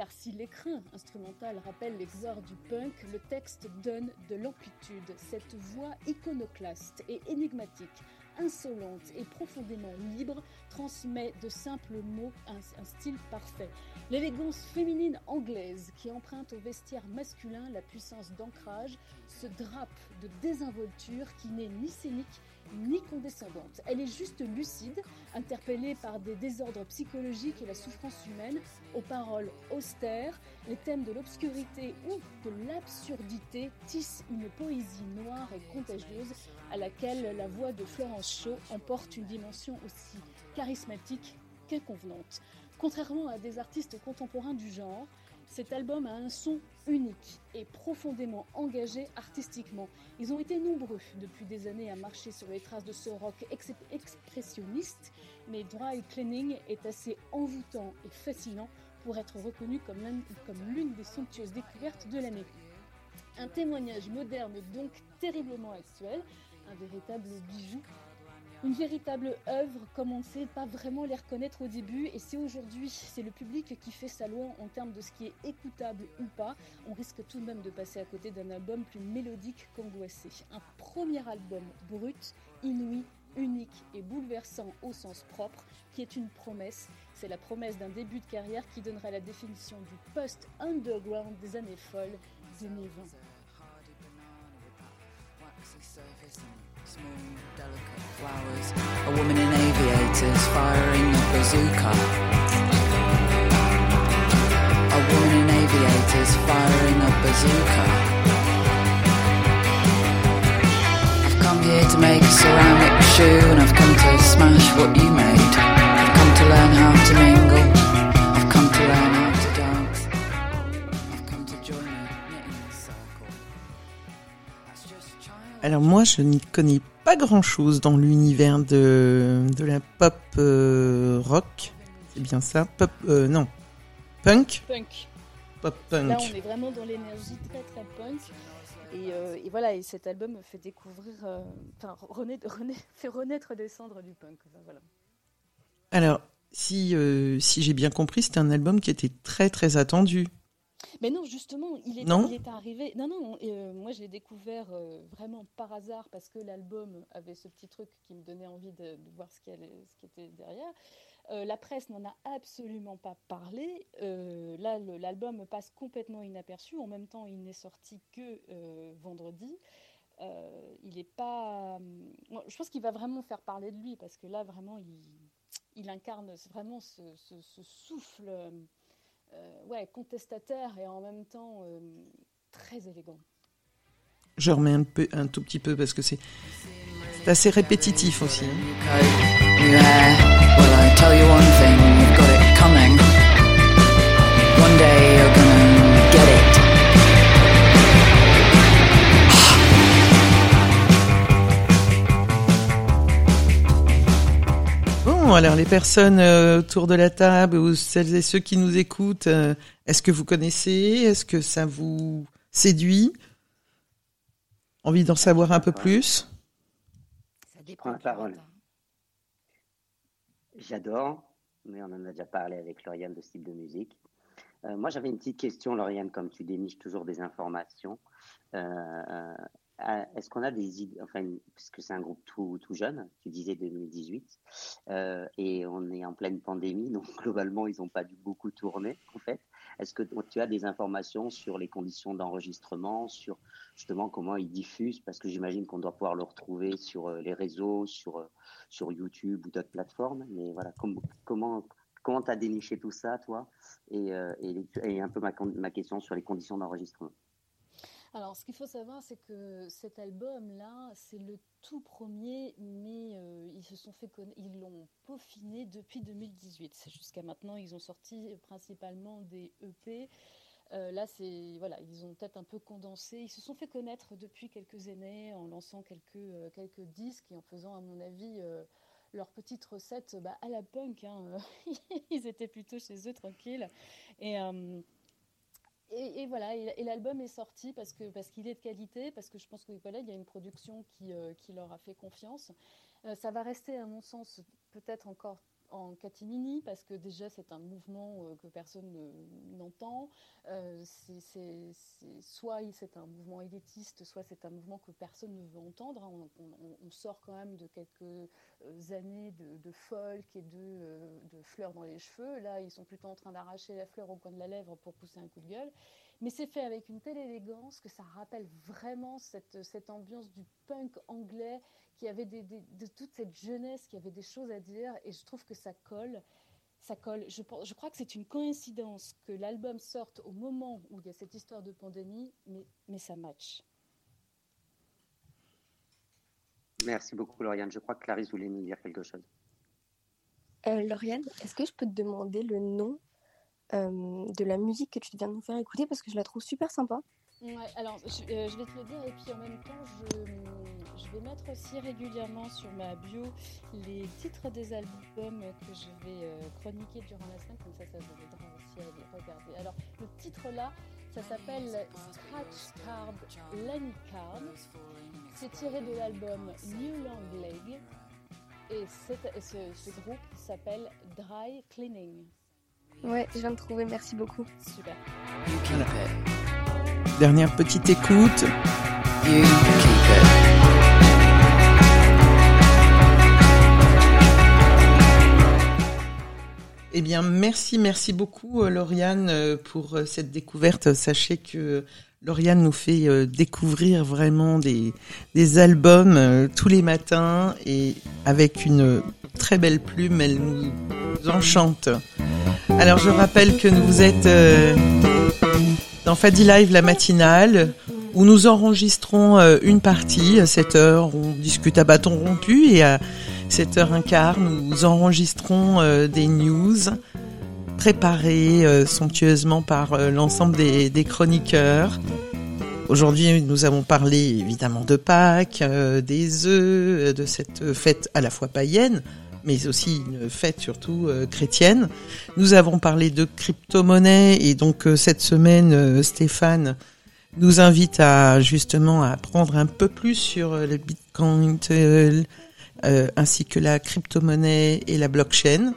Car 0.00 0.10
si 0.10 0.32
l'écrin 0.32 0.80
instrumental 0.94 1.60
rappelle 1.62 1.98
l'exor 1.98 2.40
du 2.40 2.54
punk, 2.70 2.94
le 3.12 3.18
texte 3.28 3.68
donne 3.82 4.08
de 4.30 4.36
l'amplitude. 4.36 5.14
Cette 5.18 5.54
voix 5.54 5.90
iconoclaste 6.06 7.04
et 7.06 7.20
énigmatique, 7.28 8.02
insolente 8.38 9.12
et 9.14 9.24
profondément 9.24 9.92
libre 10.16 10.42
transmet 10.70 11.34
de 11.42 11.50
simples 11.50 12.00
mots 12.02 12.32
un, 12.48 12.82
style 12.82 13.18
parfait. 13.30 13.68
L'élégance 14.10 14.62
féminine 14.72 15.20
anglaise 15.26 15.92
qui 15.96 16.10
emprunte 16.10 16.54
au 16.54 16.60
vestiaire 16.60 17.06
masculin 17.08 17.68
la 17.68 17.82
puissance 17.82 18.32
d'ancrage 18.38 18.96
se 19.28 19.48
drape 19.48 20.00
de 20.22 20.30
désinvolture 20.40 21.26
qui 21.36 21.48
n'est 21.48 21.68
ni 21.68 21.88
scénique 21.88 22.40
ni 22.72 23.00
condescendante. 23.02 23.80
Elle 23.86 24.00
est 24.00 24.06
juste 24.06 24.40
lucide, 24.40 25.00
interpellée 25.34 25.94
par 25.96 26.18
des 26.20 26.34
désordres 26.36 26.84
psychologiques 26.86 27.62
et 27.62 27.66
la 27.66 27.74
souffrance 27.74 28.26
humaine, 28.26 28.60
aux 28.94 29.00
paroles 29.00 29.50
austères, 29.70 30.40
les 30.68 30.76
thèmes 30.76 31.04
de 31.04 31.12
l'obscurité 31.12 31.94
ou 32.08 32.18
de 32.48 32.66
l'absurdité 32.66 33.70
tissent 33.86 34.24
une 34.30 34.48
poésie 34.50 35.04
noire 35.24 35.48
et 35.54 35.72
contagieuse 35.72 36.32
à 36.72 36.76
laquelle 36.76 37.36
la 37.36 37.48
voix 37.48 37.72
de 37.72 37.84
Florence 37.84 38.42
Shaw 38.42 38.56
emporte 38.70 39.16
une 39.16 39.24
dimension 39.24 39.78
aussi 39.84 40.18
charismatique 40.54 41.36
qu'inconvenante. 41.68 42.42
Contrairement 42.78 43.28
à 43.28 43.38
des 43.38 43.58
artistes 43.58 44.00
contemporains 44.02 44.54
du 44.54 44.70
genre, 44.70 45.06
cet 45.50 45.72
album 45.72 46.06
a 46.06 46.12
un 46.12 46.28
son 46.28 46.60
unique 46.86 47.40
et 47.54 47.64
profondément 47.64 48.46
engagé 48.54 49.08
artistiquement. 49.16 49.88
Ils 50.20 50.32
ont 50.32 50.38
été 50.38 50.58
nombreux 50.58 51.00
depuis 51.20 51.44
des 51.44 51.66
années 51.66 51.90
à 51.90 51.96
marcher 51.96 52.30
sur 52.30 52.48
les 52.48 52.60
traces 52.60 52.84
de 52.84 52.92
ce 52.92 53.10
rock 53.10 53.44
expressionniste, 53.90 55.12
mais 55.48 55.64
Dry 55.64 56.02
Cleaning 56.08 56.56
est 56.68 56.86
assez 56.86 57.16
envoûtant 57.32 57.92
et 58.06 58.10
fascinant 58.10 58.68
pour 59.04 59.18
être 59.18 59.40
reconnu 59.40 59.80
comme 59.80 60.56
l'une 60.68 60.92
des 60.94 61.04
somptueuses 61.04 61.52
découvertes 61.52 62.06
de 62.08 62.20
l'année. 62.20 62.46
Un 63.36 63.48
témoignage 63.48 64.08
moderne 64.08 64.54
donc 64.72 64.90
terriblement 65.18 65.72
actuel, 65.72 66.22
un 66.70 66.74
véritable 66.74 67.28
bijou 67.52 67.80
une 68.62 68.72
véritable 68.74 69.36
œuvre, 69.48 69.80
comme 69.94 70.12
on 70.12 70.18
ne 70.18 70.22
sait 70.22 70.46
pas 70.46 70.66
vraiment 70.66 71.04
les 71.04 71.14
reconnaître 71.14 71.62
au 71.62 71.68
début. 71.68 72.06
Et 72.06 72.18
c'est 72.18 72.36
aujourd'hui, 72.36 72.90
c'est 72.90 73.22
le 73.22 73.30
public 73.30 73.78
qui 73.80 73.90
fait 73.90 74.08
sa 74.08 74.28
loi 74.28 74.46
en 74.58 74.68
termes 74.68 74.92
de 74.92 75.00
ce 75.00 75.12
qui 75.12 75.26
est 75.26 75.34
écoutable 75.44 76.04
ou 76.20 76.24
pas. 76.36 76.56
On 76.88 76.92
risque 76.94 77.26
tout 77.28 77.40
de 77.40 77.46
même 77.46 77.62
de 77.62 77.70
passer 77.70 78.00
à 78.00 78.04
côté 78.04 78.30
d'un 78.30 78.50
album 78.50 78.84
plus 78.84 79.00
mélodique 79.00 79.66
qu'angoissé. 79.74 80.28
Un 80.52 80.60
premier 80.76 81.26
album 81.26 81.62
brut, 81.90 82.34
inouï, 82.62 83.04
unique 83.36 83.84
et 83.94 84.02
bouleversant 84.02 84.72
au 84.82 84.92
sens 84.92 85.24
propre, 85.30 85.64
qui 85.92 86.02
est 86.02 86.16
une 86.16 86.28
promesse. 86.28 86.88
C'est 87.14 87.28
la 87.28 87.38
promesse 87.38 87.78
d'un 87.78 87.88
début 87.88 88.20
de 88.20 88.30
carrière 88.30 88.64
qui 88.74 88.80
donnera 88.80 89.10
la 89.10 89.20
définition 89.20 89.78
du 89.80 90.12
post-underground 90.12 91.38
des 91.40 91.56
années 91.56 91.76
folles 91.76 92.18
des 92.58 92.66
années 92.66 92.90
20. 92.96 93.04
Flowers. 98.20 98.72
A 99.06 99.10
woman 99.16 99.36
in 99.36 99.52
aviators 99.52 100.42
firing 100.54 101.08
a 101.14 101.22
bazooka. 101.32 101.92
A 104.96 105.00
woman 105.10 105.32
in 105.40 105.48
aviators 105.50 106.32
firing 106.46 106.98
a 107.00 107.10
bazooka. 107.22 107.86
I've 111.26 111.38
come 111.40 111.62
here 111.62 111.84
to 111.84 111.98
make 111.98 112.22
a 112.22 112.32
ceramic 112.42 113.02
shoe 113.14 113.40
and 113.50 113.60
I've 113.60 113.74
come 113.74 113.94
to 113.94 114.18
smash 114.22 114.66
what 114.76 114.96
you 114.96 115.10
made. 115.10 115.52
I've 116.00 116.12
come 116.16 116.32
to 116.40 116.44
learn 116.52 116.72
how 116.82 116.92
to 117.08 117.14
mingle. 117.14 117.79
Alors 125.62 125.82
moi, 125.82 126.04
je 126.04 126.22
n'y 126.22 126.40
connais 126.40 126.80
pas 127.04 127.16
grand-chose 127.16 127.82
dans 127.82 127.96
l'univers 127.96 128.58
de, 128.58 129.44
de 129.56 129.64
la 129.64 129.80
pop 129.80 130.14
euh, 130.38 131.20
rock. 131.22 131.72
C'est 132.08 132.20
bien 132.20 132.40
ça 132.40 132.64
Pop, 132.64 132.90
euh, 133.08 133.28
non. 133.28 133.46
Punk 134.22 134.62
Punk. 134.66 135.08
Pop 135.60 135.74
punk. 135.90 136.08
Là, 136.08 136.16
on 136.18 136.34
est 136.34 136.40
vraiment 136.40 136.70
dans 136.70 136.84
l'énergie 136.84 137.36
très 137.50 137.62
très 137.62 137.84
punk. 137.98 138.20
Et, 138.94 139.12
euh, 139.12 139.36
et, 139.44 139.50
voilà, 139.50 139.74
et 139.74 139.82
cet 139.82 140.06
album 140.06 140.38
fait 140.42 140.58
découvrir, 140.58 141.14
enfin, 141.76 141.94
fait 142.94 143.08
renaître 143.08 143.54
des 143.54 143.68
cendres 143.68 144.02
du 144.02 144.14
punk. 144.14 144.38
voilà. 144.64 144.80
Alors, 145.90 146.22
si, 146.52 146.96
si 147.38 147.62
j'ai 147.62 147.74
bien 147.74 147.90
compris, 147.90 148.22
c'était 148.22 148.38
un 148.38 148.50
album 148.50 148.80
qui 148.80 148.90
était 148.90 149.12
très 149.22 149.50
très 149.50 149.76
attendu. 149.76 150.26
Mais 151.00 151.10
non, 151.10 151.24
justement, 151.24 151.76
il 151.84 151.98
est, 151.98 152.02
il 152.02 152.34
est 152.34 152.48
arrivé. 152.48 152.92
Non, 152.96 153.08
non, 153.08 153.38
euh, 153.42 153.72
moi 153.72 153.92
je 153.92 154.00
l'ai 154.00 154.08
découvert 154.08 154.66
euh, 154.72 155.02
vraiment 155.10 155.46
par 155.56 155.72
hasard 155.72 156.08
parce 156.10 156.28
que 156.28 156.38
l'album 156.38 157.04
avait 157.12 157.34
ce 157.34 157.48
petit 157.48 157.68
truc 157.68 157.88
qui 158.06 158.14
me 158.14 158.22
donnait 158.22 158.46
envie 158.46 158.72
de, 158.72 158.98
voir 159.14 159.30
ce 159.30 159.40
qui, 159.40 159.50
allait, 159.50 159.84
ce 159.86 159.96
qui 159.96 160.06
était 160.06 160.28
derrière. 160.30 160.72
Euh, 161.30 161.44
la 161.44 161.56
presse 161.56 161.88
n'en 161.90 162.04
a 162.04 162.14
absolument 162.24 162.96
pas 162.96 163.16
parlé. 163.28 163.86
là, 164.00 164.78
l'album 164.78 165.46
passe 165.46 165.70
complètement 165.70 166.22
inaperçu. 166.22 166.78
En 166.78 166.86
même 166.86 167.06
temps, 167.06 167.26
il 167.26 167.42
n'est 167.42 167.52
sorti 167.52 168.00
que 168.12 168.40
vendredi. 169.00 169.58
il 170.82 170.98
est 170.98 171.12
pas. 171.16 171.78
je 172.48 172.56
pense 172.56 172.68
qu'il 172.68 172.82
va 172.82 172.90
vraiment 172.90 173.22
faire 173.22 173.40
parler 173.42 173.70
de 173.70 173.78
lui 173.78 173.96
parce 173.96 174.16
que 174.16 174.26
là, 174.26 174.42
vraiment, 174.44 174.78
il, 174.78 175.00
il 175.76 175.88
incarne 175.88 176.34
vraiment 176.50 176.80
ce, 176.80 177.14
ce, 177.16 177.40
ce 177.40 177.62
souffle 177.62 178.28
ouais, 179.66 179.88
contestataire 179.92 180.70
et 180.78 180.86
en 180.86 181.00
même 181.00 181.24
temps 181.24 181.62
euh, 181.64 181.80
très 182.52 182.88
élégant. 182.88 183.18
Je 184.36 184.50
remets 184.50 184.72
un, 184.72 184.84
peu, 184.84 185.08
un 185.12 185.26
tout 185.26 185.42
petit 185.42 185.58
peu 185.58 185.76
parce 185.76 185.92
que 185.92 186.02
c'est 186.02 186.18
assez 187.26 187.50
répétitif 187.50 188.22
aussi. 188.22 188.44
Hein. 188.44 188.50
Alors 205.34 205.54
les 205.54 205.64
personnes 205.64 206.18
euh, 206.18 206.58
autour 206.58 206.86
de 206.86 206.94
la 206.94 207.10
table 207.10 207.56
ou 207.56 207.74
celles 207.74 208.14
et 208.14 208.22
ceux 208.22 208.40
qui 208.40 208.56
nous 208.56 208.76
écoutent, 208.76 209.28
euh, 209.28 209.54
est-ce 209.86 210.02
que 210.02 210.10
vous 210.10 210.24
connaissez? 210.24 211.04
Est-ce 211.04 211.24
que 211.24 211.40
ça 211.40 211.66
vous 211.66 212.26
séduit? 212.50 213.12
Envie 214.82 215.04
d'en 215.04 215.14
savoir 215.14 215.52
un 215.52 215.60
peu 215.60 215.72
plus? 215.72 216.28
Ça 217.54 217.62
dépend. 217.62 217.90
la 217.90 217.98
parole. 217.98 218.36
J'adore, 220.56 221.22
mais 221.64 221.82
on 221.82 221.86
en 221.86 222.04
a 222.04 222.10
déjà 222.10 222.26
parlé 222.26 222.56
avec 222.56 222.84
Lauriane 222.84 223.14
de 223.14 223.20
style 223.20 223.44
de 223.44 223.52
musique. 223.52 223.96
Euh, 224.64 224.76
moi, 224.76 224.90
j'avais 224.90 225.08
une 225.08 225.18
petite 225.18 225.38
question, 225.38 225.74
Lauriane, 225.74 226.10
comme 226.10 226.30
tu 226.30 226.44
déniches 226.44 226.78
toujours 226.78 227.04
des 227.04 227.20
informations. 227.20 227.98
Est-ce 230.14 230.28
qu'on 230.28 230.42
a 230.42 230.50
des 230.50 230.82
idées, 230.82 231.00
enfin, 231.02 231.26
puisque 231.54 231.82
c'est 231.82 231.92
un 231.92 232.00
groupe 232.00 232.22
tout, 232.24 232.58
tout 232.60 232.74
jeune, 232.74 233.08
tu 233.22 233.30
disais 233.30 233.54
2018, 233.54 234.38
euh, 234.88 235.26
et 235.38 235.66
on 235.66 235.90
est 235.90 236.04
en 236.04 236.12
pleine 236.12 236.40
pandémie, 236.40 236.90
donc 236.90 237.04
globalement, 237.18 237.66
ils 237.66 237.76
n'ont 237.78 237.88
pas 237.88 238.04
dû 238.04 238.16
beaucoup 238.16 238.50
tourner, 238.50 238.98
en 239.14 239.18
fait. 239.18 239.40
Est-ce 239.78 239.94
que 239.94 240.02
tu 240.28 240.40
as 240.40 240.46
des 240.46 240.64
informations 240.64 241.30
sur 241.30 241.56
les 241.56 241.68
conditions 241.68 242.14
d'enregistrement, 242.14 243.08
sur 243.08 243.38
justement 243.76 244.08
comment 244.08 244.36
ils 244.36 244.50
diffusent? 244.50 245.00
Parce 245.00 245.18
que 245.18 245.28
j'imagine 245.28 245.66
qu'on 245.66 245.78
doit 245.78 245.92
pouvoir 245.92 246.14
le 246.14 246.22
retrouver 246.22 246.76
sur 246.76 247.08
euh, 247.08 247.20
les 247.22 247.32
réseaux, 247.32 247.86
sur, 247.86 248.18
euh, 248.18 248.30
sur 248.68 248.92
YouTube 248.92 249.46
ou 249.46 249.50
d'autres 249.50 249.70
plateformes. 249.70 250.26
Mais 250.30 250.52
voilà, 250.52 250.72
comment 251.24 251.66
comment 252.02 252.22
tu 252.22 252.30
as 252.30 252.36
déniché 252.36 252.78
tout 252.78 252.90
ça, 252.90 253.18
toi? 253.18 253.46
Et, 253.90 254.10
et, 254.40 254.66
et, 254.82 255.00
un 255.02 255.08
peu 255.10 255.20
ma, 255.20 255.32
ma 255.54 255.70
question 255.70 256.00
sur 256.00 256.14
les 256.14 256.22
conditions 256.22 256.56
d'enregistrement. 256.56 257.12
Alors, 258.12 258.36
ce 258.36 258.44
qu'il 258.44 258.54
faut 258.54 258.66
savoir, 258.66 259.02
c'est 259.04 259.22
que 259.22 259.68
cet 259.68 260.00
album-là, 260.00 260.90
c'est 260.94 261.18
le 261.18 261.38
tout 261.62 261.80
premier, 261.80 262.56
mais 262.58 263.12
euh, 263.14 263.48
ils 263.54 263.62
se 263.62 263.76
sont 263.76 263.92
fait 263.92 264.10
ils 264.36 264.58
l'ont 264.58 264.88
peaufiné 265.04 265.64
depuis 265.66 266.02
2018. 266.02 266.88
Jusqu'à 266.88 267.22
maintenant, 267.22 267.54
ils 267.54 267.72
ont 267.72 267.78
sorti 267.78 268.36
principalement 268.42 269.20
des 269.20 269.52
EP. 269.60 270.10
Euh, 270.72 270.90
là, 270.90 271.06
c'est 271.06 271.56
voilà, 271.58 271.80
ils 271.82 272.04
ont 272.04 272.14
peut-être 272.14 272.36
un 272.36 272.42
peu 272.42 272.58
condensé. 272.58 273.18
Ils 273.18 273.28
se 273.28 273.40
sont 273.40 273.54
fait 273.54 273.68
connaître 273.68 274.16
depuis 274.16 274.50
quelques 274.50 274.88
années 274.88 275.32
en 275.34 275.46
lançant 275.46 275.82
quelques 275.82 276.16
euh, 276.16 276.50
quelques 276.50 276.80
disques 276.80 277.30
et 277.30 277.36
en 277.36 277.42
faisant, 277.42 277.76
à 277.76 277.80
mon 277.80 278.00
avis, 278.00 278.40
leur 279.12 279.28
petite 279.28 279.64
recette 279.66 280.16
bah, 280.20 280.36
à 280.42 280.48
la 280.48 280.64
punk. 280.64 281.04
Hein. 281.04 281.36
ils 282.10 282.26
étaient 282.26 282.48
plutôt 282.48 282.80
chez 282.80 283.08
eux 283.08 283.14
tranquilles 283.14 283.70
et 284.18 284.36
et, 285.92 286.26
voilà, 286.26 286.54
et, 286.54 286.84
l'album 286.84 287.20
est 287.20 287.28
sorti 287.28 287.72
parce 287.72 287.92
que 287.92 288.04
parce 288.10 288.30
qu'il 288.30 288.46
est 288.46 288.54
de 288.54 288.60
qualité, 288.60 289.10
parce 289.10 289.28
que 289.28 289.38
je 289.38 289.48
pense 289.48 289.64
que 289.64 289.72
voilà, 289.82 289.98
il 289.98 290.06
y 290.06 290.12
a 290.12 290.14
une 290.14 290.24
production 290.24 290.84
qui, 290.84 291.12
euh, 291.12 291.34
qui 291.34 291.52
leur 291.52 291.72
a 291.72 291.78
fait 291.78 291.94
confiance. 291.94 292.52
Euh, 293.06 293.16
ça 293.16 293.30
va 293.30 293.42
rester, 293.42 293.76
à 293.76 293.86
mon 293.86 294.00
sens, 294.00 294.40
peut-être 294.72 295.08
encore 295.08 295.42
en 295.70 295.94
catimini 295.94 296.62
parce 296.62 296.84
que 296.84 296.94
déjà 296.94 297.28
c'est 297.28 297.52
un 297.52 297.58
mouvement 297.58 298.36
que 298.42 298.48
personne 298.48 298.92
n'entend. 299.56 300.10
c'est 300.84 301.72
soit 302.20 302.60
c'est 302.72 302.96
un 302.96 303.06
mouvement 303.06 303.40
élitiste, 303.40 304.04
soit 304.04 304.22
c'est 304.22 304.44
un 304.44 304.50
mouvement 304.50 304.78
que 304.78 304.92
personne 304.92 305.34
ne 305.34 305.46
veut 305.46 305.60
entendre. 305.60 306.02
Hein. 306.04 306.28
On, 306.84 306.90
sort 306.90 307.20
quand 307.20 307.34
même 307.34 307.56
de 307.56 307.66
quelques 307.68 308.28
années 308.90 309.32
de, 309.32 309.72
folk 309.72 310.24
et 310.34 310.42
de, 310.42 311.20
de, 311.32 311.42
fleurs 311.42 311.72
dans 311.72 311.84
les 311.84 311.98
cheveux. 311.98 312.40
Là, 312.40 312.60
ils 312.60 312.70
sont 312.70 312.84
plutôt 312.84 313.08
en 313.08 313.14
train 313.14 313.32
d'arracher 313.32 313.74
la 313.74 313.86
fleur 313.86 314.10
au 314.10 314.16
coin 314.16 314.32
de 314.32 314.38
la 314.38 314.48
lèvre 314.48 314.76
pour 314.76 314.92
pousser 314.94 315.20
un 315.20 315.28
coup 315.28 315.40
de 315.40 315.48
gueule. 315.48 315.70
Mais 316.20 316.30
c'est 316.30 316.46
fait 316.46 316.60
avec 316.60 316.88
une 316.88 317.00
telle 317.00 317.16
élégance 317.16 317.80
que 317.80 317.88
ça 317.88 318.02
rappelle 318.02 318.46
vraiment 318.66 319.18
cette, 319.18 319.62
cette 319.62 319.88
ambiance 319.88 320.30
du 320.30 320.44
punk 320.66 320.94
anglais 321.08 321.60
qui 321.96 322.08
avait 322.08 322.26
des, 322.26 322.42
de 322.42 322.86
toute 322.86 323.12
cette 323.14 323.34
jeunesse 323.38 323.86
qui 323.86 323.96
avait 323.96 324.10
des 324.10 324.22
choses 324.22 324.50
à 324.50 324.60
dire 324.60 324.94
et 325.04 325.12
je 325.12 325.24
trouve 325.24 325.44
que 325.44 325.54
ça 325.54 325.72
colle. 325.84 326.22
Ça 326.80 326.96
colle. 326.96 327.24
Je, 327.28 327.42
je 327.64 327.74
crois 327.74 327.90
que 327.90 327.96
c'est 327.96 328.14
une 328.14 328.24
coïncidence 328.24 329.14
que 329.26 329.32
l'album 329.32 329.78
sorte 329.78 330.20
au 330.24 330.32
moment 330.32 330.82
où 330.90 331.00
il 331.00 331.06
y 331.06 331.10
a 331.10 331.12
cette 331.12 331.34
histoire 331.34 331.62
de 331.62 331.72
pandémie, 331.72 332.32
mais, 332.46 332.66
mais 332.88 332.98
ça 332.98 333.16
match. 333.16 333.62
Merci 336.86 337.14
beaucoup, 337.14 337.42
Lauriane. 337.42 337.70
Je 337.70 337.78
crois 337.78 337.94
que 337.94 338.04
Clarisse 338.04 338.30
voulait 338.30 338.48
nous 338.48 338.62
dire 338.62 338.80
quelque 338.80 339.02
chose. 339.02 339.22
Euh, 340.66 340.82
Lauriane, 340.82 341.24
est-ce 341.42 341.54
que 341.54 341.64
je 341.64 341.72
peux 341.72 341.86
te 341.86 341.92
demander 341.92 342.42
le 342.42 342.58
nom 342.58 342.98
de 343.72 344.44
la 344.44 344.58
musique 344.58 344.90
que 344.90 344.98
tu 344.98 345.16
viens 345.16 345.28
de 345.28 345.34
nous 345.34 345.40
faire 345.42 345.58
écouter 345.58 345.86
parce 345.86 346.02
que 346.02 346.10
je 346.10 346.16
la 346.16 346.24
trouve 346.24 346.42
super 346.42 346.70
sympa. 346.70 347.00
Alors 347.76 347.96
je, 348.04 348.22
euh, 348.34 348.48
vais 348.48 348.64
te 348.66 348.78
le 348.78 348.84
dire 348.84 349.02
et 349.06 349.12
puis 349.12 349.32
en 349.32 349.38
même 349.38 349.58
temps 349.62 349.84
je, 350.98 351.10
vais 351.10 351.20
mettre 351.22 351.48
aussi 351.50 351.80
régulièrement 351.80 352.48
sur 352.50 352.70
ma 352.72 352.94
bio 352.96 353.24
les 353.86 354.06
titres 354.18 354.50
des 354.50 354.74
albums 354.74 355.42
que 355.62 355.72
je 355.72 355.88
vais 356.04 356.24
euh, 356.26 356.42
chroniquer 356.60 357.00
durant 357.00 357.26
la 357.32 357.38
semaine, 357.38 357.56
comme 357.64 357.72
ça 357.78 357.84
ça 357.90 357.98
vous 357.98 358.22
aidera 358.22 358.46
aussi 358.56 358.80
à 358.80 358.84
les 358.94 359.18
regarder. 359.18 359.58
Alors 359.58 359.74
le 360.00 360.06
titre 360.18 360.48
là, 360.54 360.70
ça 361.14 361.22
s'appelle 361.22 361.86
Scratch 362.12 362.84
Card 362.84 363.14
Lenny 363.54 363.92
Card. 364.10 364.42
C'est 365.34 365.50
tiré 365.50 365.80
de 365.80 365.96
l'album 365.96 366.52
New 366.76 367.02
Long 367.02 367.40
Leg 367.40 367.80
et, 368.70 368.86
ce 368.86 370.00
groupe 370.02 370.18
s'appelle 370.36 370.90
Dry 371.16 371.64
Cleaning. 371.70 372.26
Ouais, 373.02 373.26
je 373.34 373.40
viens 373.40 373.50
de 373.50 373.56
trouver, 373.56 373.84
merci 373.84 374.14
beaucoup. 374.14 374.44
Super. 374.60 374.94
Dernière 377.18 377.54
petite 377.56 377.88
écoute. 377.88 378.44
Eh 386.92 387.02
bien, 387.02 387.22
merci, 387.22 387.78
merci 387.78 388.12
beaucoup, 388.12 388.62
euh, 388.62 388.68
Lauriane, 388.68 389.28
euh, 389.30 389.56
pour 389.56 389.96
euh, 389.96 390.04
cette 390.04 390.32
découverte. 390.32 390.92
Sachez 390.92 391.36
que 391.36 391.84
Lauriane 392.24 392.62
nous 392.62 392.72
fait 392.72 393.26
découvrir 393.26 394.04
vraiment 394.04 394.58
des, 394.58 394.92
des 395.34 395.58
albums 395.58 396.48
tous 396.54 396.68
les 396.68 396.82
matins 396.82 397.54
et 397.64 397.94
avec 398.26 398.66
une 398.66 399.02
très 399.38 399.56
belle 399.56 399.80
plume, 399.80 400.20
elle 400.20 400.38
nous 400.38 400.70
enchante. 401.30 401.88
Alors 402.78 402.98
je 402.98 403.10
rappelle 403.10 403.56
que 403.56 403.68
vous 403.68 404.02
êtes 404.02 404.26
euh, 404.26 404.74
dans 406.04 406.14
Fadi 406.14 406.44
Live 406.44 406.72
la 406.72 406.82
matinale 406.82 407.72
où 408.14 408.24
nous 408.24 408.46
enregistrons 408.46 409.38
euh, 409.38 409.58
une 409.62 409.80
partie 409.80 410.40
à 410.40 410.46
7 410.46 410.76
heures, 410.76 411.14
on 411.14 411.32
discute 411.32 411.78
à 411.78 411.84
bâton 411.84 412.18
rompu 412.18 412.68
et 412.70 412.82
à 412.82 413.00
7h15 413.50 414.34
nous 414.38 414.84
enregistrons 414.84 415.80
euh, 415.80 416.06
des 416.06 416.26
news 416.26 416.76
préparées 417.80 418.84
somptueusement 418.84 419.62
par 419.62 419.98
l'ensemble 420.10 420.54
des, 420.54 420.90
des, 420.90 421.04
chroniqueurs. 421.04 421.98
Aujourd'hui, 422.90 423.40
nous 423.40 423.64
avons 423.64 423.82
parlé 423.82 424.18
évidemment 424.18 424.84
de 424.84 424.96
Pâques, 424.96 425.64
des 426.04 426.46
œufs, 426.46 427.14
de 427.14 427.24
cette 427.24 427.72
fête 427.72 428.10
à 428.12 428.20
la 428.20 428.28
fois 428.28 428.48
païenne, 428.48 429.02
mais 429.44 429.66
aussi 429.66 430.02
une 430.06 430.28
fête 430.28 430.60
surtout 430.60 431.06
euh, 431.08 431.26
chrétienne. 431.26 431.88
Nous 432.36 432.54
avons 432.54 432.78
parlé 432.78 433.10
de 433.10 433.24
crypto-monnaie 433.24 434.36
et 434.36 434.54
donc 434.54 434.86
euh, 434.86 434.96
cette 434.96 435.20
semaine, 435.20 435.72
euh, 435.72 436.02
Stéphane 436.02 436.76
nous 437.36 437.60
invite 437.60 438.00
à 438.00 438.40
justement 438.40 439.02
à 439.02 439.10
apprendre 439.10 439.56
un 439.56 439.66
peu 439.66 439.88
plus 439.88 440.16
sur 440.16 440.56
le 440.56 440.76
Bitcoin 440.76 441.58
ainsi 442.82 443.44
que 443.44 443.60
la 443.60 443.78
crypto-monnaie 443.78 444.80
et 444.88 444.98
la 444.98 445.06
blockchain. 445.06 445.74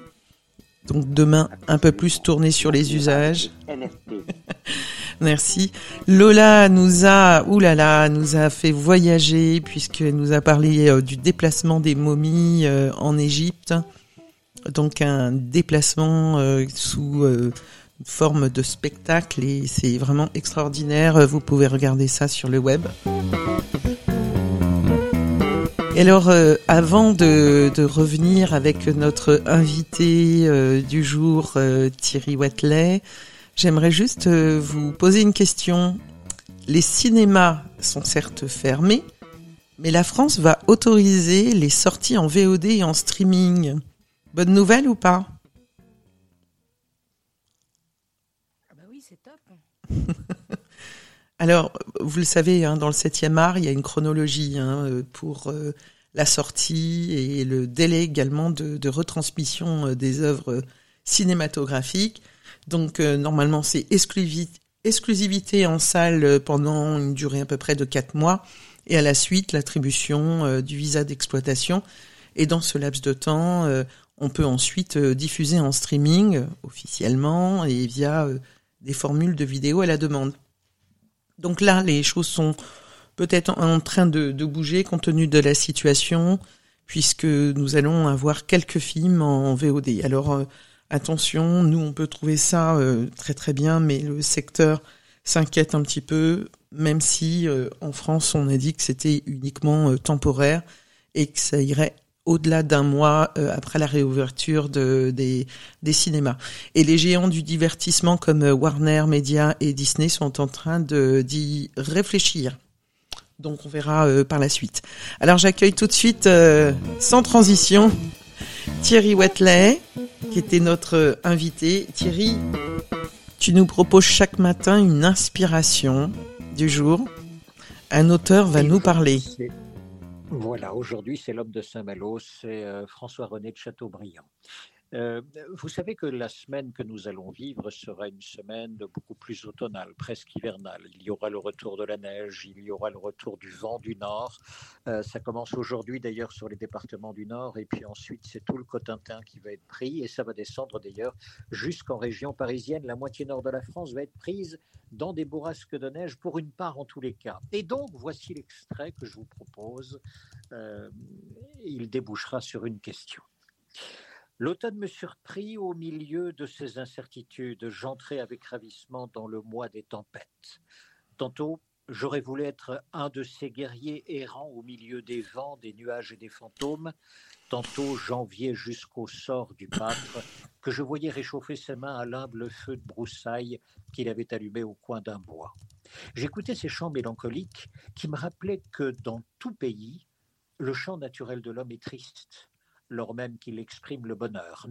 Donc 0.88 1.10
demain, 1.14 1.50
un 1.68 1.78
peu 1.78 1.92
plus 1.92 2.22
tourné 2.22 2.52
sur 2.52 2.72
les 2.72 2.96
usages. 2.96 3.52
Merci. 5.22 5.72
Lola 6.08 6.68
nous 6.68 7.06
a, 7.06 7.44
oulala, 7.48 8.10
nous 8.10 8.36
a 8.36 8.50
fait 8.50 8.72
voyager 8.72 9.62
puisqu'elle 9.62 10.16
nous 10.16 10.34
a 10.34 10.42
parlé 10.42 10.90
euh, 10.90 11.02
du 11.02 11.16
déplacement 11.16 11.80
des 11.80 11.96
momies 11.96 12.66
euh, 12.66 12.92
en 12.98 13.18
Égypte. 13.18 13.74
Donc 14.74 15.02
un 15.02 15.32
déplacement 15.32 16.40
euh, 16.40 16.66
sous 16.74 17.26
forme 18.06 18.50
de 18.50 18.62
spectacle 18.62 19.44
et 19.44 19.68
c'est 19.68 19.98
vraiment 19.98 20.30
extraordinaire. 20.34 21.26
Vous 21.28 21.40
pouvez 21.40 21.68
regarder 21.68 22.08
ça 22.08 22.28
sur 22.28 22.50
le 22.50 22.58
web. 22.58 22.86
Et 25.96 26.02
alors, 26.02 26.32
avant 26.68 27.14
de, 27.14 27.72
de, 27.76 27.84
revenir 27.84 28.54
avec 28.54 28.88
notre 28.88 29.42
invité 29.46 30.82
du 30.90 31.04
jour, 31.04 31.58
Thierry 32.02 32.36
Watley, 32.36 33.02
J'aimerais 33.56 33.92
juste 33.92 34.28
euh, 34.28 34.60
vous 34.60 34.92
poser 34.92 35.22
une 35.22 35.34
question. 35.34 36.00
Les 36.68 36.82
cinémas 36.82 37.64
sont 37.80 38.04
certes 38.04 38.48
fermés, 38.48 39.04
mais 39.78 39.92
la 39.92 40.04
France 40.04 40.40
va 40.40 40.60
autoriser 40.68 41.54
les 41.54 41.70
sorties 41.70 42.18
en 42.18 42.26
VOD 42.28 42.66
et 42.66 42.84
en 42.84 42.94
streaming. 42.94 43.80
Bonne 44.34 44.54
nouvelle 44.54 44.88
ou 44.88 44.96
pas? 44.96 45.28
Ah 48.70 48.76
bah 48.76 48.84
oui, 48.90 49.04
c'est 49.08 49.22
top. 49.22 49.40
Alors, 51.44 51.74
vous 52.00 52.20
le 52.20 52.26
savez, 52.26 52.64
hein, 52.64 52.78
dans 52.78 52.88
le 52.88 52.94
7e 52.94 53.36
art, 53.36 53.58
il 53.58 53.66
y 53.66 53.68
a 53.68 53.72
une 53.72 53.82
chronologie 53.82 54.58
hein, 54.58 54.86
euh, 54.86 55.04
pour 55.12 55.48
euh, 55.48 55.74
la 56.14 56.26
sortie 56.26 57.12
et 57.12 57.44
le 57.44 57.68
délai 57.68 58.04
également 58.04 58.50
de, 58.50 58.88
retransmission 58.88 59.94
des 59.94 60.22
œuvres 60.22 60.62
cinématographiques. 61.04 62.22
Donc 62.68 63.00
euh, 63.00 63.18
normalement 63.18 63.62
c'est 63.62 63.86
exclusivité 63.92 65.66
en 65.66 65.80
salle 65.80 66.24
euh, 66.24 66.40
pendant 66.40 66.98
une 66.98 67.14
durée 67.14 67.42
à 67.42 67.46
peu 67.46 67.58
près 67.58 67.76
de 67.76 67.84
quatre 67.84 68.16
mois 68.16 68.46
et 68.88 68.98
à 68.98 69.02
la 69.02 69.14
suite 69.14 69.52
l'attribution 69.52 70.46
euh, 70.46 70.62
du 70.62 70.78
visa 70.78 71.04
d'exploitation. 71.04 71.84
Et 72.36 72.46
dans 72.46 72.62
ce 72.62 72.78
laps 72.78 73.02
de 73.02 73.14
temps, 73.14 73.70
on 74.18 74.30
peut 74.30 74.44
ensuite 74.44 74.98
diffuser 74.98 75.60
en 75.60 75.72
streaming 75.72 76.48
officiellement 76.64 77.64
et 77.64 77.86
via 77.86 78.28
des 78.82 78.94
formules 78.94 79.36
de 79.36 79.46
vidéo 79.46 79.82
à 79.82 79.86
la 79.86 79.98
demande. 79.98 80.34
Donc 81.44 81.62
là, 81.62 81.84
les 81.84 82.02
choses 82.02 82.28
sont 82.28 82.56
peut-être 83.16 83.56
en 83.60 83.80
train 83.80 84.08
de, 84.08 84.32
bouger 84.46 84.84
compte 84.84 85.04
tenu 85.04 85.28
de 85.28 85.40
la 85.40 85.54
situation, 85.54 86.40
puisque 86.88 87.26
nous 87.26 87.76
allons 87.76 88.08
avoir 88.08 88.48
quelques 88.48 88.80
films 88.80 89.22
en 89.22 89.54
VOD. 89.54 90.02
Alors 90.04 90.46
attention, 90.94 91.64
nous 91.64 91.80
on 91.80 91.92
peut 91.92 92.08
trouver 92.08 92.38
ça 92.38 92.76
euh, 92.76 93.08
très 93.16 93.34
très 93.34 93.54
bien, 93.54 93.80
mais 93.80 94.00
le 94.00 94.22
secteur 94.22 94.82
s'inquiète 95.24 95.76
un 95.76 95.82
petit 95.82 96.02
peu, 96.02 96.50
même 96.72 97.02
si 97.02 97.48
euh, 97.48 97.70
en 97.82 97.92
France 97.92 98.36
on 98.36 98.48
a 98.48 98.58
dit 98.58 98.74
que 98.74 98.84
c'était 98.84 99.24
uniquement 99.26 99.90
euh, 99.90 99.98
temporaire 99.98 100.62
et 101.16 101.28
que 101.28 101.40
ça 101.40 101.62
irait 101.62 101.96
au-delà 102.26 102.64
d'un 102.64 102.84
mois 102.84 103.34
après 103.54 103.80
la 103.80 103.86
réouverture 103.86 104.70
de, 104.70 105.12
des, 105.14 105.48
des 105.82 105.94
cinémas. 105.94 106.38
Et 106.76 106.84
les 106.84 106.98
géants 106.98 107.28
du 107.28 107.44
divertissement 107.44 108.18
comme 108.18 108.44
Warner 108.44 109.06
Media 109.08 109.56
et 109.60 109.74
Disney 109.74 110.10
sont 110.10 110.40
en 110.40 110.48
train 110.48 110.80
d'y 110.80 111.72
réfléchir. 111.78 112.58
Donc 113.40 113.66
on 113.66 113.70
verra 113.70 114.08
par 114.24 114.40
la 114.40 114.48
suite. 114.48 114.84
Alors 115.20 115.38
j'accueille 115.38 115.74
tout 115.74 115.88
de 115.88 115.92
suite, 115.92 116.30
sans 117.00 117.24
transition, 117.24 117.92
Thierry 118.82 119.16
Wetley, 119.16 119.82
qui 120.32 120.40
était 120.40 120.62
notre 120.62 121.20
invité. 121.24 121.88
Thierry, 121.94 122.38
tu 123.40 123.54
nous 123.54 123.66
proposes 123.66 124.06
chaque 124.06 124.40
matin 124.40 124.80
une 124.80 125.04
inspiration 125.04 126.12
du 126.56 126.70
jour. 126.70 127.04
Un 127.92 128.10
auteur 128.10 128.48
va 128.48 128.64
nous 128.64 128.80
parler. 128.80 129.22
Voilà, 130.40 130.74
aujourd'hui 130.74 131.16
c'est 131.16 131.32
l'homme 131.32 131.52
de 131.52 131.62
Saint-Malo, 131.62 132.18
c'est 132.18 132.64
euh, 132.64 132.88
François-René 132.88 133.52
de 133.52 133.58
Chateaubriand. 133.58 134.26
Euh, 134.94 135.22
vous 135.54 135.70
savez 135.70 135.96
que 135.96 136.06
la 136.06 136.30
semaine 136.30 136.72
que 136.72 136.84
nous 136.84 137.08
allons 137.08 137.32
vivre 137.32 137.72
sera 137.72 138.08
une 138.08 138.22
semaine 138.22 138.76
beaucoup 138.76 139.16
plus 139.16 139.46
automnale, 139.46 139.94
presque 139.96 140.36
hivernale. 140.36 140.84
Il 140.94 141.02
y 141.02 141.10
aura 141.10 141.30
le 141.30 141.40
retour 141.40 141.78
de 141.78 141.84
la 141.84 141.98
neige, 141.98 142.46
il 142.46 142.64
y 142.64 142.70
aura 142.70 142.92
le 142.92 143.00
retour 143.00 143.38
du 143.38 143.50
vent 143.50 143.80
du 143.80 143.96
nord. 143.96 144.38
Euh, 144.88 145.02
ça 145.02 145.20
commence 145.20 145.54
aujourd'hui 145.56 146.00
d'ailleurs 146.00 146.32
sur 146.32 146.48
les 146.48 146.56
départements 146.56 147.14
du 147.14 147.26
nord 147.26 147.58
et 147.58 147.66
puis 147.66 147.86
ensuite 147.86 148.26
c'est 148.26 148.46
tout 148.46 148.58
le 148.58 148.64
Cotentin 148.64 149.22
qui 149.24 149.40
va 149.40 149.52
être 149.52 149.66
pris 149.66 150.04
et 150.04 150.08
ça 150.08 150.24
va 150.24 150.34
descendre 150.34 150.80
d'ailleurs 150.80 151.16
jusqu'en 151.52 151.98
région 151.98 152.34
parisienne. 152.34 152.86
La 152.86 152.96
moitié 152.96 153.26
nord 153.26 153.42
de 153.42 153.50
la 153.50 153.62
France 153.62 153.94
va 153.94 154.04
être 154.04 154.14
prise 154.20 154.60
dans 154.92 155.12
des 155.12 155.26
bourrasques 155.26 155.76
de 155.76 155.90
neige 155.90 156.18
pour 156.18 156.38
une 156.38 156.52
part 156.52 156.78
en 156.78 156.86
tous 156.86 157.02
les 157.02 157.14
cas. 157.14 157.40
Et 157.52 157.64
donc 157.64 157.90
voici 157.94 158.36
l'extrait 158.36 158.92
que 158.92 159.08
je 159.08 159.16
vous 159.16 159.26
propose. 159.26 160.00
Euh, 160.52 160.90
il 161.66 161.90
débouchera 161.90 162.42
sur 162.42 162.66
une 162.66 162.80
question. 162.80 163.24
L'automne 164.44 164.76
me 164.76 164.88
surprit 164.88 165.58
au 165.58 165.74
milieu 165.74 166.34
de 166.34 166.46
ces 166.46 166.78
incertitudes. 166.78 167.70
J'entrais 167.70 168.20
avec 168.20 168.44
ravissement 168.44 169.08
dans 169.08 169.26
le 169.26 169.42
mois 169.42 169.70
des 169.70 169.84
tempêtes. 169.84 170.60
Tantôt, 171.16 171.62
j'aurais 171.88 172.20
voulu 172.20 172.44
être 172.44 172.84
un 172.92 173.08
de 173.08 173.24
ces 173.24 173.52
guerriers 173.52 174.04
errants 174.20 174.50
au 174.50 174.62
milieu 174.62 175.02
des 175.02 175.22
vents, 175.22 175.56
des 175.56 175.72
nuages 175.72 176.12
et 176.12 176.18
des 176.18 176.28
fantômes. 176.28 176.92
Tantôt, 177.48 177.96
j'enviais 177.96 178.54
jusqu'au 178.54 179.08
sort 179.08 179.54
du 179.54 179.70
pâtre 179.70 180.26
que 180.60 180.72
je 180.72 180.84
voyais 180.84 181.10
réchauffer 181.10 181.56
ses 181.56 181.78
mains 181.78 181.96
à 181.96 182.04
l'humble 182.04 182.50
feu 182.50 182.76
de 182.76 182.86
broussailles 182.86 183.62
qu'il 183.94 184.10
avait 184.10 184.34
allumé 184.34 184.62
au 184.62 184.74
coin 184.74 185.00
d'un 185.00 185.20
bois. 185.20 185.56
J'écoutais 186.16 186.56
ces 186.56 186.68
chants 186.68 186.90
mélancoliques 186.90 187.70
qui 187.96 188.10
me 188.10 188.18
rappelaient 188.18 188.64
que 188.74 188.92
dans 188.92 189.22
tout 189.40 189.54
pays, 189.54 190.06
le 190.58 190.74
chant 190.74 190.98
naturel 190.98 191.42
de 191.42 191.52
l'homme 191.52 191.72
est 191.72 191.82
triste 191.82 192.50
lors 192.90 193.14
même 193.14 193.38
qu'il 193.38 193.60
exprime 193.60 194.06
le 194.06 194.16
bonheur. 194.16 194.68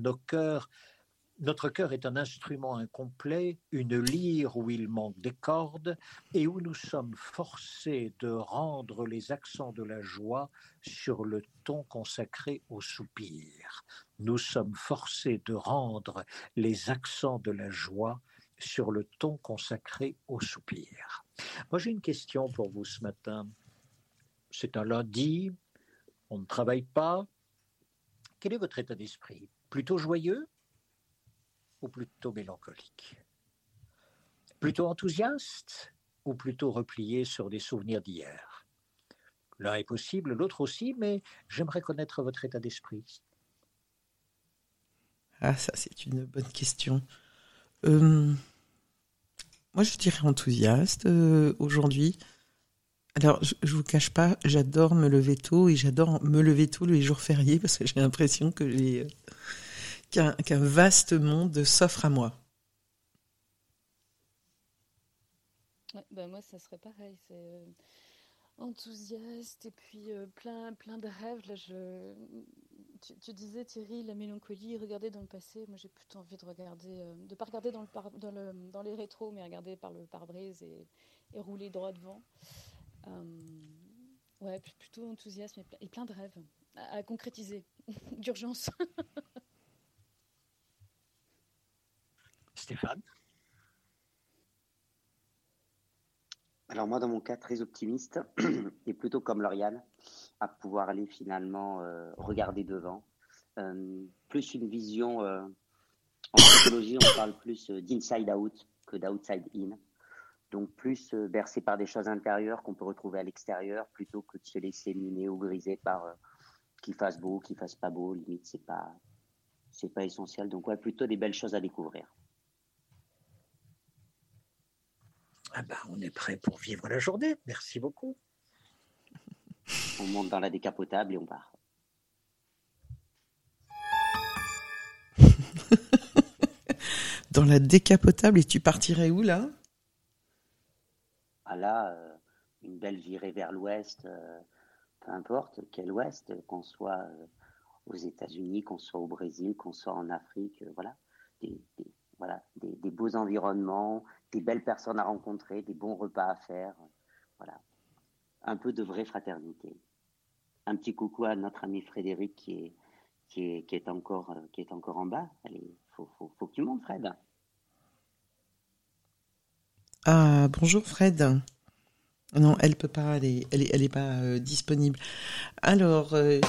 Notre 1.38 1.70
cœur 1.70 1.92
est 1.92 2.06
un 2.06 2.14
instrument 2.16 2.76
incomplet, 2.76 3.58
une 3.72 3.98
lyre 3.98 4.56
où 4.56 4.70
il 4.70 4.86
manque 4.86 5.18
des 5.18 5.32
cordes 5.32 5.96
et 6.34 6.46
où 6.46 6.60
nous 6.60 6.74
sommes 6.74 7.14
forcés 7.16 8.12
de 8.20 8.28
rendre 8.28 9.06
les 9.06 9.32
accents 9.32 9.72
de 9.72 9.82
la 9.82 10.00
joie 10.02 10.50
sur 10.82 11.24
le 11.24 11.42
ton 11.64 11.84
consacré 11.84 12.62
au 12.68 12.80
soupir. 12.80 13.84
Nous 14.18 14.38
sommes 14.38 14.74
forcés 14.74 15.42
de 15.46 15.54
rendre 15.54 16.24
les 16.54 16.90
accents 16.90 17.38
de 17.38 17.50
la 17.50 17.70
joie 17.70 18.20
sur 18.58 18.92
le 18.92 19.08
ton 19.18 19.38
consacré 19.38 20.16
au 20.28 20.40
soupir. 20.40 21.24
Moi 21.72 21.78
j'ai 21.80 21.90
une 21.90 22.02
question 22.02 22.48
pour 22.52 22.70
vous 22.70 22.84
ce 22.84 23.00
matin. 23.00 23.48
C'est 24.50 24.76
un 24.76 24.84
lundi, 24.84 25.50
on 26.30 26.38
ne 26.38 26.44
travaille 26.44 26.82
pas, 26.82 27.26
quel 28.43 28.55
est 28.55 28.59
votre 28.59 28.80
état 28.80 28.97
d'esprit 28.97 29.49
Plutôt 29.70 29.99
joyeux 29.99 30.49
ou 31.80 31.88
plutôt 31.88 32.32
mélancolique 32.32 33.16
Plutôt 34.59 34.88
enthousiaste 34.88 35.95
ou 36.24 36.34
plutôt 36.34 36.72
replié 36.72 37.24
sur 37.24 37.49
des 37.49 37.61
souvenirs 37.61 38.03
d'hier 38.03 38.66
L'un 39.61 39.74
est 39.74 39.84
possible, 39.84 40.32
l'autre 40.32 40.61
aussi, 40.61 40.93
mais 40.99 41.22
j'aimerais 41.49 41.80
connaître 41.80 42.24
votre 42.24 42.45
état 42.45 42.59
d'esprit. 42.59 43.22
Ah, 45.40 45.55
ça 45.55 45.70
c'est 45.76 46.05
une 46.05 46.24
bonne 46.24 46.51
question. 46.51 47.01
Euh, 47.84 48.34
moi 49.72 49.84
je 49.84 49.97
dirais 49.99 50.26
enthousiaste 50.26 51.07
euh, 51.07 51.55
aujourd'hui. 51.61 52.18
Alors, 53.14 53.42
je, 53.44 53.54
je 53.62 53.74
vous 53.76 53.82
cache 53.82 54.10
pas, 54.10 54.38
j'adore 54.44 54.94
me 54.94 55.06
lever 55.08 55.36
tôt 55.36 55.68
et 55.68 55.76
j'adore 55.76 56.22
me 56.24 56.40
lever 56.40 56.68
tôt 56.68 56.86
les 56.86 57.02
jours 57.02 57.20
fériés 57.20 57.58
parce 57.58 57.76
que 57.76 57.86
j'ai 57.86 58.00
l'impression 58.00 58.50
que 58.50 58.68
j'ai 58.70 59.06
qu'un 60.10 60.34
vaste 60.58 61.12
monde 61.14 61.64
s'offre 61.64 62.04
à 62.04 62.10
moi. 62.10 62.38
ben 66.10 66.28
moi, 66.28 66.42
ça 66.42 66.58
serait 66.58 66.78
pareil. 66.78 67.16
C'est 67.26 67.34
euh, 67.34 67.64
enthousiaste 68.58 69.66
et 69.66 69.70
puis 69.70 70.12
euh, 70.12 70.26
plein, 70.26 70.72
plein 70.74 70.98
de 70.98 71.08
rêves. 71.08 71.46
Là, 71.48 71.54
je... 71.54 72.14
tu, 73.20 73.32
disais, 73.32 73.64
Thierry, 73.64 74.02
la 74.04 74.14
mélancolie, 74.14 74.76
regarder 74.76 75.10
dans 75.10 75.20
le 75.20 75.26
passé. 75.26 75.64
Moi, 75.68 75.76
j'ai 75.76 75.88
plutôt 75.88 76.18
envie 76.18 76.36
de 76.36 76.44
regarder, 76.44 77.00
euh, 77.00 77.14
de 77.26 77.34
pas 77.34 77.46
regarder 77.46 77.72
dans, 77.72 77.82
le 77.82 78.18
dans, 78.18 78.30
le, 78.30 78.52
dans 78.70 78.82
les 78.82 78.94
rétros, 78.94 79.32
mais 79.32 79.42
regarder 79.42 79.76
par 79.76 79.92
le 79.92 80.06
pare-brise 80.06 80.62
et 80.62 80.86
rouler 81.34 81.70
droit 81.70 81.92
devant. 81.92 82.22
Euh, 83.09 83.24
ouais, 84.40 84.61
plutôt 84.78 85.11
enthousiasme 85.11 85.62
et 85.80 85.88
plein 85.88 86.05
de 86.05 86.12
rêves 86.12 86.36
à, 86.74 87.03
concrétiser 87.03 87.64
d'urgence. 88.18 88.70
Stéphane? 92.55 93.03
Alors 96.68 96.86
moi, 96.86 96.98
dans 97.00 97.09
mon 97.09 97.20
cas, 97.20 97.36
très 97.36 97.61
optimiste 97.61 98.20
et 98.86 98.94
plutôt 98.94 99.20
comme 99.20 99.42
Lauriane, 99.42 99.82
à 100.40 100.48
pouvoir 100.48 100.88
aller 100.88 101.07
finalement 101.07 101.82
euh, 101.82 102.12
regarder 102.16 102.64
devant. 102.64 103.05
Euh, 103.59 104.07
plus 104.28 104.55
une 104.55 104.66
vision, 104.68 105.20
en 105.20 106.36
psychologie, 106.36 106.96
on 106.96 107.16
parle 107.16 107.36
plus 107.36 107.68
d'inside 107.68 108.30
out 108.30 108.66
que 108.86 108.96
d'outside 108.96 109.48
in. 109.55 109.76
Donc 110.53 110.70
plus 110.76 111.12
euh, 111.14 111.28
bercé 111.28 111.62
par 111.62 111.78
des 111.78 111.86
choses 111.86 112.09
intérieures 112.09 112.62
qu'on 112.62 112.74
peut 112.74 112.84
retrouver 112.84 113.18
à 113.18 113.22
l'extérieur, 113.22 113.88
plutôt 113.88 114.20
que 114.20 114.36
de 114.36 114.44
se 114.44 114.59
laisser 114.59 114.92
miner 114.92 115.30
ou 115.30 115.38
griser 115.38 115.78
par 115.78 116.05
euh, 116.05 116.12
qu'il 116.82 116.94
fasse 116.94 117.18
beau, 117.18 117.40
qu'il 117.40 117.57
fasse 117.57 117.74
pas 117.74 117.88
beau. 117.88 118.12
Limite, 118.12 118.44
c'est 118.44 118.64
pas 118.64 118.94
c'est 119.70 119.88
pas 119.88 120.05
essentiel. 120.05 120.50
Donc 120.50 120.68
ouais, 120.68 120.76
plutôt 120.76 121.07
des 121.07 121.16
belles 121.16 121.32
choses 121.32 121.55
à 121.55 121.61
découvrir. 121.61 122.05
Ah 125.55 125.62
bah, 125.62 125.78
on 125.88 126.03
est 126.03 126.11
prêt 126.11 126.36
pour 126.36 126.59
vivre 126.59 126.86
la 126.86 126.98
journée. 126.98 127.34
Merci 127.46 127.80
beaucoup. 127.80 128.18
On 130.00 130.07
monte 130.07 130.28
dans 130.28 130.40
la 130.40 130.50
décapotable 130.50 131.14
et 131.14 131.18
on 131.18 131.24
part. 131.24 131.50
dans 137.30 137.44
la 137.44 137.59
décapotable 137.59 138.38
et 138.38 138.44
tu 138.44 138.61
partirais 138.61 139.11
où 139.11 139.22
là? 139.22 139.48
Là, 141.57 141.92
euh, 141.92 142.14
une 142.62 142.78
belle 142.78 142.96
virée 142.96 143.32
vers 143.32 143.53
l'ouest, 143.53 144.05
euh, 144.05 144.40
peu 145.00 145.11
importe 145.11 145.61
quel 145.70 145.90
ouest, 145.90 146.32
qu'on 146.46 146.62
soit 146.62 146.98
euh, 146.98 147.26
aux 147.86 147.96
États-Unis, 147.96 148.62
qu'on 148.62 148.78
soit 148.78 149.00
au 149.00 149.07
Brésil, 149.07 149.57
qu'on 149.57 149.72
soit 149.72 149.94
en 149.94 150.11
Afrique, 150.11 150.64
voilà, 150.74 150.96
des, 151.40 151.61
voilà, 152.18 152.42
des, 152.57 152.90
beaux 152.90 153.16
environnements, 153.16 154.05
des 154.30 154.40
belles 154.40 154.62
personnes 154.62 155.00
à 155.00 155.05
rencontrer, 155.05 155.62
des 155.62 155.74
bons 155.74 155.96
repas 155.96 156.26
à 156.26 156.36
faire, 156.36 156.74
voilà, 157.38 157.61
un 158.44 158.57
peu 158.57 158.72
de 158.72 158.82
vraie 158.82 159.05
fraternité. 159.05 159.76
Un 160.66 160.76
petit 160.76 160.94
coucou 160.94 161.24
à 161.24 161.34
notre 161.34 161.64
ami 161.64 161.82
Frédéric 161.82 162.36
qui 162.36 162.66
est, 162.66 162.76
qui 163.26 163.42
est, 163.42 163.62
qui 163.64 163.74
est, 163.74 163.88
encore, 163.88 164.36
qui 164.53 164.61
est 164.61 164.70
encore 164.70 164.98
en 164.98 165.07
bas. 165.07 165.28
Il 165.50 165.74
faut, 165.90 166.07
faut, 166.18 166.28
faut 166.38 166.46
que 166.46 166.53
tu 166.53 166.62
montes, 166.62 166.82
Fred. 166.82 167.12
Ah, 170.05 170.48
bonjour 170.48 170.84
Fred. 170.84 171.40
Non, 172.34 172.57
elle 172.59 172.74
peut 172.74 172.88
pas, 172.88 173.18
elle 173.18 173.24
est, 173.24 173.46
elle 173.53 173.82
est, 173.82 173.88
pas 173.88 174.00
euh, 174.00 174.40
disponible. 174.40 174.98
Alors, 175.62 176.14
euh, 176.14 176.40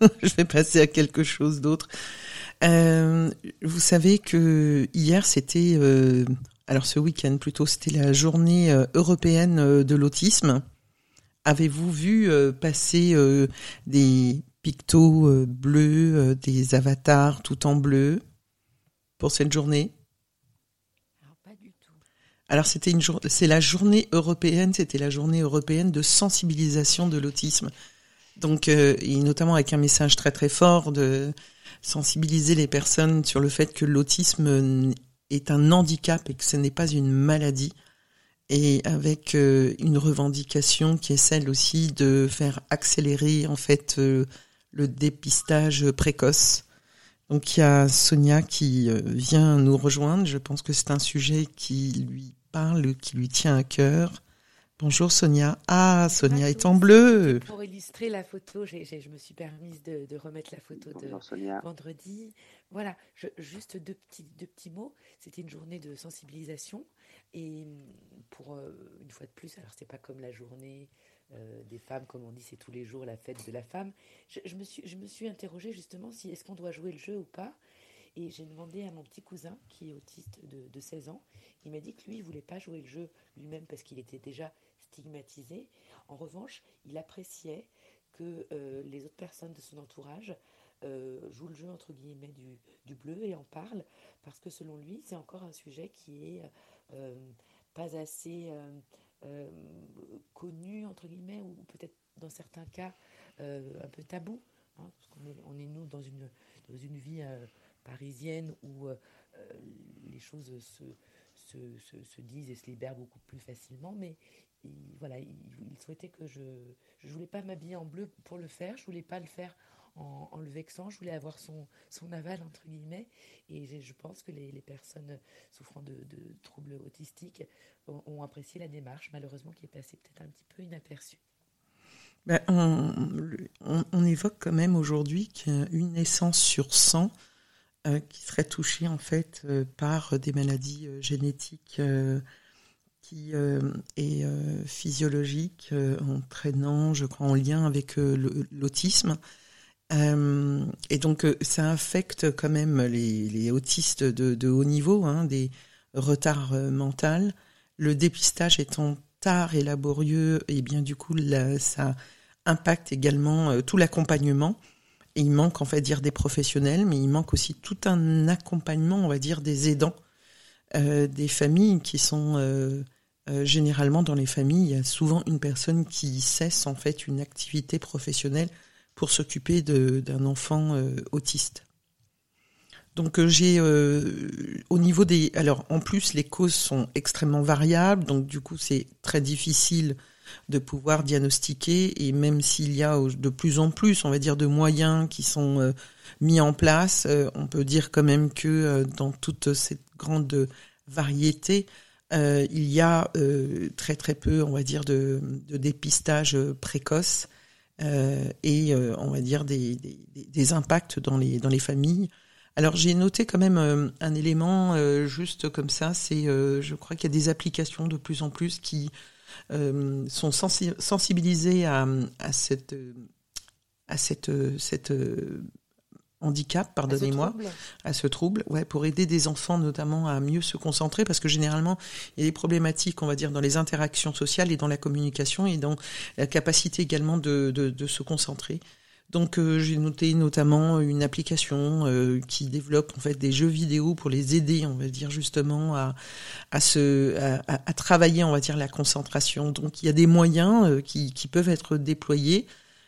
je 0.22 0.34
vais 0.34 0.44
passer 0.44 0.80
à 0.82 0.86
quelque 0.86 1.22
chose 1.22 1.62
d'autre. 1.62 1.88
Euh, 2.62 3.30
vous 3.62 3.80
savez 3.80 4.18
que 4.18 4.86
hier 4.92 5.24
c'était, 5.24 5.78
alors 6.66 6.84
ce 6.84 6.98
week-end 6.98 7.38
plutôt, 7.38 7.64
c'était 7.64 7.92
la 7.92 8.12
journée 8.12 8.76
européenne 8.92 9.82
de 9.82 9.94
l'autisme. 9.94 10.60
Avez-vous 11.46 11.90
vu 11.90 12.30
passer 12.60 13.16
des 13.86 14.44
pictos 14.60 15.46
bleus, 15.46 16.34
des 16.34 16.74
avatars 16.74 17.42
tout 17.42 17.66
en 17.66 17.74
bleu 17.74 18.20
pour 19.16 19.30
cette 19.30 19.50
journée? 19.50 19.94
Alors 22.50 22.66
c'était 22.66 22.90
une 22.90 23.00
c'est 23.28 23.46
la 23.46 23.60
journée 23.60 24.08
européenne, 24.10 24.74
c'était 24.74 24.98
la 24.98 25.08
journée 25.08 25.40
européenne 25.40 25.92
de 25.92 26.02
sensibilisation 26.02 27.06
de 27.06 27.16
l'autisme. 27.16 27.70
Donc 28.36 28.68
euh, 28.68 28.96
et 29.00 29.16
notamment 29.18 29.54
avec 29.54 29.72
un 29.72 29.76
message 29.76 30.16
très 30.16 30.32
très 30.32 30.48
fort 30.48 30.90
de 30.90 31.32
sensibiliser 31.80 32.56
les 32.56 32.66
personnes 32.66 33.24
sur 33.24 33.38
le 33.38 33.48
fait 33.48 33.72
que 33.72 33.84
l'autisme 33.84 34.92
est 35.30 35.52
un 35.52 35.70
handicap 35.70 36.28
et 36.28 36.34
que 36.34 36.44
ce 36.44 36.56
n'est 36.56 36.72
pas 36.72 36.88
une 36.88 37.12
maladie 37.12 37.72
et 38.48 38.80
avec 38.84 39.36
euh, 39.36 39.74
une 39.78 39.96
revendication 39.96 40.98
qui 40.98 41.12
est 41.12 41.16
celle 41.16 41.48
aussi 41.48 41.92
de 41.92 42.26
faire 42.28 42.58
accélérer 42.68 43.46
en 43.46 43.56
fait 43.56 43.94
euh, 43.98 44.26
le 44.72 44.88
dépistage 44.88 45.88
précoce. 45.92 46.64
Donc 47.28 47.56
il 47.56 47.60
y 47.60 47.62
a 47.62 47.86
Sonia 47.88 48.42
qui 48.42 48.90
vient 49.04 49.56
nous 49.56 49.76
rejoindre. 49.76 50.26
Je 50.26 50.36
pense 50.36 50.62
que 50.62 50.72
c'est 50.72 50.90
un 50.90 50.98
sujet 50.98 51.46
qui 51.46 52.04
lui 52.08 52.34
parle, 52.50 52.94
qui 52.96 53.16
lui 53.16 53.28
tient 53.28 53.56
à 53.56 53.64
cœur. 53.64 54.22
Bonjour 54.78 55.12
Sonia. 55.12 55.58
Ah, 55.68 56.08
Sonia 56.10 56.48
est 56.48 56.64
en 56.64 56.74
bleu. 56.74 57.38
Pour 57.46 57.62
illustrer 57.62 58.08
la 58.08 58.24
photo, 58.24 58.64
je 58.64 59.08
me 59.08 59.18
suis 59.18 59.34
permise 59.34 59.82
de, 59.82 60.16
remettre 60.16 60.54
la 60.54 60.60
photo 60.60 60.92
de 60.92 61.06
vendredi. 61.62 62.34
Voilà, 62.70 62.96
juste 63.38 63.76
deux 63.76 63.94
petits, 63.94 64.24
deux 64.38 64.46
petits 64.46 64.70
mots. 64.70 64.94
C'était 65.18 65.42
une 65.42 65.50
journée 65.50 65.78
de 65.78 65.94
sensibilisation. 65.94 66.86
Et 67.34 67.66
pour 68.30 68.54
euh, 68.54 68.72
une 69.02 69.10
fois 69.10 69.26
de 69.26 69.32
plus, 69.32 69.56
alors 69.58 69.70
c'est 69.76 69.86
pas 69.86 69.98
comme 69.98 70.20
la 70.20 70.32
journée 70.32 70.88
euh, 71.32 71.62
des 71.64 71.78
femmes, 71.78 72.06
comme 72.06 72.24
on 72.24 72.32
dit, 72.32 72.42
c'est 72.42 72.56
tous 72.56 72.72
les 72.72 72.84
jours 72.84 73.04
la 73.04 73.16
fête 73.16 73.46
de 73.46 73.52
la 73.52 73.62
femme. 73.62 73.92
Je, 74.28 74.56
me, 74.56 74.64
suis, 74.64 74.82
je 74.84 74.96
me 74.96 75.06
suis 75.06 75.28
interrogée 75.28 75.72
justement 75.72 76.10
si 76.10 76.30
est-ce 76.30 76.42
qu'on 76.42 76.56
doit 76.56 76.72
jouer 76.72 76.90
le 76.90 76.98
jeu 76.98 77.18
ou 77.18 77.24
pas? 77.24 77.54
Et 78.20 78.30
j'ai 78.30 78.44
demandé 78.44 78.82
à 78.84 78.90
mon 78.90 79.02
petit 79.02 79.22
cousin, 79.22 79.56
qui 79.70 79.90
est 79.90 79.94
autiste 79.94 80.44
de, 80.44 80.68
de 80.68 80.80
16 80.80 81.08
ans, 81.08 81.22
il 81.64 81.72
m'a 81.72 81.80
dit 81.80 81.94
que 81.94 82.04
lui, 82.04 82.18
il 82.18 82.22
voulait 82.22 82.42
pas 82.42 82.58
jouer 82.58 82.80
le 82.80 82.86
jeu 82.86 83.10
lui-même 83.36 83.64
parce 83.64 83.82
qu'il 83.82 83.98
était 83.98 84.18
déjà 84.18 84.52
stigmatisé. 84.78 85.68
En 86.08 86.16
revanche, 86.16 86.62
il 86.84 86.98
appréciait 86.98 87.66
que 88.12 88.46
euh, 88.52 88.82
les 88.84 89.06
autres 89.06 89.16
personnes 89.16 89.54
de 89.54 89.60
son 89.60 89.78
entourage 89.78 90.36
euh, 90.84 91.20
jouent 91.32 91.48
le 91.48 91.54
jeu 91.54 91.70
entre 91.70 91.92
guillemets 91.92 92.32
du, 92.84 92.94
bleu 92.94 93.24
et 93.24 93.34
en 93.34 93.44
parlent 93.44 93.84
parce 94.22 94.38
que 94.40 94.50
selon 94.50 94.76
lui, 94.76 95.00
c'est 95.04 95.16
encore 95.16 95.44
un 95.44 95.52
sujet 95.52 95.88
qui 95.88 96.24
est 96.24 96.42
euh, 96.92 97.14
pas 97.72 97.96
assez 97.96 98.52
connu 100.34 100.86
entre 100.86 101.06
guillemets 101.06 101.40
ou 101.40 101.54
peut-être 101.68 101.94
dans 102.16 102.30
certains 102.30 102.64
cas 102.66 102.92
un 103.38 103.88
peu 103.92 104.02
tabou. 104.02 104.42
Hein, 104.78 104.90
on 105.46 105.58
est 105.58 105.66
nous 105.66 105.86
dans 105.86 106.02
une 106.02 106.28
dans 106.68 106.76
une 106.76 106.98
vie 106.98 107.22
parisienne 107.84 108.54
où 108.62 108.88
les 110.10 110.18
choses 110.18 110.58
se, 110.58 110.84
se, 111.34 112.02
se, 112.04 112.20
disent 112.20 112.50
et 112.50 112.54
se 112.54 112.66
libèrent 112.66 112.96
beaucoup 112.96 113.18
plus 113.20 113.40
facilement, 113.40 113.92
mais 113.92 114.16
voilà, 114.98 115.18
il, 115.18 115.28
souhaitait 115.78 116.08
que 116.08 116.26
je 116.26 116.42
je 116.98 117.08
voulais 117.08 117.26
pas 117.26 117.42
m'habiller 117.42 117.76
en 117.76 117.84
bleu 117.84 118.10
pour 118.24 118.36
le 118.36 118.48
faire, 118.48 118.76
je 118.76 118.84
voulais 118.84 119.02
pas 119.02 119.18
le 119.18 119.26
faire 119.26 119.56
en, 119.96 120.38
le 120.38 120.48
vexant, 120.48 120.88
je 120.90 120.98
voulais 120.98 121.12
avoir 121.12 121.38
son, 121.38 121.66
son 121.88 122.12
aval 122.12 122.42
entre 122.42 122.66
guillemets, 122.66 123.08
et 123.48 123.80
je 123.80 123.92
pense 123.94 124.22
que 124.22 124.32
les, 124.32 124.62
personnes 124.62 125.18
souffrant 125.50 125.82
de, 125.82 125.96
troubles 126.42 126.74
autistiques 126.74 127.42
ont, 127.86 128.22
apprécié 128.22 128.60
la 128.60 128.68
démarche, 128.68 129.10
malheureusement 129.12 129.52
qui 129.52 129.64
est 129.64 129.68
passée 129.68 129.96
peut-être 129.96 130.22
un 130.22 130.28
petit 130.28 130.44
peu 130.54 130.62
inaperçue. 130.62 131.18
Ben, 132.26 132.40
on, 132.48 133.82
on, 133.92 134.04
évoque 134.04 134.36
quand 134.38 134.52
même 134.52 134.76
aujourd'hui 134.76 135.28
qu'une 135.28 135.92
naissance 135.92 136.38
sur 136.38 136.74
100 136.74 137.04
euh, 137.04 137.08
qui 138.08 138.22
serait 138.22 138.44
touchée 138.44 138.86
en 138.86 138.98
fait 138.98 139.42
euh, 139.46 139.64
par 139.76 140.18
des 140.18 140.32
maladies 140.32 140.86
euh, 140.86 141.00
génétiques 141.00 141.80
qui 143.02 143.32
est 143.96 144.66
physiologique, 144.66 145.74
entraînant, 146.00 146.94
je 146.94 147.06
crois, 147.06 147.26
en 147.26 147.34
lien 147.34 147.66
avec 147.66 147.96
l'autisme. 148.52 149.16
et 149.90 150.98
donc 150.98 151.26
ça 151.40 151.72
affecte 151.72 152.30
quand 152.36 152.50
même 152.50 152.80
les, 152.82 153.50
autistes 153.50 154.04
de, 154.04 154.48
haut 154.48 154.62
niveau, 154.62 155.04
hein, 155.04 155.24
des 155.24 155.50
retards 155.92 156.52
mentaux. 156.70 157.32
Le 157.78 157.96
dépistage 157.96 158.60
étant 158.60 158.96
tard 159.18 159.56
et 159.56 159.64
laborieux, 159.64 160.38
et 160.46 160.62
bien 160.62 160.80
du 160.80 160.94
coup 160.94 161.16
ça 161.58 161.96
impacte 162.46 162.92
également 162.92 163.60
tout 163.62 163.76
l'accompagnement 163.76 164.56
il 165.20 165.30
manque, 165.30 165.60
en 165.62 165.64
fait, 165.64 165.80
dire 165.80 166.00
des 166.00 166.10
professionnels, 166.10 166.86
mais 166.86 166.96
il 166.96 167.08
manque 167.08 167.32
aussi 167.32 167.54
tout 167.54 167.78
un 167.84 168.28
accompagnement, 168.28 168.96
on 168.96 169.08
va 169.08 169.18
dire, 169.18 169.40
des 169.40 169.68
aidants, 169.68 169.94
euh, 170.76 171.06
des 171.08 171.28
familles 171.28 171.80
qui 171.80 171.98
sont 171.98 172.34
euh, 172.36 172.84
euh, 173.28 173.44
généralement 173.44 174.02
dans 174.02 174.14
les 174.14 174.26
familles, 174.26 174.70
il 174.70 174.76
y 174.76 174.78
a 174.78 174.84
souvent 174.84 175.22
une 175.26 175.40
personne 175.40 175.84
qui 175.84 176.20
cesse 176.20 176.66
en 176.66 176.76
fait 176.76 177.08
une 177.08 177.20
activité 177.20 177.78
professionnelle 177.78 178.48
pour 178.94 179.10
s'occuper 179.10 179.62
d'un 179.62 180.26
enfant 180.26 180.76
autiste. 181.10 181.64
Donc 182.96 183.24
j'ai 183.26 183.58
au 183.60 184.78
niveau 184.78 185.06
des 185.06 185.32
alors 185.34 185.64
en 185.70 185.80
plus 185.80 186.12
les 186.12 186.24
causes 186.24 186.54
sont 186.54 186.86
extrêmement 186.94 187.40
variables 187.40 188.04
donc 188.04 188.26
du 188.26 188.42
coup 188.42 188.58
c'est 188.58 188.88
très 189.00 189.22
difficile 189.22 189.96
de 190.48 190.58
pouvoir 190.58 191.04
diagnostiquer 191.04 192.06
et 192.06 192.12
même 192.12 192.40
s'il 192.40 192.72
y 192.74 192.82
a 192.82 192.98
de 192.98 193.28
plus 193.28 193.58
en 193.58 193.70
plus, 193.70 194.04
on 194.04 194.10
va 194.10 194.18
dire, 194.18 194.36
de 194.36 194.46
moyens 194.46 195.08
qui 195.08 195.22
sont 195.22 195.60
euh, 195.60 195.72
mis 196.20 196.40
en 196.40 196.52
place, 196.52 197.06
euh, 197.08 197.30
on 197.34 197.46
peut 197.46 197.64
dire 197.64 197.90
quand 197.90 198.02
même 198.02 198.32
que 198.32 198.48
euh, 198.48 198.84
dans 198.84 199.12
toute 199.12 199.54
cette 199.54 199.84
grande 199.96 200.48
variété, 200.88 201.66
il 202.12 202.64
y 202.64 202.80
a 202.80 203.08
très 203.76 203.94
très 203.94 204.16
peu, 204.16 204.42
on 204.42 204.50
va 204.50 204.64
dire, 204.64 204.84
de, 204.84 205.20
dépistage 205.48 206.36
précoce 206.60 207.28
et 207.78 208.74
on 208.74 209.10
va 209.10 209.20
dire 209.20 209.44
des, 209.44 209.78
des, 210.16 210.52
impacts 210.52 210.98
dans 210.98 211.18
les 211.18 211.38
dans 211.38 211.48
les 211.48 211.60
familles. 211.60 212.08
Alors 212.56 212.74
j'ai 212.74 212.94
noté 212.94 213.26
quand 213.26 213.38
même 213.38 213.92
un 214.00 214.14
élément 214.16 214.74
juste 215.06 215.50
comme 215.50 215.70
ça, 215.70 215.94
c'est 215.94 216.24
je 216.24 216.74
crois 216.74 216.96
qu'il 216.96 217.08
y 217.08 217.12
a 217.12 217.16
des 217.16 217.28
applications 217.28 217.86
de 217.86 217.96
plus 217.96 218.22
en 218.22 218.30
plus 218.30 218.58
qui 218.58 218.90
euh, 219.50 220.06
sont 220.08 220.30
sensibilisés 220.32 221.66
à, 221.66 221.86
à 222.18 222.32
cette 222.32 222.74
à 223.88 223.96
cette 223.96 224.30
cette 224.58 224.90
euh, 224.90 225.42
handicap, 226.20 226.74
pardonnez-moi, 226.74 227.34
à 227.82 227.92
ce 227.92 228.06
trouble, 228.06 228.44
ouais, 228.46 228.64
pour 228.66 228.84
aider 228.84 229.06
des 229.06 229.26
enfants 229.26 229.58
notamment 229.58 230.06
à 230.06 230.20
mieux 230.20 230.42
se 230.42 230.58
concentrer, 230.58 231.04
parce 231.04 231.18
que 231.18 231.28
généralement 231.28 231.78
il 232.16 232.20
y 232.20 232.26
a 232.26 232.28
des 232.28 232.32
problématiques, 232.32 233.02
on 233.02 233.06
va 233.06 233.16
dire, 233.16 233.30
dans 233.30 233.40
les 233.40 233.56
interactions 233.56 234.12
sociales 234.12 234.52
et 234.52 234.56
dans 234.58 234.68
la 234.68 234.76
communication 234.76 235.46
et 235.46 235.56
dans 235.56 235.76
la 236.18 236.26
capacité 236.26 236.82
également 236.82 237.16
de, 237.16 237.50
de, 237.54 237.70
de 237.70 237.86
se 237.86 238.02
concentrer. 238.02 238.60
Donc 239.10 239.38
euh, 239.38 239.58
j'ai 239.58 239.76
noté 239.76 240.14
notamment 240.14 240.80
une 240.80 241.02
application 241.02 241.84
euh, 241.86 242.20
qui 242.20 242.46
développe 242.46 242.92
en 242.96 243.00
fait 243.00 243.14
des 243.14 243.32
jeux 243.32 243.48
vidéo 243.48 243.94
pour 243.94 244.08
les 244.08 244.36
aider, 244.36 244.66
on 244.66 244.74
va 244.74 244.88
dire 244.88 245.10
justement 245.10 245.74
à 245.74 245.94
à 246.52 247.72
travailler, 247.74 248.22
on 248.22 248.30
va 248.30 248.40
dire 248.40 248.56
la 248.56 248.68
concentration. 248.68 249.50
Donc 249.50 249.82
il 249.82 249.86
y 249.86 249.88
a 249.88 249.92
des 249.92 250.06
moyens 250.06 250.68
euh, 250.68 250.80
qui 250.80 251.12
qui 251.12 251.26
peuvent 251.26 251.48
être 251.48 251.76
déployés, 251.76 252.46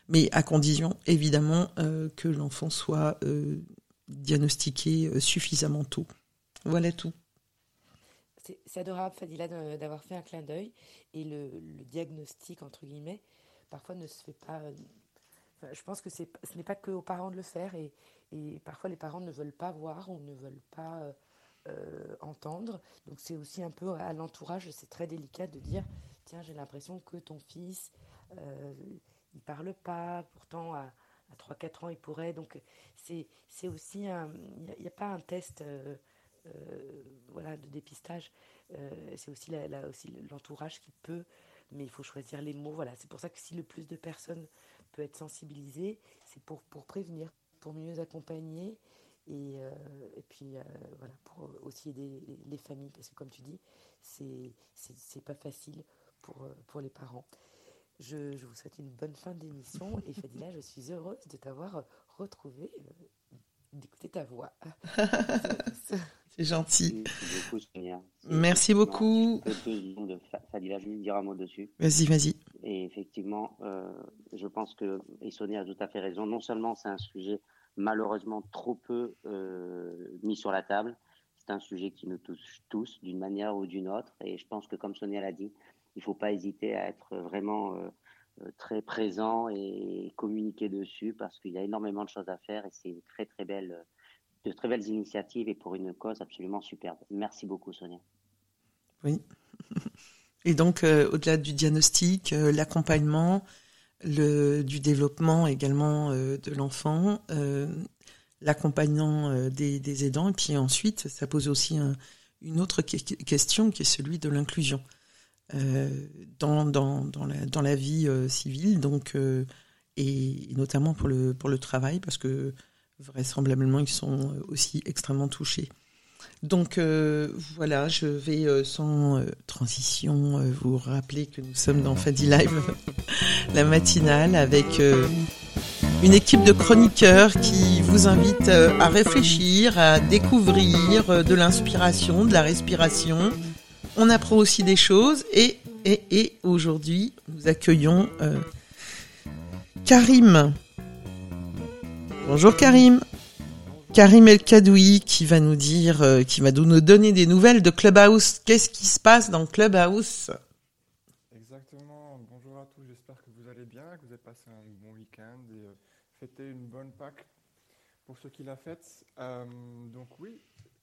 mais 0.09 0.29
à 0.33 0.43
condition 0.45 0.97
évidemment 1.07 1.69
que 2.17 2.29
l'enfant 2.29 2.71
soit 2.71 3.19
diagnostiqué 4.09 5.21
suffisamment 5.21 5.85
tôt. 5.85 6.07
Voilà 6.65 6.93
tout. 6.93 7.13
C'est 8.67 8.81
adorable, 8.81 9.15
Fadila, 9.17 9.49
d'avoir 9.77 10.03
fait 10.03 10.17
un 10.17 10.23
clin 10.23 10.43
d'œil. 10.43 10.73
Et 11.15 11.25
le, 11.25 11.49
diagnostic, 11.85 12.63
entre 12.63 12.85
guillemets, 12.85 13.21
parfois 13.71 13.95
ne 13.95 14.07
se 14.07 14.23
fait 14.25 14.37
pas 14.47 14.61
je 15.73 15.83
pense 15.83 16.01
que 16.01 16.11
ce 16.11 16.25
n'est 16.57 16.65
pas 16.65 16.75
que 16.75 16.91
aux 16.91 17.03
parents 17.03 17.31
de 17.31 17.37
le 17.37 17.43
faire 17.43 17.75
et, 17.75 17.93
parfois 18.65 18.89
les 18.89 18.97
parents 18.97 19.21
ne 19.21 19.31
veulent 19.31 19.53
pas 19.53 19.71
voir 19.71 20.09
ou 20.09 20.19
ne 20.21 20.33
veulent 20.33 20.63
pas 20.71 21.01
euh, 21.01 21.13
euh, 21.69 22.17
entendre. 22.21 22.81
Donc 23.07 23.21
c'est 23.21 23.37
aussi 23.37 23.63
un 23.63 23.71
peu 23.71 23.93
à 23.93 24.13
l'entourage, 24.15 24.71
c'est 24.71 24.89
très 24.89 25.07
délicat 25.07 25.47
de 25.47 25.59
dire 25.59 25.85
tiens 26.25 26.41
j'ai 26.43 26.55
l'impression 26.55 27.01
que 27.01 27.19
ton 27.19 27.39
fils 27.39 27.93
euh, 28.39 28.73
il 29.35 29.41
parle 29.41 29.75
pas, 29.75 30.25
pourtant 30.33 30.75
à, 30.75 30.93
3-4 31.39 31.85
ans 31.85 31.89
il 31.91 31.99
pourrait. 31.99 32.33
Donc 32.33 32.61
c'est 32.97 33.69
aussi 33.69 34.01
il 34.01 34.81
n'y 34.81 34.87
a, 34.87 34.91
pas 34.91 35.13
un 35.13 35.21
test 35.21 35.63
voilà 37.29 37.57
de 37.57 37.67
dépistage. 37.69 38.33
c'est 39.17 39.31
aussi 39.31 39.53
l'entourage 40.31 40.81
qui 40.81 40.93
peut 41.03 41.25
mais 41.75 41.85
il 41.85 41.91
faut 41.91 42.03
choisir 42.03 42.41
les 42.41 42.53
mots. 42.53 42.73
Voilà, 42.73 42.95
c'est 42.97 43.09
pour 43.09 43.21
ça 43.21 43.29
que 43.29 43.39
si 43.39 43.55
le 43.55 43.63
plus 43.63 43.87
de 43.89 43.97
personnes 43.97 44.47
peut 44.93 45.03
être 45.03 45.17
sensibilisé, 45.17 45.99
c'est 46.25 46.43
pour, 46.43 46.63
pour 46.63 46.85
prévenir, 46.87 47.33
pour 47.61 47.75
mieux 47.75 47.99
accompagner 47.99 48.79
et, 49.27 49.55
euh, 49.57 49.71
et 50.17 50.23
puis 50.29 50.57
euh, 50.57 50.63
voilà, 50.99 51.15
pour 51.25 51.51
aussi 51.63 51.91
aider 51.91 52.23
les, 52.47 52.57
familles, 52.57 52.91
parce 52.91 53.09
que 53.09 53.15
comme 53.15 53.31
tu 53.31 53.43
dis, 53.43 53.59
c'est, 54.01 54.53
c'est, 54.75 55.25
pas 55.25 55.35
facile 55.35 55.85
pour, 56.21 56.43
euh, 56.43 56.55
pour 56.67 56.81
les 56.81 56.91
parents. 56.91 57.27
Je, 58.01 58.37
je, 58.37 58.47
vous 58.47 58.55
souhaite 58.55 58.79
une 58.79 58.91
bonne 58.91 59.15
fin 59.15 59.33
d'émission 59.35 60.01
et 60.07 60.13
Fadila, 60.21 60.51
je 60.53 60.61
suis 60.61 60.93
heureuse 60.93 61.27
de 61.29 61.37
t'avoir 61.37 61.85
retrouvé, 62.19 62.71
d'écouter 63.73 64.09
ta 64.09 64.25
voix. 64.25 64.53
C'est 66.35 66.45
gentil. 66.45 67.05
Merci 68.25 68.73
beaucoup. 68.73 69.43
Fadila, 70.51 70.79
je 70.79 70.89
vais 70.89 70.97
dire 70.97 71.15
un 71.15 71.23
mot 71.23 71.35
dessus. 71.35 71.71
Vas-y, 71.79 72.07
vas-y. 72.07 72.35
Et 72.63 72.85
effectivement, 72.85 73.57
euh, 73.63 73.93
je 74.33 74.47
pense 74.47 74.75
que 74.75 75.01
et 75.21 75.31
Sonia 75.31 75.61
a 75.61 75.65
tout 75.65 75.77
à 75.81 75.89
fait 75.89 76.01
raison. 76.01 76.27
Non 76.27 76.41
seulement 76.41 76.75
c'est 76.75 76.89
un 76.89 76.99
sujet 76.99 77.41
malheureusement 77.77 78.43
trop 78.53 78.75
peu 78.75 79.15
euh, 79.27 80.09
mis 80.23 80.37
sur 80.37 80.53
la 80.53 80.63
table, 80.63 80.97
c'est 81.37 81.51
un 81.51 81.59
sujet 81.59 81.91
qui 81.91 82.07
nous 82.07 82.19
touche 82.19 82.63
tous 82.69 83.01
d'une 83.03 83.19
manière 83.19 83.57
ou 83.57 83.67
d'une 83.67 83.89
autre. 83.89 84.15
Et 84.25 84.39
je 84.39 84.47
pense 84.47 84.67
que 84.69 84.77
comme 84.77 84.95
Sonia 84.95 85.21
l'a 85.21 85.33
dit, 85.33 85.53
il 85.97 85.99
ne 85.99 86.03
faut 86.03 86.15
pas 86.15 86.33
hésiter 86.33 86.75
à 86.75 86.89
être 86.89 87.17
vraiment 87.17 87.77
euh, 87.77 88.51
très 88.59 88.81
présent 88.81 89.49
et 89.49 90.13
communiquer 90.17 90.69
dessus 90.69 91.13
parce 91.13 91.39
qu'il 91.41 91.53
y 91.53 91.59
a 91.59 91.63
énormément 91.63 92.05
de 92.05 92.09
choses 92.09 92.29
à 92.29 92.39
faire 92.39 92.65
et 92.65 92.71
c'est 92.71 93.03
très 93.09 93.27
très 93.27 93.45
belle 93.45 93.85
de 94.45 94.53
très 94.53 94.69
belles 94.69 94.87
initiatives 94.89 95.49
et 95.49 95.55
pour 95.55 95.75
une 95.75 95.95
cause 95.95 96.21
absolument 96.21 96.61
superbe. 96.61 96.99
Merci 97.11 97.47
beaucoup, 97.47 97.73
Sonia. 97.73 97.99
Oui. 99.05 99.21
Et 100.45 100.55
donc, 100.55 100.83
au-delà 100.83 101.37
du 101.37 101.53
diagnostic, 101.53 102.31
l'accompagnement, 102.33 103.45
le, 104.03 104.63
du 104.63 104.81
développement 104.81 105.47
également 105.47 106.11
de 106.11 106.51
l'enfant, 106.51 107.23
l'accompagnement 108.41 109.49
des, 109.51 110.05
aidants, 110.05 110.31
et 110.31 110.33
puis 110.33 110.57
ensuite, 110.57 111.09
ça 111.09 111.29
pose 111.29 111.47
aussi 111.47 111.79
une 112.41 112.61
autre 112.61 112.83
question 112.83 113.71
qui 113.71 113.83
est 113.83 113.85
celui 113.85 114.19
de 114.19 114.29
l'inclusion. 114.29 114.83
Euh, 115.55 115.91
dans, 116.39 116.65
dans, 116.65 117.05
dans, 117.05 117.27
la, 117.27 117.45
dans 117.47 117.61
la 117.61 117.75
vie 117.75 118.09
euh, 118.09 118.27
civile, 118.29 118.81
donc, 118.81 119.15
euh, 119.15 119.45
et 119.97 120.49
notamment 120.57 120.95
pour 120.95 121.09
le, 121.09 121.35
pour 121.35 121.51
le 121.51 121.59
travail, 121.59 122.01
parce 122.01 122.17
que 122.17 122.55
vraisemblablement, 122.99 123.79
ils 123.79 123.89
sont 123.89 124.41
aussi 124.49 124.83
extrêmement 124.87 125.29
touchés. 125.29 125.69
Donc 126.43 126.79
voilà, 127.57 127.89
je 127.89 128.07
vais 128.07 128.65
sans 128.65 129.23
transition 129.47 130.43
vous 130.61 130.77
rappeler 130.77 131.27
que 131.27 131.41
nous 131.41 131.55
sommes 131.55 131.83
dans 131.83 131.95
Fadi 131.95 132.27
Live, 132.27 132.63
la 133.55 133.65
matinale, 133.65 134.35
avec 134.35 134.81
une 136.03 136.13
équipe 136.13 136.43
de 136.43 136.53
chroniqueurs 136.53 137.33
qui 137.41 137.81
vous 137.83 138.09
invite 138.09 138.49
à 138.49 138.89
réfléchir, 138.89 139.79
à 139.79 140.01
découvrir 140.01 141.25
de 141.25 141.35
l'inspiration, 141.35 142.25
de 142.25 142.33
la 142.33 142.43
respiration, 142.43 143.31
on 143.97 144.09
apprend 144.09 144.37
aussi 144.37 144.63
des 144.63 144.77
choses 144.77 145.25
et, 145.33 145.59
aujourd'hui, 146.43 147.13
nous 147.29 147.49
accueillons 147.49 148.09
euh, 148.21 148.39
Karim. 149.85 150.55
Bonjour 152.29 152.57
Karim. 152.57 153.01
Karim 153.93 154.27
El 154.27 154.43
Kadoui 154.43 155.01
qui 155.01 155.27
va 155.27 155.39
nous 155.39 155.55
dire, 155.55 156.03
euh, 156.03 156.23
qui 156.23 156.41
va 156.41 156.51
nous 156.51 156.81
donner 156.81 157.13
des 157.13 157.27
nouvelles 157.27 157.61
de 157.61 157.71
Clubhouse. 157.71 158.39
Qu'est-ce 158.39 158.71
qui 158.71 158.87
se 158.87 158.99
passe 158.99 159.29
dans 159.29 159.47
Clubhouse? 159.47 160.31
Exactement. 161.31 162.19
Bonjour 162.31 162.59
à 162.59 162.67
tous. 162.67 162.83
J'espère 162.87 163.23
que 163.23 163.31
vous 163.37 163.49
allez 163.49 163.67
bien, 163.67 163.83
que 163.99 164.07
vous 164.07 164.13
avez 164.13 164.23
passé 164.23 164.49
un 164.49 164.63
bon 164.81 164.95
week-end 164.95 165.41
et 165.51 165.67
euh, 165.67 165.75
fêté 166.19 166.43
une 166.43 166.67
bonne 166.69 166.91
Pâques 166.93 167.27
pour 168.07 168.17
ceux 168.19 168.31
qui 168.31 168.43
la 168.45 168.57
fêtent. 168.57 169.05
donc 169.19 170.19
oui, 170.19 170.41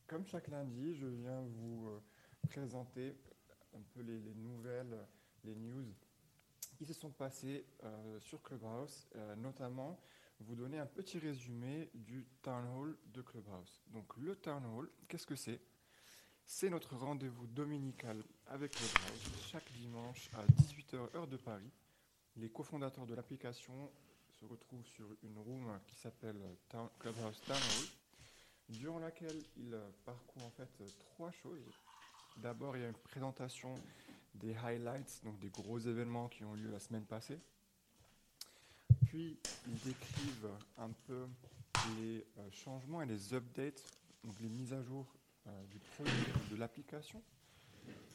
comme 0.07 0.26
chaque 0.26 0.47
lundi, 0.47 0.95
je 0.95 1.07
viens 1.07 1.41
vous 1.57 1.89
présenter 2.47 3.16
un 3.76 3.82
peu 3.93 4.01
les, 4.01 4.20
nouvelles, 4.36 4.97
les 5.43 5.55
news 5.55 5.93
qui 6.78 6.86
se 6.86 6.93
sont 6.93 7.10
passées 7.10 7.66
euh, 7.84 8.20
sur 8.22 8.41
Clubhouse, 8.41 9.05
euh, 9.16 9.36
notamment 9.36 9.99
vous 10.39 10.55
donner 10.55 10.79
un 10.79 10.85
petit 10.85 11.19
résumé 11.19 11.89
du 11.93 12.25
Town 12.41 12.65
Hall 12.75 12.97
de 13.07 13.21
Clubhouse. 13.21 13.81
Donc 13.87 14.15
le 14.17 14.35
Town 14.35 14.63
Hall, 14.65 14.89
qu'est-ce 15.07 15.27
que 15.27 15.35
c'est? 15.35 15.59
C'est 16.45 16.69
notre 16.69 16.95
rendez-vous 16.95 17.45
dominical 17.47 18.23
avec 18.47 18.71
Clubhouse 18.71 19.47
chaque 19.51 19.71
dimanche 19.73 20.29
à 20.33 20.45
18h 20.45 21.15
heure 21.15 21.27
de 21.27 21.37
Paris. 21.37 21.69
Les 22.37 22.49
cofondateurs 22.49 23.05
de 23.05 23.13
l'application 23.13 23.91
se 24.39 24.45
retrouvent 24.45 24.85
sur 24.85 25.05
une 25.23 25.37
room 25.37 25.79
qui 25.87 25.95
s'appelle 25.95 26.41
Clubhouse 26.99 27.41
Town 27.41 27.57
Hall, 27.57 27.87
durant 28.69 28.99
laquelle 28.99 29.43
ils 29.57 29.77
parcourent 30.05 30.45
en 30.45 30.51
fait 30.51 30.69
trois 30.99 31.31
choses. 31.31 31.73
D'abord, 32.37 32.77
il 32.77 32.83
y 32.83 32.85
a 32.85 32.87
une 32.87 32.93
présentation 32.93 33.75
des 34.35 34.55
highlights, 34.55 35.21
donc 35.23 35.37
des 35.39 35.49
gros 35.49 35.79
événements 35.79 36.29
qui 36.29 36.45
ont 36.45 36.53
lieu 36.53 36.71
la 36.71 36.79
semaine 36.79 37.05
passée. 37.05 37.39
Puis, 39.10 39.38
ils 39.68 39.80
décrivent 39.80 40.49
un 40.78 40.91
peu 41.07 41.28
les 41.97 42.26
euh, 42.38 42.47
changements 42.51 43.01
et 43.01 43.07
les 43.07 43.34
updates, 43.34 43.84
donc 44.24 44.39
les 44.39 44.49
mises 44.49 44.72
à 44.72 44.84
jour 44.84 45.12
euh, 45.47 45.66
du 45.66 45.80
produit, 45.80 46.14
de 46.51 46.55
l'application, 46.55 47.24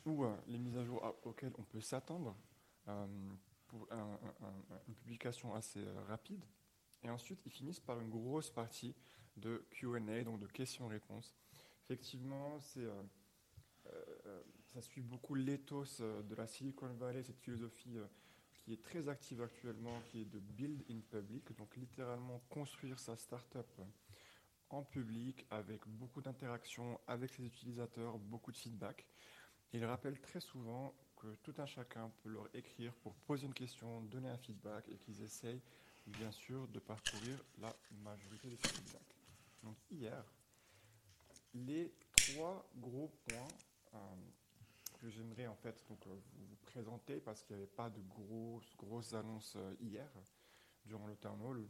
ou 0.07 0.25
euh, 0.25 0.33
les 0.47 0.57
mises 0.57 0.77
à 0.77 0.85
jour 0.85 1.03
auxquelles 1.25 1.53
on 1.59 1.65
peut 1.65 1.81
s'attendre 1.81 2.37
pour 3.67 3.89
une 4.87 4.95
publication 4.95 5.53
assez 5.55 5.83
rapide. 6.07 6.45
Et 7.03 7.11
ensuite, 7.11 7.41
ils 7.45 7.51
finissent 7.51 7.81
par 7.81 8.01
une 8.01 8.11
grosse 8.11 8.51
partie 8.51 8.95
de 9.37 9.67
QA, 9.71 10.23
donc 10.23 10.39
de 10.39 10.47
questions-réponses. 10.47 11.35
Effectivement, 11.83 12.61
ça 12.61 12.81
suit 14.81 15.01
beaucoup 15.01 15.35
l'éthos 15.35 16.01
de 16.01 16.35
la 16.37 16.47
Silicon 16.47 16.95
Valley, 16.95 17.25
cette 17.25 17.41
philosophie 17.41 17.99
qui 18.65 18.73
est 18.73 18.83
très 18.83 19.09
active 19.09 19.43
actuellement, 19.43 20.01
qui 20.11 20.23
est 20.23 20.25
de 20.25 20.39
build 20.39 20.83
in 20.91 21.01
public, 21.01 21.55
donc 21.57 21.77
littéralement 21.77 22.41
construire 22.49 22.99
sa 22.99 23.17
startup 23.17 23.81
en 24.71 24.83
public 24.83 25.47
avec 25.51 25.87
beaucoup 25.87 26.23
d'interactions 26.23 26.99
avec 27.07 27.33
ses 27.35 27.45
utilisateurs, 27.45 28.19
beaucoup 28.19 28.53
de 28.53 28.57
feedback. 28.57 29.07
Il 29.73 29.85
rappelle 29.85 30.19
très 30.21 30.41
souvent 30.41 30.95
que 31.17 31.35
tout 31.43 31.55
un 31.59 31.67
chacun 31.67 32.11
peut 32.23 32.31
leur 32.31 32.49
écrire 32.55 32.95
pour 32.95 33.15
poser 33.15 33.47
une 33.47 33.55
question, 33.55 34.01
donner 34.03 34.29
un 34.29 34.39
feedback 34.39 34.89
et 34.89 34.97
qu'ils 34.97 35.23
essayent 35.23 35.63
bien 36.07 36.31
sûr 36.31 36.67
de 36.69 36.79
parcourir 36.79 37.45
la 37.59 37.75
majorité 38.03 38.49
des 38.49 38.57
feedbacks. 38.57 39.17
Donc 39.63 39.77
hier, 39.91 40.25
les 41.53 41.95
trois 42.17 42.69
gros 42.77 43.09
points 43.27 43.49
euh, 43.95 43.99
que 45.05 45.11
j'aimerais 45.11 45.47
en 45.47 45.55
fait 45.55 45.85
euh, 45.91 46.15
vous 46.33 46.57
présenter 46.63 47.21
parce 47.21 47.43
qu'il 47.43 47.57
n'y 47.57 47.63
avait 47.63 47.71
pas 47.71 47.91
de 47.91 48.01
grosses, 48.01 48.75
grosses 48.79 49.13
annonces 49.13 49.55
euh, 49.57 49.75
hier 49.79 50.09
durant 50.87 51.07
le 51.07 51.17
town 51.17 51.39
hall. 51.43 51.69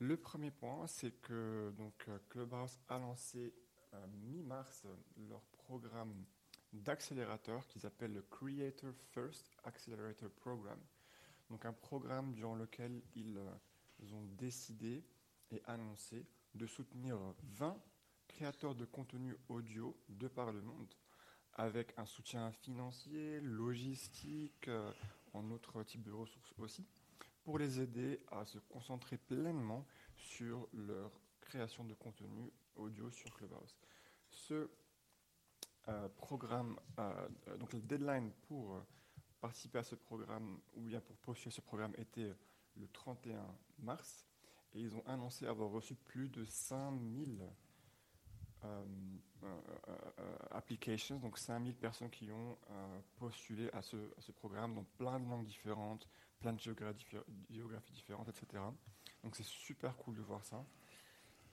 Le 0.00 0.16
premier 0.16 0.50
point, 0.50 0.84
c'est 0.88 1.12
que 1.20 1.72
donc, 1.76 2.08
Clubhouse 2.28 2.80
a 2.88 2.98
lancé 2.98 3.54
mi-mars 4.24 4.86
leur 5.28 5.40
programme 5.52 6.24
d'accélérateur 6.72 7.64
qu'ils 7.68 7.86
appellent 7.86 8.12
le 8.12 8.22
Creator 8.22 8.92
First 9.12 9.52
Accelerator 9.62 10.28
Program. 10.30 10.80
Donc 11.48 11.64
un 11.64 11.72
programme 11.72 12.32
durant 12.34 12.56
lequel 12.56 13.02
ils 13.14 13.38
ont 13.38 14.24
décidé 14.36 15.04
et 15.52 15.62
annoncé 15.66 16.26
de 16.56 16.66
soutenir 16.66 17.16
20 17.44 17.80
créateurs 18.26 18.74
de 18.74 18.84
contenu 18.84 19.36
audio 19.48 19.96
de 20.08 20.26
par 20.26 20.52
le 20.52 20.60
monde 20.60 20.92
avec 21.54 21.94
un 21.98 22.06
soutien 22.06 22.50
financier, 22.52 23.40
logistique, 23.40 24.68
euh, 24.68 24.90
en 25.32 25.50
autres 25.50 25.82
types 25.82 26.02
de 26.02 26.12
ressources 26.12 26.52
aussi, 26.58 26.86
pour 27.42 27.58
les 27.58 27.80
aider 27.80 28.20
à 28.30 28.44
se 28.44 28.58
concentrer 28.58 29.18
pleinement 29.18 29.86
sur 30.16 30.68
leur 30.72 31.10
création 31.40 31.84
de 31.84 31.94
contenu 31.94 32.50
audio 32.76 33.10
sur 33.10 33.32
Clubhouse. 33.34 33.76
Ce 34.30 34.68
euh, 35.88 36.08
programme, 36.16 36.78
euh, 36.98 37.28
donc 37.58 37.72
le 37.72 37.80
deadline 37.80 38.32
pour 38.48 38.84
participer 39.40 39.78
à 39.78 39.82
ce 39.82 39.94
programme 39.94 40.58
ou 40.74 40.80
bien 40.80 41.00
pour 41.00 41.16
postuler 41.16 41.50
ce 41.50 41.60
programme 41.60 41.92
était 41.98 42.32
le 42.76 42.88
31 42.88 43.46
mars 43.78 44.26
et 44.74 44.80
ils 44.80 44.94
ont 44.94 45.02
annoncé 45.06 45.46
avoir 45.46 45.70
reçu 45.70 45.94
plus 45.94 46.28
de 46.28 46.44
5000 46.44 47.40
euh, 47.40 47.44
euh, 47.44 47.46
euh, 47.46 47.50
applications, 50.50 51.18
donc 51.18 51.38
5000 51.38 51.74
personnes 51.74 52.10
qui 52.10 52.30
ont 52.30 52.56
postulé 53.16 53.70
à 53.72 53.82
ce, 53.82 53.96
programme, 54.32 54.74
donc 54.74 54.86
plein 54.96 55.20
de 55.20 55.28
langues 55.28 55.44
différentes, 55.44 56.08
plein 56.38 56.52
de 56.52 56.60
géographies, 56.60 57.92
différentes, 57.92 58.28
etc. 58.28 58.62
Donc 59.22 59.36
c'est 59.36 59.44
super 59.44 59.96
cool 59.96 60.16
de 60.16 60.22
voir 60.22 60.44
ça. 60.44 60.64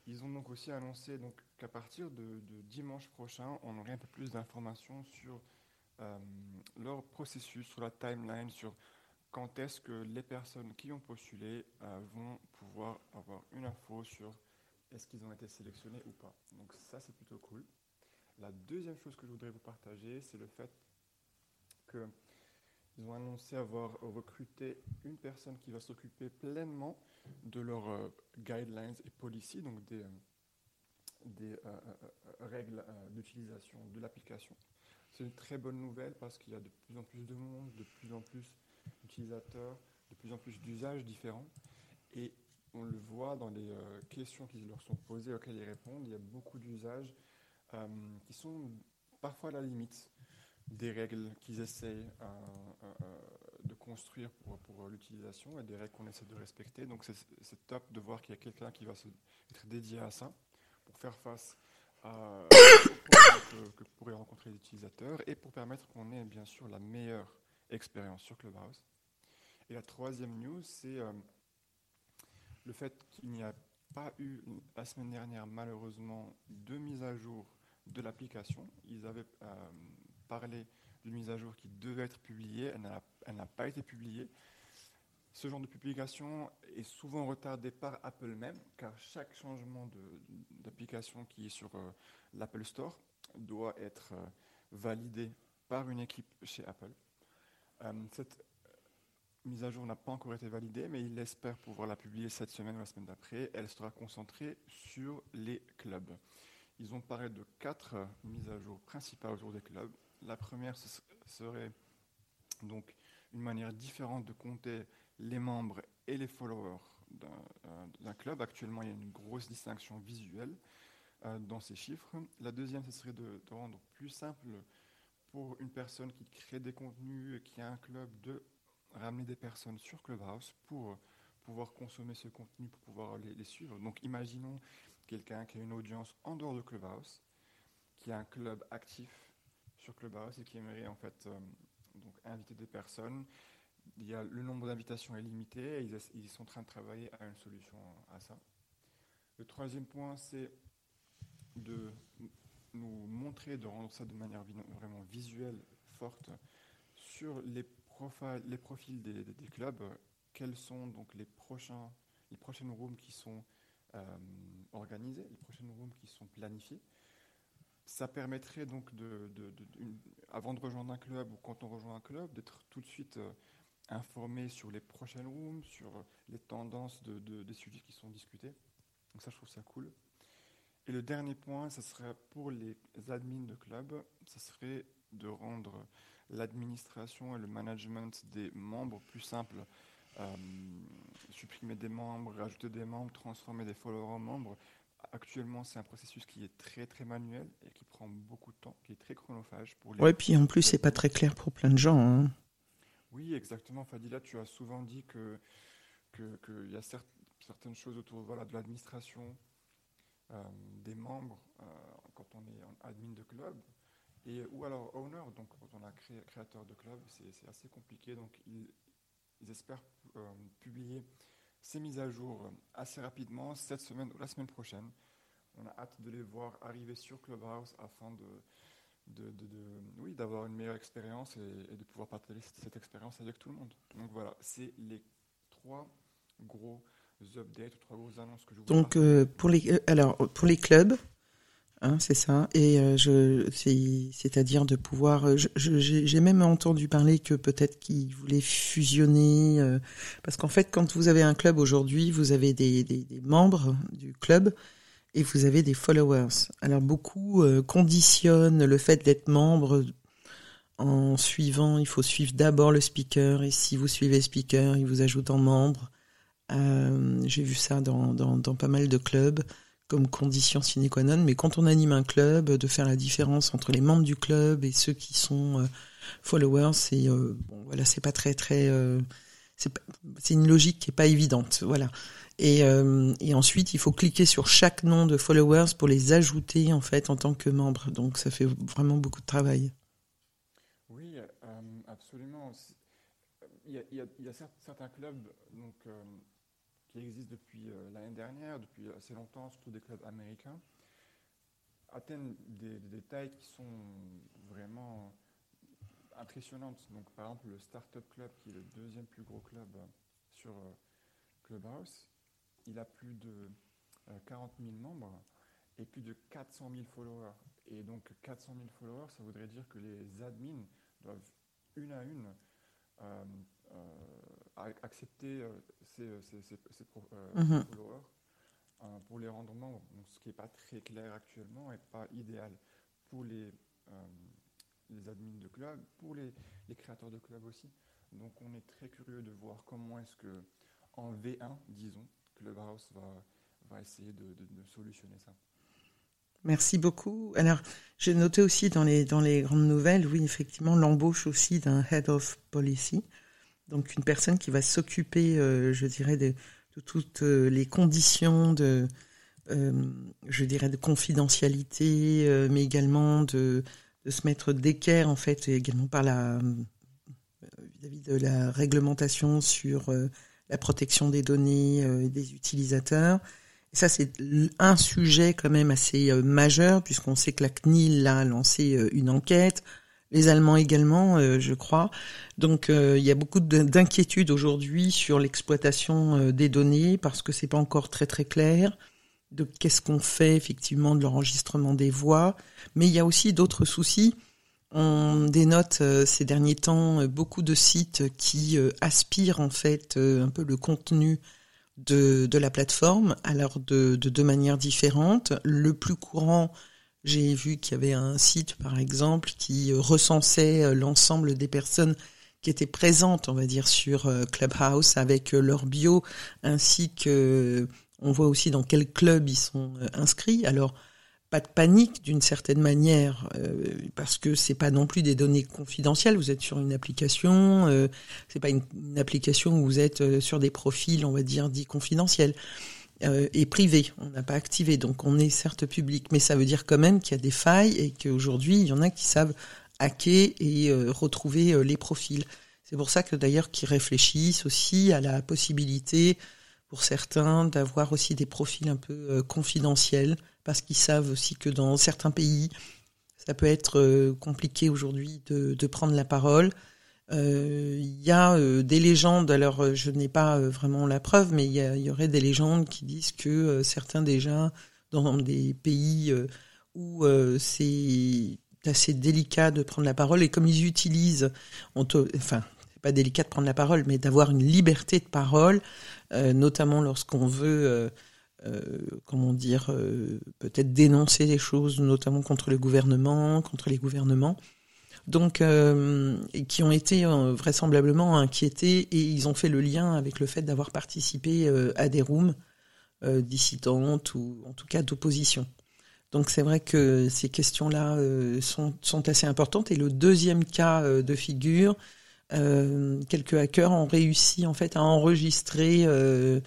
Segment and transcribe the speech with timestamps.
[0.08, 1.20] Ils ont donc aussi annoncé
[1.58, 5.42] qu'à partir de, dimanche prochain, on aurait un peu plus d'informations sur
[6.78, 8.76] leur processus, sur la timeline, sur
[9.32, 11.66] quand est-ce que les personnes qui ont postulé
[12.14, 14.34] vont pouvoir avoir une info sur
[14.92, 16.36] est-ce qu'ils ont été sélectionnés ou pas.
[16.54, 17.64] Donc ça, c'est plutôt cool.
[18.40, 20.72] La deuxième chose que je voudrais vous partager, c'est le fait
[21.90, 26.98] qu'ils ont annoncé avoir recruté une personne qui va s'occuper pleinement
[27.44, 31.78] de leurs euh, guidelines et policies, donc des, euh, euh,
[32.40, 34.56] règles d'utilisation de l'application.
[35.12, 37.74] C'est une très bonne nouvelle parce qu'il y a de plus en plus de monde,
[37.76, 38.52] de plus en plus
[39.02, 39.78] d'utilisateurs,
[40.10, 41.46] de plus en plus d'usages différents.
[42.74, 46.12] On le voit dans les euh, questions qui leur sont posées, auxquelles ils répondent, il
[46.12, 47.14] y a beaucoup d'usages
[47.74, 47.88] euh,
[48.22, 48.72] qui sont
[49.20, 50.10] parfois à la limite
[50.68, 52.86] des règles qu'ils essayent euh,
[53.66, 56.86] de construire pour, l'utilisation et des règles qu'on essaie de respecter.
[56.86, 59.10] Donc c'est top de voir qu'il y a quelqu'un qui va se,
[59.50, 60.34] être dédié à ça
[60.86, 61.58] pour faire face
[62.02, 62.48] problèmes
[63.52, 67.36] que, que pourraient rencontrer les utilisateurs et pour permettre qu'on ait bien sûr la meilleure
[67.70, 68.82] expérience sur Clubhouse.
[69.70, 71.00] Et la troisième news, c'est
[72.66, 73.54] le fait qu'il n'y a
[73.94, 74.42] pas eu
[74.76, 77.46] la semaine dernière malheureusement de mise à jour
[77.88, 78.70] de l'application.
[78.86, 79.26] Ils avaient
[80.28, 80.66] parlé
[81.04, 82.72] d'une mise à jour qui devait être publiée,
[83.26, 84.30] elle n'a pas été publiée.
[85.34, 89.90] Ce genre de publication est souvent retardé par Apple même, car chaque changement
[90.50, 91.92] d'application qui est sur euh,
[92.34, 93.00] l'Apple Store
[93.36, 94.26] doit être euh,
[94.74, 95.32] validé
[95.70, 96.92] par une équipe chez Apple.
[97.84, 97.94] Euh,
[99.46, 102.52] mise à jour n'a pas encore été validée, mais il espère pouvoir la publier cette
[102.52, 103.50] semaine ou la semaine d'après.
[103.54, 106.18] Elle sera concentrée sur les clubs.
[106.80, 109.92] Ils ont parlé de quatre mises à jour principales autour des clubs.
[110.24, 110.76] La première
[111.26, 111.72] serait
[112.62, 112.96] donc
[113.34, 114.84] une manière différente de compter
[115.20, 116.80] les membres et les followers
[117.24, 118.42] euh, d'un club.
[118.42, 120.56] Actuellement, il y a une grosse distinction visuelle
[121.26, 122.16] euh, dans ces chiffres.
[122.40, 124.48] La deuxième, ce serait de, rendre plus simple
[125.30, 128.44] pour une personne qui crée des contenus et qui a un club de
[128.94, 130.98] ramener des personnes sur Clubhouse pour
[131.44, 133.80] pouvoir consommer ce contenu, pour pouvoir les, suivre.
[133.80, 134.60] Donc imaginons
[135.08, 137.22] quelqu'un qui a une audience en dehors de Clubhouse,
[138.00, 139.32] qui a un club actif
[139.78, 141.40] sur Clubhouse et qui aimerait en fait euh,
[142.26, 143.26] inviter des personnes
[143.98, 147.10] il y a, le nombre d'invitations est limité et ils, sont en train de travailler
[147.20, 147.78] à une solution
[148.12, 148.38] à ça.
[149.38, 150.52] Le troisième point, c'est
[151.56, 151.92] de
[152.74, 155.60] nous montrer, de rendre ça de manière vraiment visuelle,
[155.98, 156.30] forte,
[156.96, 157.66] sur les,
[158.46, 159.84] les profils des, clubs,
[160.34, 161.92] quels sont donc les, prochains,
[162.30, 163.44] les prochaines rooms qui sont
[163.96, 164.18] euh,
[164.72, 166.82] organisées, les prochaines rooms qui sont planifiées?
[167.86, 169.30] Ça permettrait donc, de,
[170.32, 173.18] avant de rejoindre un club ou quand on rejoint un club, d'être tout de suite
[173.18, 173.32] euh,
[173.90, 178.54] informer sur les prochaines rooms, sur les tendances de, des sujets qui sont discutés.
[179.14, 179.92] Donc ça, je trouve ça cool.
[180.88, 182.76] Et le dernier point, ce serait pour les
[183.10, 185.86] admins de club, ce serait de rendre
[186.32, 189.56] l'administration et le management des membres plus simple.
[190.20, 190.36] Euh,
[191.30, 194.58] supprimer des membres, rajouter des membres, transformer des followers en membres.
[195.14, 198.76] Actuellement, c'est un processus qui est très très manuel et qui prend beaucoup de temps,
[198.84, 200.02] qui est très chronophage pour les.
[200.02, 201.98] Ouais, puis en plus, c'est pas très clair pour plein de gens.
[201.98, 202.30] Hein.
[203.14, 203.86] Oui, exactement.
[203.86, 205.40] Fadila, tu as souvent dit que
[206.14, 209.36] qu'il y a certaines choses autour voilà, de l'administration,
[210.32, 210.44] euh,
[210.84, 211.66] des membres, euh,
[212.16, 213.56] quand on est en admin de club,
[214.26, 218.16] et, ou alors owner, donc quand on a créé, créateur de club, c'est assez compliqué.
[218.16, 218.70] Donc ils,
[219.50, 219.84] espèrent
[220.16, 221.04] euh, publier
[221.62, 224.90] ces mises à jour assez rapidement, cette semaine ou la semaine prochaine.
[225.56, 228.26] On a hâte de les voir arriver sur Clubhouse afin de,
[229.08, 229.48] de,
[229.98, 233.74] oui, d'avoir une meilleure expérience et, de pouvoir partager cette, expérience avec tout le monde.
[233.96, 235.02] Donc voilà, c'est les
[235.50, 235.88] trois
[236.42, 236.84] gros
[237.38, 240.58] updates, trois grosses annonces que je voulais Donc euh, pour les euh, alors pour les
[240.58, 240.94] clubs,
[241.82, 242.48] hein, c'est ça.
[242.54, 245.26] Et euh, je c'est-à-dire de pouvoir.
[245.56, 249.78] J'ai même entendu parler que peut-être qu'ils voulaient fusionner
[250.24, 253.76] parce qu'en fait, quand vous avez un club aujourd'hui, vous avez des, des, des membres
[253.92, 254.54] du club
[255.14, 256.48] et vous avez des followers.
[256.62, 259.84] Alors beaucoup euh, conditionnent le fait d'être membre
[260.78, 264.86] en suivant, il faut suivre d'abord le speaker et si vous suivez le speaker, il
[264.86, 265.92] vous ajoute en membre.
[266.52, 269.42] Euh, J'ai vu ça dans, dans, dans, pas mal de clubs
[270.08, 273.72] condition sine qua non, mais quand on anime un club, de faire la différence entre
[273.72, 275.66] les membres du club et ceux qui sont euh,
[276.22, 279.00] followers, c'est euh, voilà, c'est pas très très, euh,
[279.56, 281.90] c'est une logique qui est pas évidente, voilà.
[282.40, 282.64] Et,
[283.36, 287.16] ensuite, il faut cliquer sur chaque nom de followers pour les ajouter en fait en
[287.16, 287.92] tant que membre.
[287.92, 289.72] Donc, ça fait vraiment beaucoup de travail.
[290.90, 291.18] Oui,
[291.88, 292.52] absolument.
[293.68, 295.22] Il y, a, il certains clubs
[296.92, 300.60] qui existent depuis l'année dernière, depuis assez longtemps, surtout des clubs américains,
[301.90, 303.84] atteignent des, tailles qui sont
[304.48, 305.14] vraiment
[306.18, 306.86] impressionnantes.
[306.92, 309.78] Donc, par exemple, le Startup Club, qui est le deuxième plus gros club
[310.34, 310.54] sur
[311.44, 312.10] Clubhouse,
[312.68, 313.50] il a plus de
[314.26, 315.24] 40 euh, 000 membres
[315.78, 317.34] et plus de 400 000 followers.
[317.68, 320.66] Et donc 400 000 followers, ça voudrait dire que les admins
[321.02, 321.22] doivent
[321.76, 322.36] une à une
[323.02, 323.26] euh,
[323.72, 325.44] euh, accepter
[325.84, 327.64] ces, mhm.
[327.66, 328.04] followers
[329.08, 329.82] pour les rendre membres.
[330.10, 332.52] ce qui n'est pas très clair actuellement et pas idéal
[333.10, 333.52] pour les,
[334.90, 336.34] les admins de club, pour les,
[336.70, 337.70] les, créateurs de club aussi.
[338.12, 340.44] Donc on est très curieux de voir comment est-ce que
[340.98, 342.06] en V1, disons,
[342.36, 343.24] Clubhouse va,
[343.70, 345.34] va essayer de, solutionner ça.
[346.44, 347.34] Merci beaucoup.
[347.36, 347.62] Alors,
[347.98, 352.10] j'ai noté aussi dans les, dans les grandes nouvelles, oui, effectivement, l'embauche aussi d'un head
[352.10, 353.04] of policy,
[353.72, 356.36] donc une personne qui va s'occuper, euh, je dirais, de,
[356.86, 358.88] toutes euh, les conditions de,
[359.50, 359.72] euh,
[360.28, 363.64] je dirais, de confidentialité, mais également de,
[364.08, 366.40] se mettre d'équerre, en fait, également par la
[367.80, 369.92] vis-à-vis de la réglementation sur
[370.50, 373.20] la protection des données des utilisateurs.
[373.74, 374.12] Et ça, c'est
[374.60, 379.64] un sujet quand même assez majeur, puisqu'on sait que la CNIL a lancé une enquête,
[380.12, 381.90] les Allemands également, je crois.
[382.38, 387.58] Donc, il y a beaucoup d'inquiétudes aujourd'hui sur l'exploitation des données, parce que c'est pas
[387.58, 388.78] encore très très clair
[389.32, 392.36] de qu'est-ce qu'on fait effectivement de l'enregistrement des voix,
[392.76, 394.16] mais il y a aussi d'autres soucis.
[394.72, 399.98] On dénote euh, ces derniers temps euh, beaucoup de sites qui euh, aspirent en fait
[399.98, 401.20] un peu le contenu
[401.78, 405.34] de, la plateforme, alors de deux manières différentes.
[405.44, 406.52] Le plus courant,
[407.04, 411.96] j'ai vu qu'il y avait un site par exemple qui recensait l'ensemble des personnes
[412.42, 416.04] qui étaient présentes, on va dire, sur Clubhouse avec leur bio
[416.44, 417.68] ainsi que
[418.02, 420.46] on voit aussi dans quel club ils sont euh, inscrits.
[420.46, 420.74] Alors,
[421.30, 423.64] pas de panique d'une certaine manière, euh,
[423.96, 426.18] parce que c'est pas non plus des données confidentielles.
[426.18, 427.88] Vous êtes sur une application, euh,
[428.28, 428.64] c'est pas une,
[428.98, 432.34] application où vous êtes sur des profils, on va dire, dits confidentiels
[433.02, 433.92] et privés.
[433.98, 437.00] On n'a pas activé, donc on est certes public, mais ça veut dire quand même
[437.00, 439.34] qu'il y a des failles et qu'aujourd'hui il y en a qui savent
[439.80, 442.26] hacker et retrouver les profils.
[442.64, 446.18] C'est pour ça que d'ailleurs qu'ils réfléchissent aussi à la possibilité
[446.72, 450.16] pour certains d'avoir aussi des profils un peu euh, confidentiels
[450.46, 452.48] parce qu'ils savent aussi que dans certains pays,
[453.18, 456.50] ça peut être euh, compliqué aujourd'hui de, prendre la parole.
[457.12, 461.52] Euh, il y a des légendes, alors je n'ai pas vraiment la preuve, mais il
[461.52, 464.52] y, aurait des légendes qui disent que certains déjà,
[464.92, 466.14] dans des pays
[466.76, 467.06] où
[467.38, 471.32] c'est assez délicat de prendre la parole, et comme ils utilisent,
[471.76, 472.44] enfin,
[472.74, 475.62] c'est pas délicat de prendre la parole, mais d'avoir une liberté de parole,
[476.14, 477.90] euh, notamment lorsqu'on veut, euh,
[478.46, 479.72] euh, comment dire,
[480.40, 484.38] peut-être dénoncer les choses, notamment contre le gouvernement, contre les gouvernements.
[485.08, 485.44] Donc,
[486.48, 490.72] qui ont été vraisemblablement inquiétés et ils ont fait le lien avec le fait d'avoir
[490.72, 492.36] participé à des rooms
[493.04, 495.48] dissidentes ou en tout cas d'opposition.
[496.12, 497.98] Donc c'est vrai que ces questions-là
[498.42, 499.72] sont, assez importantes.
[499.72, 501.76] Et le deuxième cas de figure,
[502.34, 506.40] euh, quelques hackers ont réussi en fait à enregistrer euh,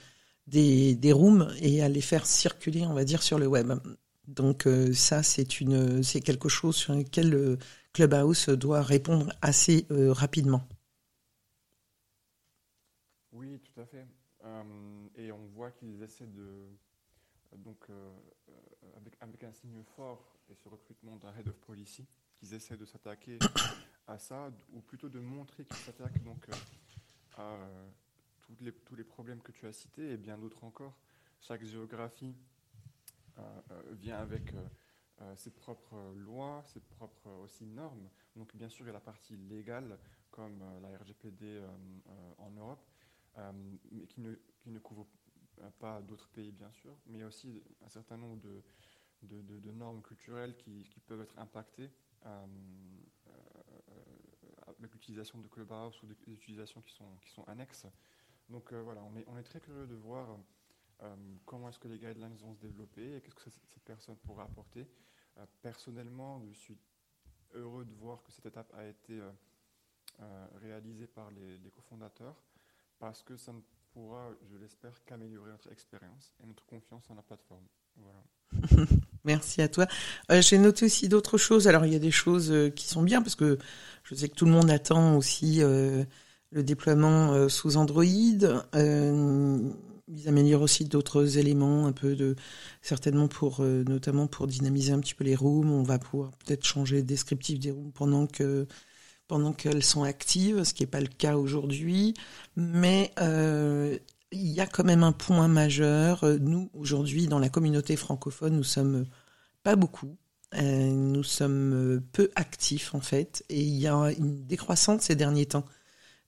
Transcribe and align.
des, 0.46 0.94
des 0.94 1.12
rooms 1.12 1.52
et 1.60 1.82
à 1.82 1.88
les 1.88 2.00
faire 2.00 2.26
circuler, 2.26 2.86
on 2.86 2.94
va 2.94 3.04
dire, 3.04 3.22
sur 3.22 3.38
le 3.38 3.46
web. 3.46 3.72
Donc 4.26 4.66
euh, 4.66 4.92
ça, 4.94 5.22
c'est 5.22 5.46
c'est 6.02 6.20
quelque 6.20 6.48
chose 6.48 6.76
sur 6.76 6.94
lequel 6.94 7.58
Clubhouse 7.94 8.50
doit 8.50 8.82
répondre 8.82 9.32
assez 9.40 9.86
rapidement. 9.90 10.68
Oui, 13.32 13.58
tout 13.60 13.80
à 13.80 13.86
fait. 13.86 14.06
et 15.16 15.32
on 15.32 15.46
voit 15.54 15.70
qu'ils 15.70 16.02
essaient 16.02 16.26
de, 16.26 16.68
donc 17.56 17.88
avec, 18.96 19.16
avec, 19.20 19.44
un 19.44 19.52
signe 19.52 19.82
fort 19.96 20.34
et 20.50 20.54
ce 20.54 20.68
recrutement 20.68 21.16
d'un 21.16 21.34
head 21.36 21.48
of 21.48 21.56
policy, 21.60 22.06
qu'ils 22.36 22.54
essaient 22.54 22.76
de 22.76 22.84
s'attaquer 22.84 23.38
à 24.06 24.18
ça, 24.18 24.50
ou 24.72 24.80
plutôt 24.80 25.08
de 25.08 25.18
montrer 25.18 25.64
qu'ils 25.64 25.76
s'attaquent 25.76 26.22
donc 26.22 26.48
euh, 26.48 26.52
à 27.36 27.54
euh, 27.54 27.88
tous 28.42 28.56
les, 28.60 28.72
tous 28.72 28.94
les 28.94 29.04
problèmes 29.04 29.40
que 29.40 29.52
tu 29.52 29.66
as 29.66 29.72
cités 29.72 30.12
et 30.12 30.16
bien 30.16 30.38
d'autres 30.38 30.64
encore. 30.64 30.94
Chaque 31.40 31.64
géographie 31.64 32.34
euh, 33.38 33.42
vient 33.92 34.18
avec 34.18 34.52
ses 35.36 35.50
propres 35.50 36.12
lois, 36.16 36.62
ses 36.66 36.80
propres 36.80 37.30
aussi 37.42 37.64
normes. 37.64 38.08
Donc 38.36 38.54
bien 38.56 38.68
sûr, 38.68 38.84
il 38.84 38.88
y 38.88 38.90
a 38.90 38.94
la 38.94 39.00
partie 39.00 39.36
légale, 39.36 39.98
comme 40.30 40.62
la 40.82 40.96
RGPD 40.98 41.62
en 42.38 42.50
Europe, 42.50 42.84
mais 43.36 44.06
qui 44.06 44.20
ne, 44.20 44.78
couvre 44.80 45.06
pas 45.78 46.02
d'autres 46.02 46.28
pays, 46.28 46.50
bien 46.52 46.72
sûr, 46.72 46.96
mais 47.06 47.18
il 47.18 47.20
y 47.20 47.24
a 47.24 47.28
aussi 47.28 47.62
un 47.84 47.88
certain 47.88 48.16
nombre 48.16 48.40
de, 49.22 49.70
normes 49.70 50.02
culturelles 50.02 50.56
qui, 50.56 50.84
peuvent 51.06 51.22
être 51.22 51.38
impactées 51.38 51.90
avec 54.84 54.92
l'utilisation 54.92 55.38
de 55.40 55.48
Clubhouse 55.48 56.02
ou 56.02 56.06
des 56.06 56.16
utilisations 56.32 56.82
qui 56.82 56.94
sont, 56.94 57.44
annexes. 57.46 57.86
Donc 58.48 58.72
euh, 58.72 58.82
voilà, 58.82 59.02
on 59.26 59.36
est, 59.38 59.42
très 59.42 59.60
curieux 59.60 59.86
de 59.86 59.94
voir 59.94 60.30
euh, 60.30 60.36
comment 61.44 61.68
est-ce 61.68 61.78
que 61.78 61.88
les 61.88 61.98
guidelines 61.98 62.36
vont 62.36 62.54
se 62.54 62.60
développer 62.60 63.16
et 63.16 63.20
qu'est-ce 63.20 63.34
que 63.34 63.50
cette 63.50 63.82
personne 63.84 64.16
pourra 64.16 64.44
apporter? 64.44 64.86
Euh, 65.38 65.46
personnellement, 65.62 66.42
je 66.46 66.52
suis 66.52 66.78
heureux 67.54 67.84
de 67.84 67.92
voir 67.94 68.22
que 68.22 68.32
cette 68.32 68.46
étape 68.46 68.72
a 68.74 68.86
été 68.86 69.20
réalisée 70.62 71.06
par 71.06 71.30
les, 71.30 71.70
cofondateurs 71.70 72.36
parce 72.98 73.22
que 73.22 73.36
ça 73.36 73.52
ne 73.52 73.60
pourra, 73.92 74.30
je 74.50 74.56
l'espère, 74.56 75.04
qu'améliorer 75.04 75.50
notre 75.50 75.70
expérience 75.70 76.34
et 76.42 76.46
notre 76.46 76.64
confiance 76.66 77.10
en 77.10 77.14
la 77.14 77.22
plateforme. 77.22 77.66
Voilà. 77.96 78.22
Merci 79.24 79.62
à 79.62 79.68
toi. 79.68 79.86
Euh, 80.30 80.42
J'ai 80.42 80.58
noté 80.58 80.86
aussi 80.86 81.08
d'autres 81.08 81.38
choses. 81.38 81.66
Alors 81.66 81.86
il 81.86 81.92
y 81.92 81.96
a 81.96 82.00
des 82.00 82.10
choses 82.10 82.50
euh, 82.50 82.70
qui 82.70 82.86
sont 82.86 83.02
bien 83.02 83.22
parce 83.22 83.34
que 83.34 83.58
je 84.04 84.14
sais 84.14 84.28
que 84.28 84.34
tout 84.34 84.44
le 84.44 84.52
monde 84.52 84.70
attend 84.70 85.16
aussi 85.16 85.62
euh, 85.62 86.04
le 86.50 86.62
déploiement 86.62 87.32
euh, 87.32 87.48
sous 87.48 87.76
Android. 87.76 88.04
Ils 90.08 90.28
améliorent 90.28 90.62
aussi 90.62 90.84
d'autres 90.84 91.38
éléments, 91.38 91.86
un 91.86 91.92
peu 91.92 92.14
de 92.16 92.36
certainement 92.82 93.28
pour 93.28 93.60
notamment 93.62 94.26
pour 94.26 94.46
dynamiser 94.46 94.92
un 94.92 95.00
petit 95.00 95.14
peu 95.14 95.24
les 95.24 95.36
rooms. 95.36 95.70
On 95.70 95.82
va 95.82 95.98
pouvoir 95.98 96.30
peut-être 96.32 96.64
changer 96.64 96.96
le 96.96 97.02
descriptif 97.02 97.58
des 97.58 97.70
rooms 97.70 97.92
pendant 97.92 98.26
que 98.26 98.66
pendant 99.26 99.52
qu'elles 99.54 99.82
sont 99.82 100.02
actives, 100.02 100.64
ce 100.64 100.74
qui 100.74 100.82
n'est 100.82 100.88
pas 100.88 101.00
le 101.00 101.06
cas 101.06 101.36
aujourd'hui. 101.36 102.14
Mais 102.56 103.12
il 104.34 104.50
y 104.50 104.60
a 104.60 104.66
quand 104.66 104.84
même 104.84 105.02
un 105.02 105.12
point 105.12 105.48
majeur. 105.48 106.24
Nous, 106.40 106.70
aujourd'hui, 106.74 107.26
dans 107.26 107.38
la 107.38 107.48
communauté 107.48 107.96
francophone, 107.96 108.56
nous 108.56 108.64
sommes 108.64 109.06
pas 109.62 109.76
beaucoup. 109.76 110.16
Euh, 110.54 110.90
nous 110.90 111.22
sommes 111.24 111.72
euh, 111.72 112.02
peu 112.12 112.30
actifs, 112.36 112.94
en 112.94 113.00
fait. 113.00 113.44
Et 113.48 113.60
il 113.60 113.76
y 113.76 113.88
a 113.88 114.12
une 114.12 114.46
décroissance 114.46 115.02
ces 115.02 115.16
derniers 115.16 115.46
temps. 115.46 115.64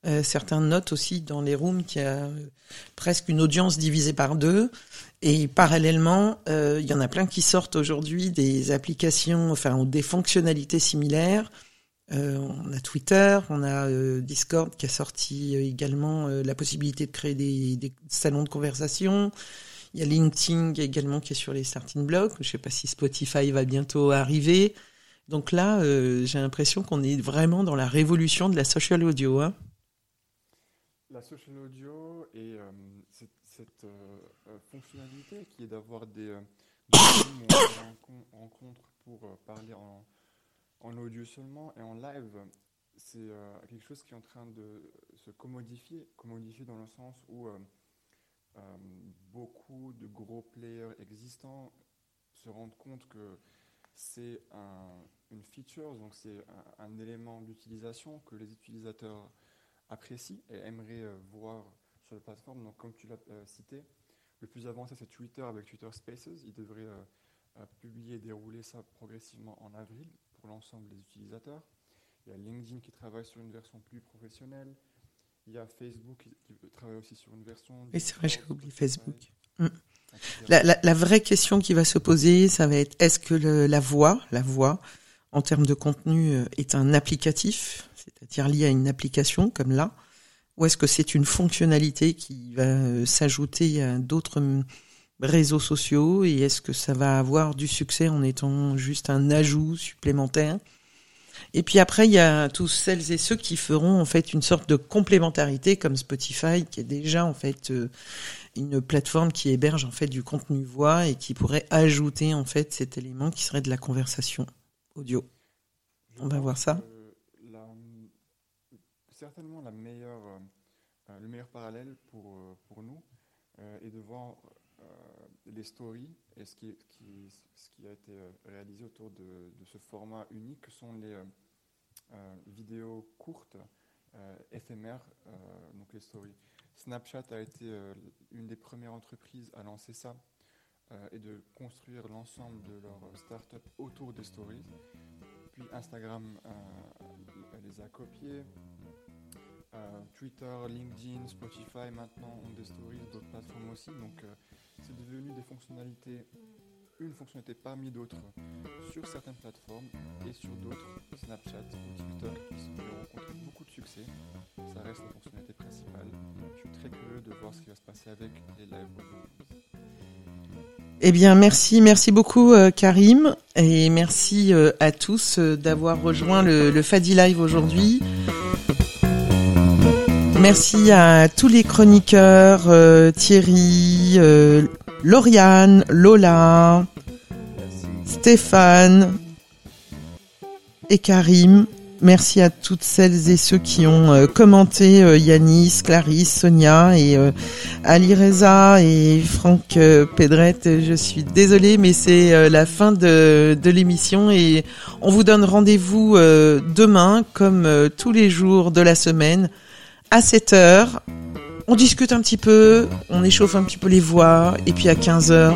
Euh, 0.07 0.23
certains 0.23 0.61
notent 0.61 0.93
aussi 0.93 1.20
dans 1.20 1.41
les 1.43 1.55
rooms 1.55 1.85
qu'il 1.85 2.03
y 2.03 2.05
a 2.05 2.28
presque 2.95 3.28
une 3.28 3.41
audience 3.41 3.78
divisée 3.78 4.12
par 4.12 4.37
deux. 4.37 4.70
Et 5.23 5.49
parallèlement, 5.49 6.39
il 6.47 6.85
y 6.87 6.93
en 6.93 7.01
a 7.01 7.09
plein 7.09 7.27
qui 7.27 7.43
sortent 7.43 7.77
aujourd'hui 7.77 8.31
des 8.31 8.70
applications, 8.70 9.51
enfin, 9.51 9.85
des 9.85 10.03
fonctionnalités 10.03 10.78
similaires 10.78 11.51
euh, 12.12 12.39
on 12.39 12.73
a 12.73 12.78
Twitter, 12.81 13.41
on 13.51 13.65
a 13.65 13.89
euh, 13.89 14.20
Discord 14.20 14.77
qui 14.77 14.87
a 14.87 14.89
sorti 14.89 15.57
euh, 15.57 15.61
également 15.61 16.28
la 16.28 16.55
possibilité 16.55 17.07
de 17.07 17.11
créer 17.11 17.35
des, 17.35 17.77
des, 17.77 17.93
salons 18.09 18.45
de 18.45 18.49
conversation. 18.49 19.33
Il 19.95 20.01
y 20.01 20.03
a 20.03 20.07
LinkedIn 20.07 20.74
également 20.74 21.20
qui 21.20 21.33
est 21.33 21.37
sur 21.37 21.53
les 21.53 21.65
starting 21.65 22.07
blocks. 22.07 22.35
Je 22.41 22.49
ne 22.49 22.53
sais 22.53 22.59
pas 22.59 22.70
si 22.70 22.87
Spotify 22.87 23.51
va 23.51 23.65
bientôt 23.65 24.11
arriver. 24.12 24.74
Donc 25.28 25.53
là, 25.53 25.83
j'ai 26.24 26.39
l'impression 26.39 26.83
qu'on 26.83 27.03
est 27.03 27.20
vraiment 27.20 27.65
dans 27.65 27.74
la 27.74 27.89
révolution 27.89 28.49
de 28.49 28.57
la 28.57 28.65
social 28.65 29.03
audio. 29.03 29.41
Hein. 29.41 29.55
La 31.17 31.23
social 31.23 31.57
audio 31.57 32.27
et 32.35 32.59
cette, 33.09 33.31
cette 33.43 33.87
fonctionnalité 34.71 35.47
qui 35.47 35.65
est 35.65 35.67
d'avoir 35.67 36.07
des, 36.07 36.37
des 36.93 37.55
rencontres 38.31 38.93
pour 39.03 39.39
parler 39.47 39.73
en 39.73 40.05
en 40.81 40.97
audio 40.99 41.25
seulement 41.25 41.75
et 41.77 41.81
en 41.81 41.95
live, 41.95 42.39
c'est 42.97 43.31
quelque 43.67 43.83
chose 43.83 44.03
qui 44.03 44.13
est 44.13 44.17
en 44.17 44.21
train 44.21 44.45
de 44.45 44.93
se 45.15 45.31
commodifier, 45.31 46.07
commodifier 46.17 46.65
dans 46.65 46.79
le 46.79 46.87
sens 46.87 47.17
où 47.29 47.49
beaucoup 49.33 49.93
de 49.95 50.07
gros 50.07 50.43
players 50.43 50.93
existants 50.99 51.73
se 52.33 52.49
rendent 52.49 52.77
compte 52.77 53.07
que 53.09 53.39
c'est 53.95 54.43
une 55.31 55.43
feature, 55.43 55.95
donc 55.95 56.15
c'est 56.15 56.45
un, 56.79 56.99
élément 56.99 57.41
d'utilisation 57.41 58.21
que 58.21 58.37
les 58.37 58.53
utilisateurs 58.53 59.31
apprécient 59.89 60.39
et 60.51 60.57
aimeraient 60.57 61.05
voir 61.33 61.65
sur 62.03 62.15
la 62.15 62.21
plateforme. 62.21 62.65
Donc, 62.65 62.77
comme 62.77 62.95
tu 62.95 63.07
l'as 63.07 63.19
cité, 63.47 63.85
le 64.41 64.47
plus 64.47 64.67
avancé, 64.67 64.95
c'est 64.99 65.07
Twitter 65.07 65.43
avec 65.43 65.67
Twitter 65.67 65.89
Spaces. 65.93 66.43
Il 66.45 66.53
devrait 66.53 66.83
euh, 66.83 67.03
euh, 67.59 67.65
publier 67.81 68.17
et 68.17 68.19
dérouler 68.19 68.63
ça 68.63 68.83
progressivement 68.99 69.63
en 69.63 69.75
avril 69.75 70.09
pour 70.35 70.49
l'ensemble 70.49 70.89
des 70.89 70.99
utilisateurs. 70.99 71.63
Il 72.27 72.31
y 72.31 72.35
a 72.35 72.39
LinkedIn 72.39 72.81
qui 72.81 72.91
travaille 72.91 73.25
sur 73.25 73.41
une 73.41 73.53
version 73.53 73.81
plus 73.89 74.01
professionnelle. 74.01 74.75
Il 75.47 75.55
y 75.55 75.59
a 75.59 75.67
Facebook 75.67 76.27
qui, 76.45 76.71
travaille 76.71 76.97
aussi 76.97 77.15
sur 77.15 77.33
une 77.35 77.45
version. 77.45 77.89
Et 77.93 78.01
c'est 78.01 78.17
vrai, 78.17 78.29
j'ai 78.29 78.41
oublié 78.51 78.71
Facebook. 78.71 79.33
Mm. 79.59 79.69
La, 80.49 80.95
vraie 80.95 81.21
question 81.21 81.61
qui 81.61 81.73
va 81.73 81.85
se 81.85 81.99
poser, 81.99 82.49
ça 82.49 82.67
va 82.67 82.77
être 82.77 82.97
est-ce 83.01 83.21
que 83.21 83.35
la 83.35 83.81
voix, 83.81 84.21
la 84.33 84.43
voix, 84.43 84.81
en 85.31 85.43
termes 85.43 85.67
de 85.67 85.75
contenu, 85.75 86.33
euh, 86.33 86.45
est 86.57 86.75
un 86.75 86.95
applicatif, 86.95 87.89
c'est-à-dire 88.07 88.49
lié 88.49 88.66
à 88.66 88.69
une 88.69 88.89
application 88.89 89.51
comme 89.51 89.73
là, 89.73 89.95
ou 90.57 90.65
est-ce 90.65 90.77
que 90.77 90.87
c'est 90.87 91.15
une 91.15 91.24
fonctionnalité 91.24 92.15
qui 92.15 92.55
va 92.55 92.62
euh, 92.62 93.07
s'ajouter 93.07 93.83
à 93.83 93.99
d'autres 93.99 94.39
hum, 94.39 94.65
réseaux 95.20 95.61
sociaux 95.61 96.24
et 96.24 96.41
est-ce 96.41 96.61
que 96.61 96.73
ça 96.73 96.95
va 96.95 97.19
avoir 97.19 97.55
du 97.55 97.69
succès 97.69 98.09
en 98.09 98.23
étant 98.23 98.77
juste 98.77 99.11
un 99.11 99.31
ajout 99.31 99.77
supplémentaire? 99.77 100.59
Et 101.53 101.62
puis 101.62 101.78
après, 101.78 102.07
il 102.07 102.12
y 102.12 102.19
a 102.19 102.49
tous 102.49 102.69
celles 102.69 103.12
et 103.12 103.19
ceux 103.19 103.37
qui 103.37 103.57
feront 103.57 104.01
en 104.01 104.05
fait 104.05 104.33
une 104.33 104.43
sorte 104.43 104.69
de 104.69 104.77
complémentarité 104.77 105.77
comme 105.77 105.97
Spotify, 105.97 106.65
qui 106.70 106.81
est 106.81 106.85
déjà 106.85 107.24
en 107.24 107.35
fait 107.35 107.70
euh, 107.70 107.91
une 108.57 108.81
plateforme 108.81 109.33
qui 109.33 109.51
héberge 109.51 109.85
en 109.85 109.91
fait 109.91 110.07
du 110.07 110.23
contenu 110.23 110.65
voix 110.65 111.07
et 111.07 111.15
qui 111.15 111.35
pourrait 111.35 111.66
ajouter 111.70 112.35
en 112.35 112.45
fait 112.45 112.73
cet 112.73 112.99
élément 112.99 113.31
qui 113.31 113.45
serait 113.45 113.61
de 113.62 113.70
la 113.70 113.77
conversation 113.77 114.47
audio. 114.95 115.28
On 116.19 116.28
va 116.28 116.41
voir 116.41 116.57
ça. 116.57 116.81
Certainement 119.27 119.61
la 119.61 119.73
meilleure 119.73 120.40
euh, 121.11 121.19
le 121.20 121.28
meilleur 121.28 121.48
parallèle 121.48 121.97
pour, 122.11 122.36
euh, 122.36 122.57
pour 122.69 122.82
nous 122.82 123.03
euh, 123.59 123.78
est 123.81 123.90
de 123.90 124.01
voir 124.01 124.36
les 125.47 125.65
stories 125.65 126.15
et 126.36 126.44
ce 126.44 126.55
qui, 126.55 126.77
ce 127.55 127.70
qui 127.70 127.89
a 127.89 127.93
été 127.93 128.12
réalisé 128.44 128.85
autour 128.85 129.11
de, 129.11 129.51
de, 129.59 129.65
ce 129.65 129.78
format 129.78 130.27
unique 130.31 130.61
que 130.61 130.70
sont 130.70 130.93
les 130.93 131.16
vidéos 132.47 133.11
courtes 133.16 133.57
éphémères, 134.53 135.09
donc 135.73 135.90
les 135.94 136.01
stories. 136.01 136.36
Snapchat 136.74 137.23
a 137.31 137.40
été 137.40 137.74
une 138.32 138.47
des 138.47 138.57
premières 138.57 138.93
entreprises 138.93 139.51
à 139.55 139.62
lancer 139.62 139.94
ça 139.94 140.15
et 141.11 141.19
de 141.19 141.43
construire 141.55 142.07
l'ensemble 142.09 142.62
de 142.65 142.78
leur 142.82 143.16
start-up 143.16 143.66
autour 143.78 144.12
des 144.12 144.24
stories. 144.24 144.65
Puis 145.53 145.62
Instagram 145.73 146.39
les 147.66 147.81
a 147.81 147.89
copiés. 147.89 148.44
Euh, 149.75 150.01
Twitter, 150.15 150.55
LinkedIn, 150.69 151.29
Spotify 151.29 151.91
maintenant 151.95 152.41
ont 152.45 152.51
des 152.57 152.65
stories, 152.65 153.01
d'autres 153.13 153.29
plateformes 153.31 153.71
aussi. 153.73 153.91
Donc 153.91 154.23
euh, 154.25 154.33
c'est 154.83 154.97
devenu 154.97 155.33
des 155.35 155.43
fonctionnalités, 155.43 156.27
une 157.01 157.13
fonctionnalité 157.13 157.55
parmi 157.55 157.91
d'autres 157.91 158.17
sur 158.91 159.07
certaines 159.07 159.35
plateformes 159.35 159.87
et 160.27 160.33
sur 160.33 160.51
d'autres, 160.57 160.87
Snapchat 161.17 161.59
ou 161.59 161.97
TikTok, 161.97 162.49
qui 162.49 162.81
ont 162.81 163.01
rencontré 163.01 163.35
beaucoup 163.45 163.65
de 163.65 163.71
succès. 163.71 164.05
Ça 164.57 164.83
reste 164.83 165.03
la 165.03 165.13
fonctionnalité 165.13 165.53
principale. 165.53 166.09
Je 166.55 166.61
suis 166.61 166.79
très 166.79 166.91
curieux 166.91 167.21
de 167.27 167.35
voir 167.35 167.53
ce 167.53 167.61
qui 167.61 167.69
va 167.69 167.77
se 167.77 167.83
passer 167.83 168.11
avec 168.11 168.31
les 168.59 168.67
live 168.67 168.87
eh 171.03 171.13
bien, 171.13 171.35
merci, 171.35 171.83
merci 171.83 172.11
beaucoup 172.11 172.55
euh, 172.55 172.71
Karim, 172.71 173.37
et 173.55 173.91
merci 173.91 174.55
à 174.81 174.93
tous 174.93 175.39
d'avoir 175.39 176.01
rejoint 176.01 176.43
le, 176.43 176.71
le 176.71 176.83
Fadi 176.83 177.15
Live 177.15 177.39
aujourd'hui. 177.39 178.01
Merci 180.41 180.93
à 180.93 181.29
tous 181.29 181.49
les 181.49 181.65
chroniqueurs, 181.65 182.65
euh, 182.69 183.11
Thierry, 183.11 184.17
euh, 184.19 184.63
Lauriane, 185.03 185.85
Lola, 185.89 186.85
Stéphane 188.05 189.15
et 190.91 190.99
Karim. 190.99 191.67
Merci 192.03 192.43
à 192.43 192.51
toutes 192.51 192.83
celles 192.85 193.31
et 193.31 193.39
ceux 193.39 193.57
qui 193.57 193.87
ont 193.87 194.13
euh, 194.13 194.27
commenté 194.27 194.99
Yanis, 195.19 195.81
Clarisse, 195.83 196.41
Sonia 196.41 196.99
et 196.99 197.17
Ali 197.83 198.15
Reza 198.15 198.83
et 198.83 199.23
Franck 199.23 199.79
Pedrette. 200.17 200.69
Je 200.87 200.95
suis 200.95 201.25
désolée, 201.25 201.79
mais 201.79 201.95
c'est 201.95 202.51
la 202.51 202.67
fin 202.67 202.93
de, 202.93 203.57
de 203.61 203.71
l'émission 203.71 204.31
et 204.31 204.65
on 205.01 205.11
vous 205.11 205.25
donne 205.25 205.45
rendez-vous 205.45 206.17
demain, 206.19 207.25
comme 207.33 207.89
tous 207.97 208.13
les 208.13 208.29
jours 208.29 208.71
de 208.71 208.83
la 208.83 208.95
semaine, 208.95 209.49
à 210.11 210.20
7h, 210.20 210.89
on 211.69 211.74
discute 211.74 212.12
un 212.12 212.20
petit 212.20 212.37
peu, 212.37 212.89
on 213.11 213.24
échauffe 213.24 213.55
un 213.55 213.62
petit 213.62 213.78
peu 213.78 213.89
les 213.89 214.01
voix, 214.01 214.57
et 214.66 214.73
puis 214.73 214.89
à 214.89 214.95
15h, 214.95 215.55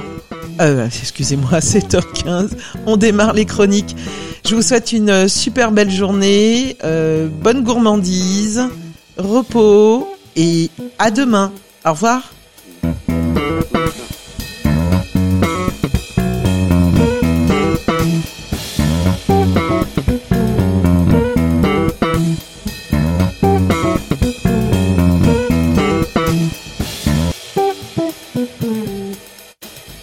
euh, 0.60 0.86
excusez-moi, 0.86 1.54
à 1.54 1.60
7h15, 1.60 2.50
on 2.86 2.96
démarre 2.96 3.32
les 3.32 3.44
chroniques. 3.44 3.96
Je 4.46 4.54
vous 4.54 4.62
souhaite 4.62 4.92
une 4.92 5.28
super 5.28 5.70
belle 5.70 5.90
journée, 5.90 6.76
euh, 6.84 7.28
bonne 7.28 7.62
gourmandise, 7.62 8.62
repos, 9.16 10.08
et 10.36 10.70
à 10.98 11.10
demain. 11.10 11.52
Au 11.84 11.90
revoir. 11.90 12.22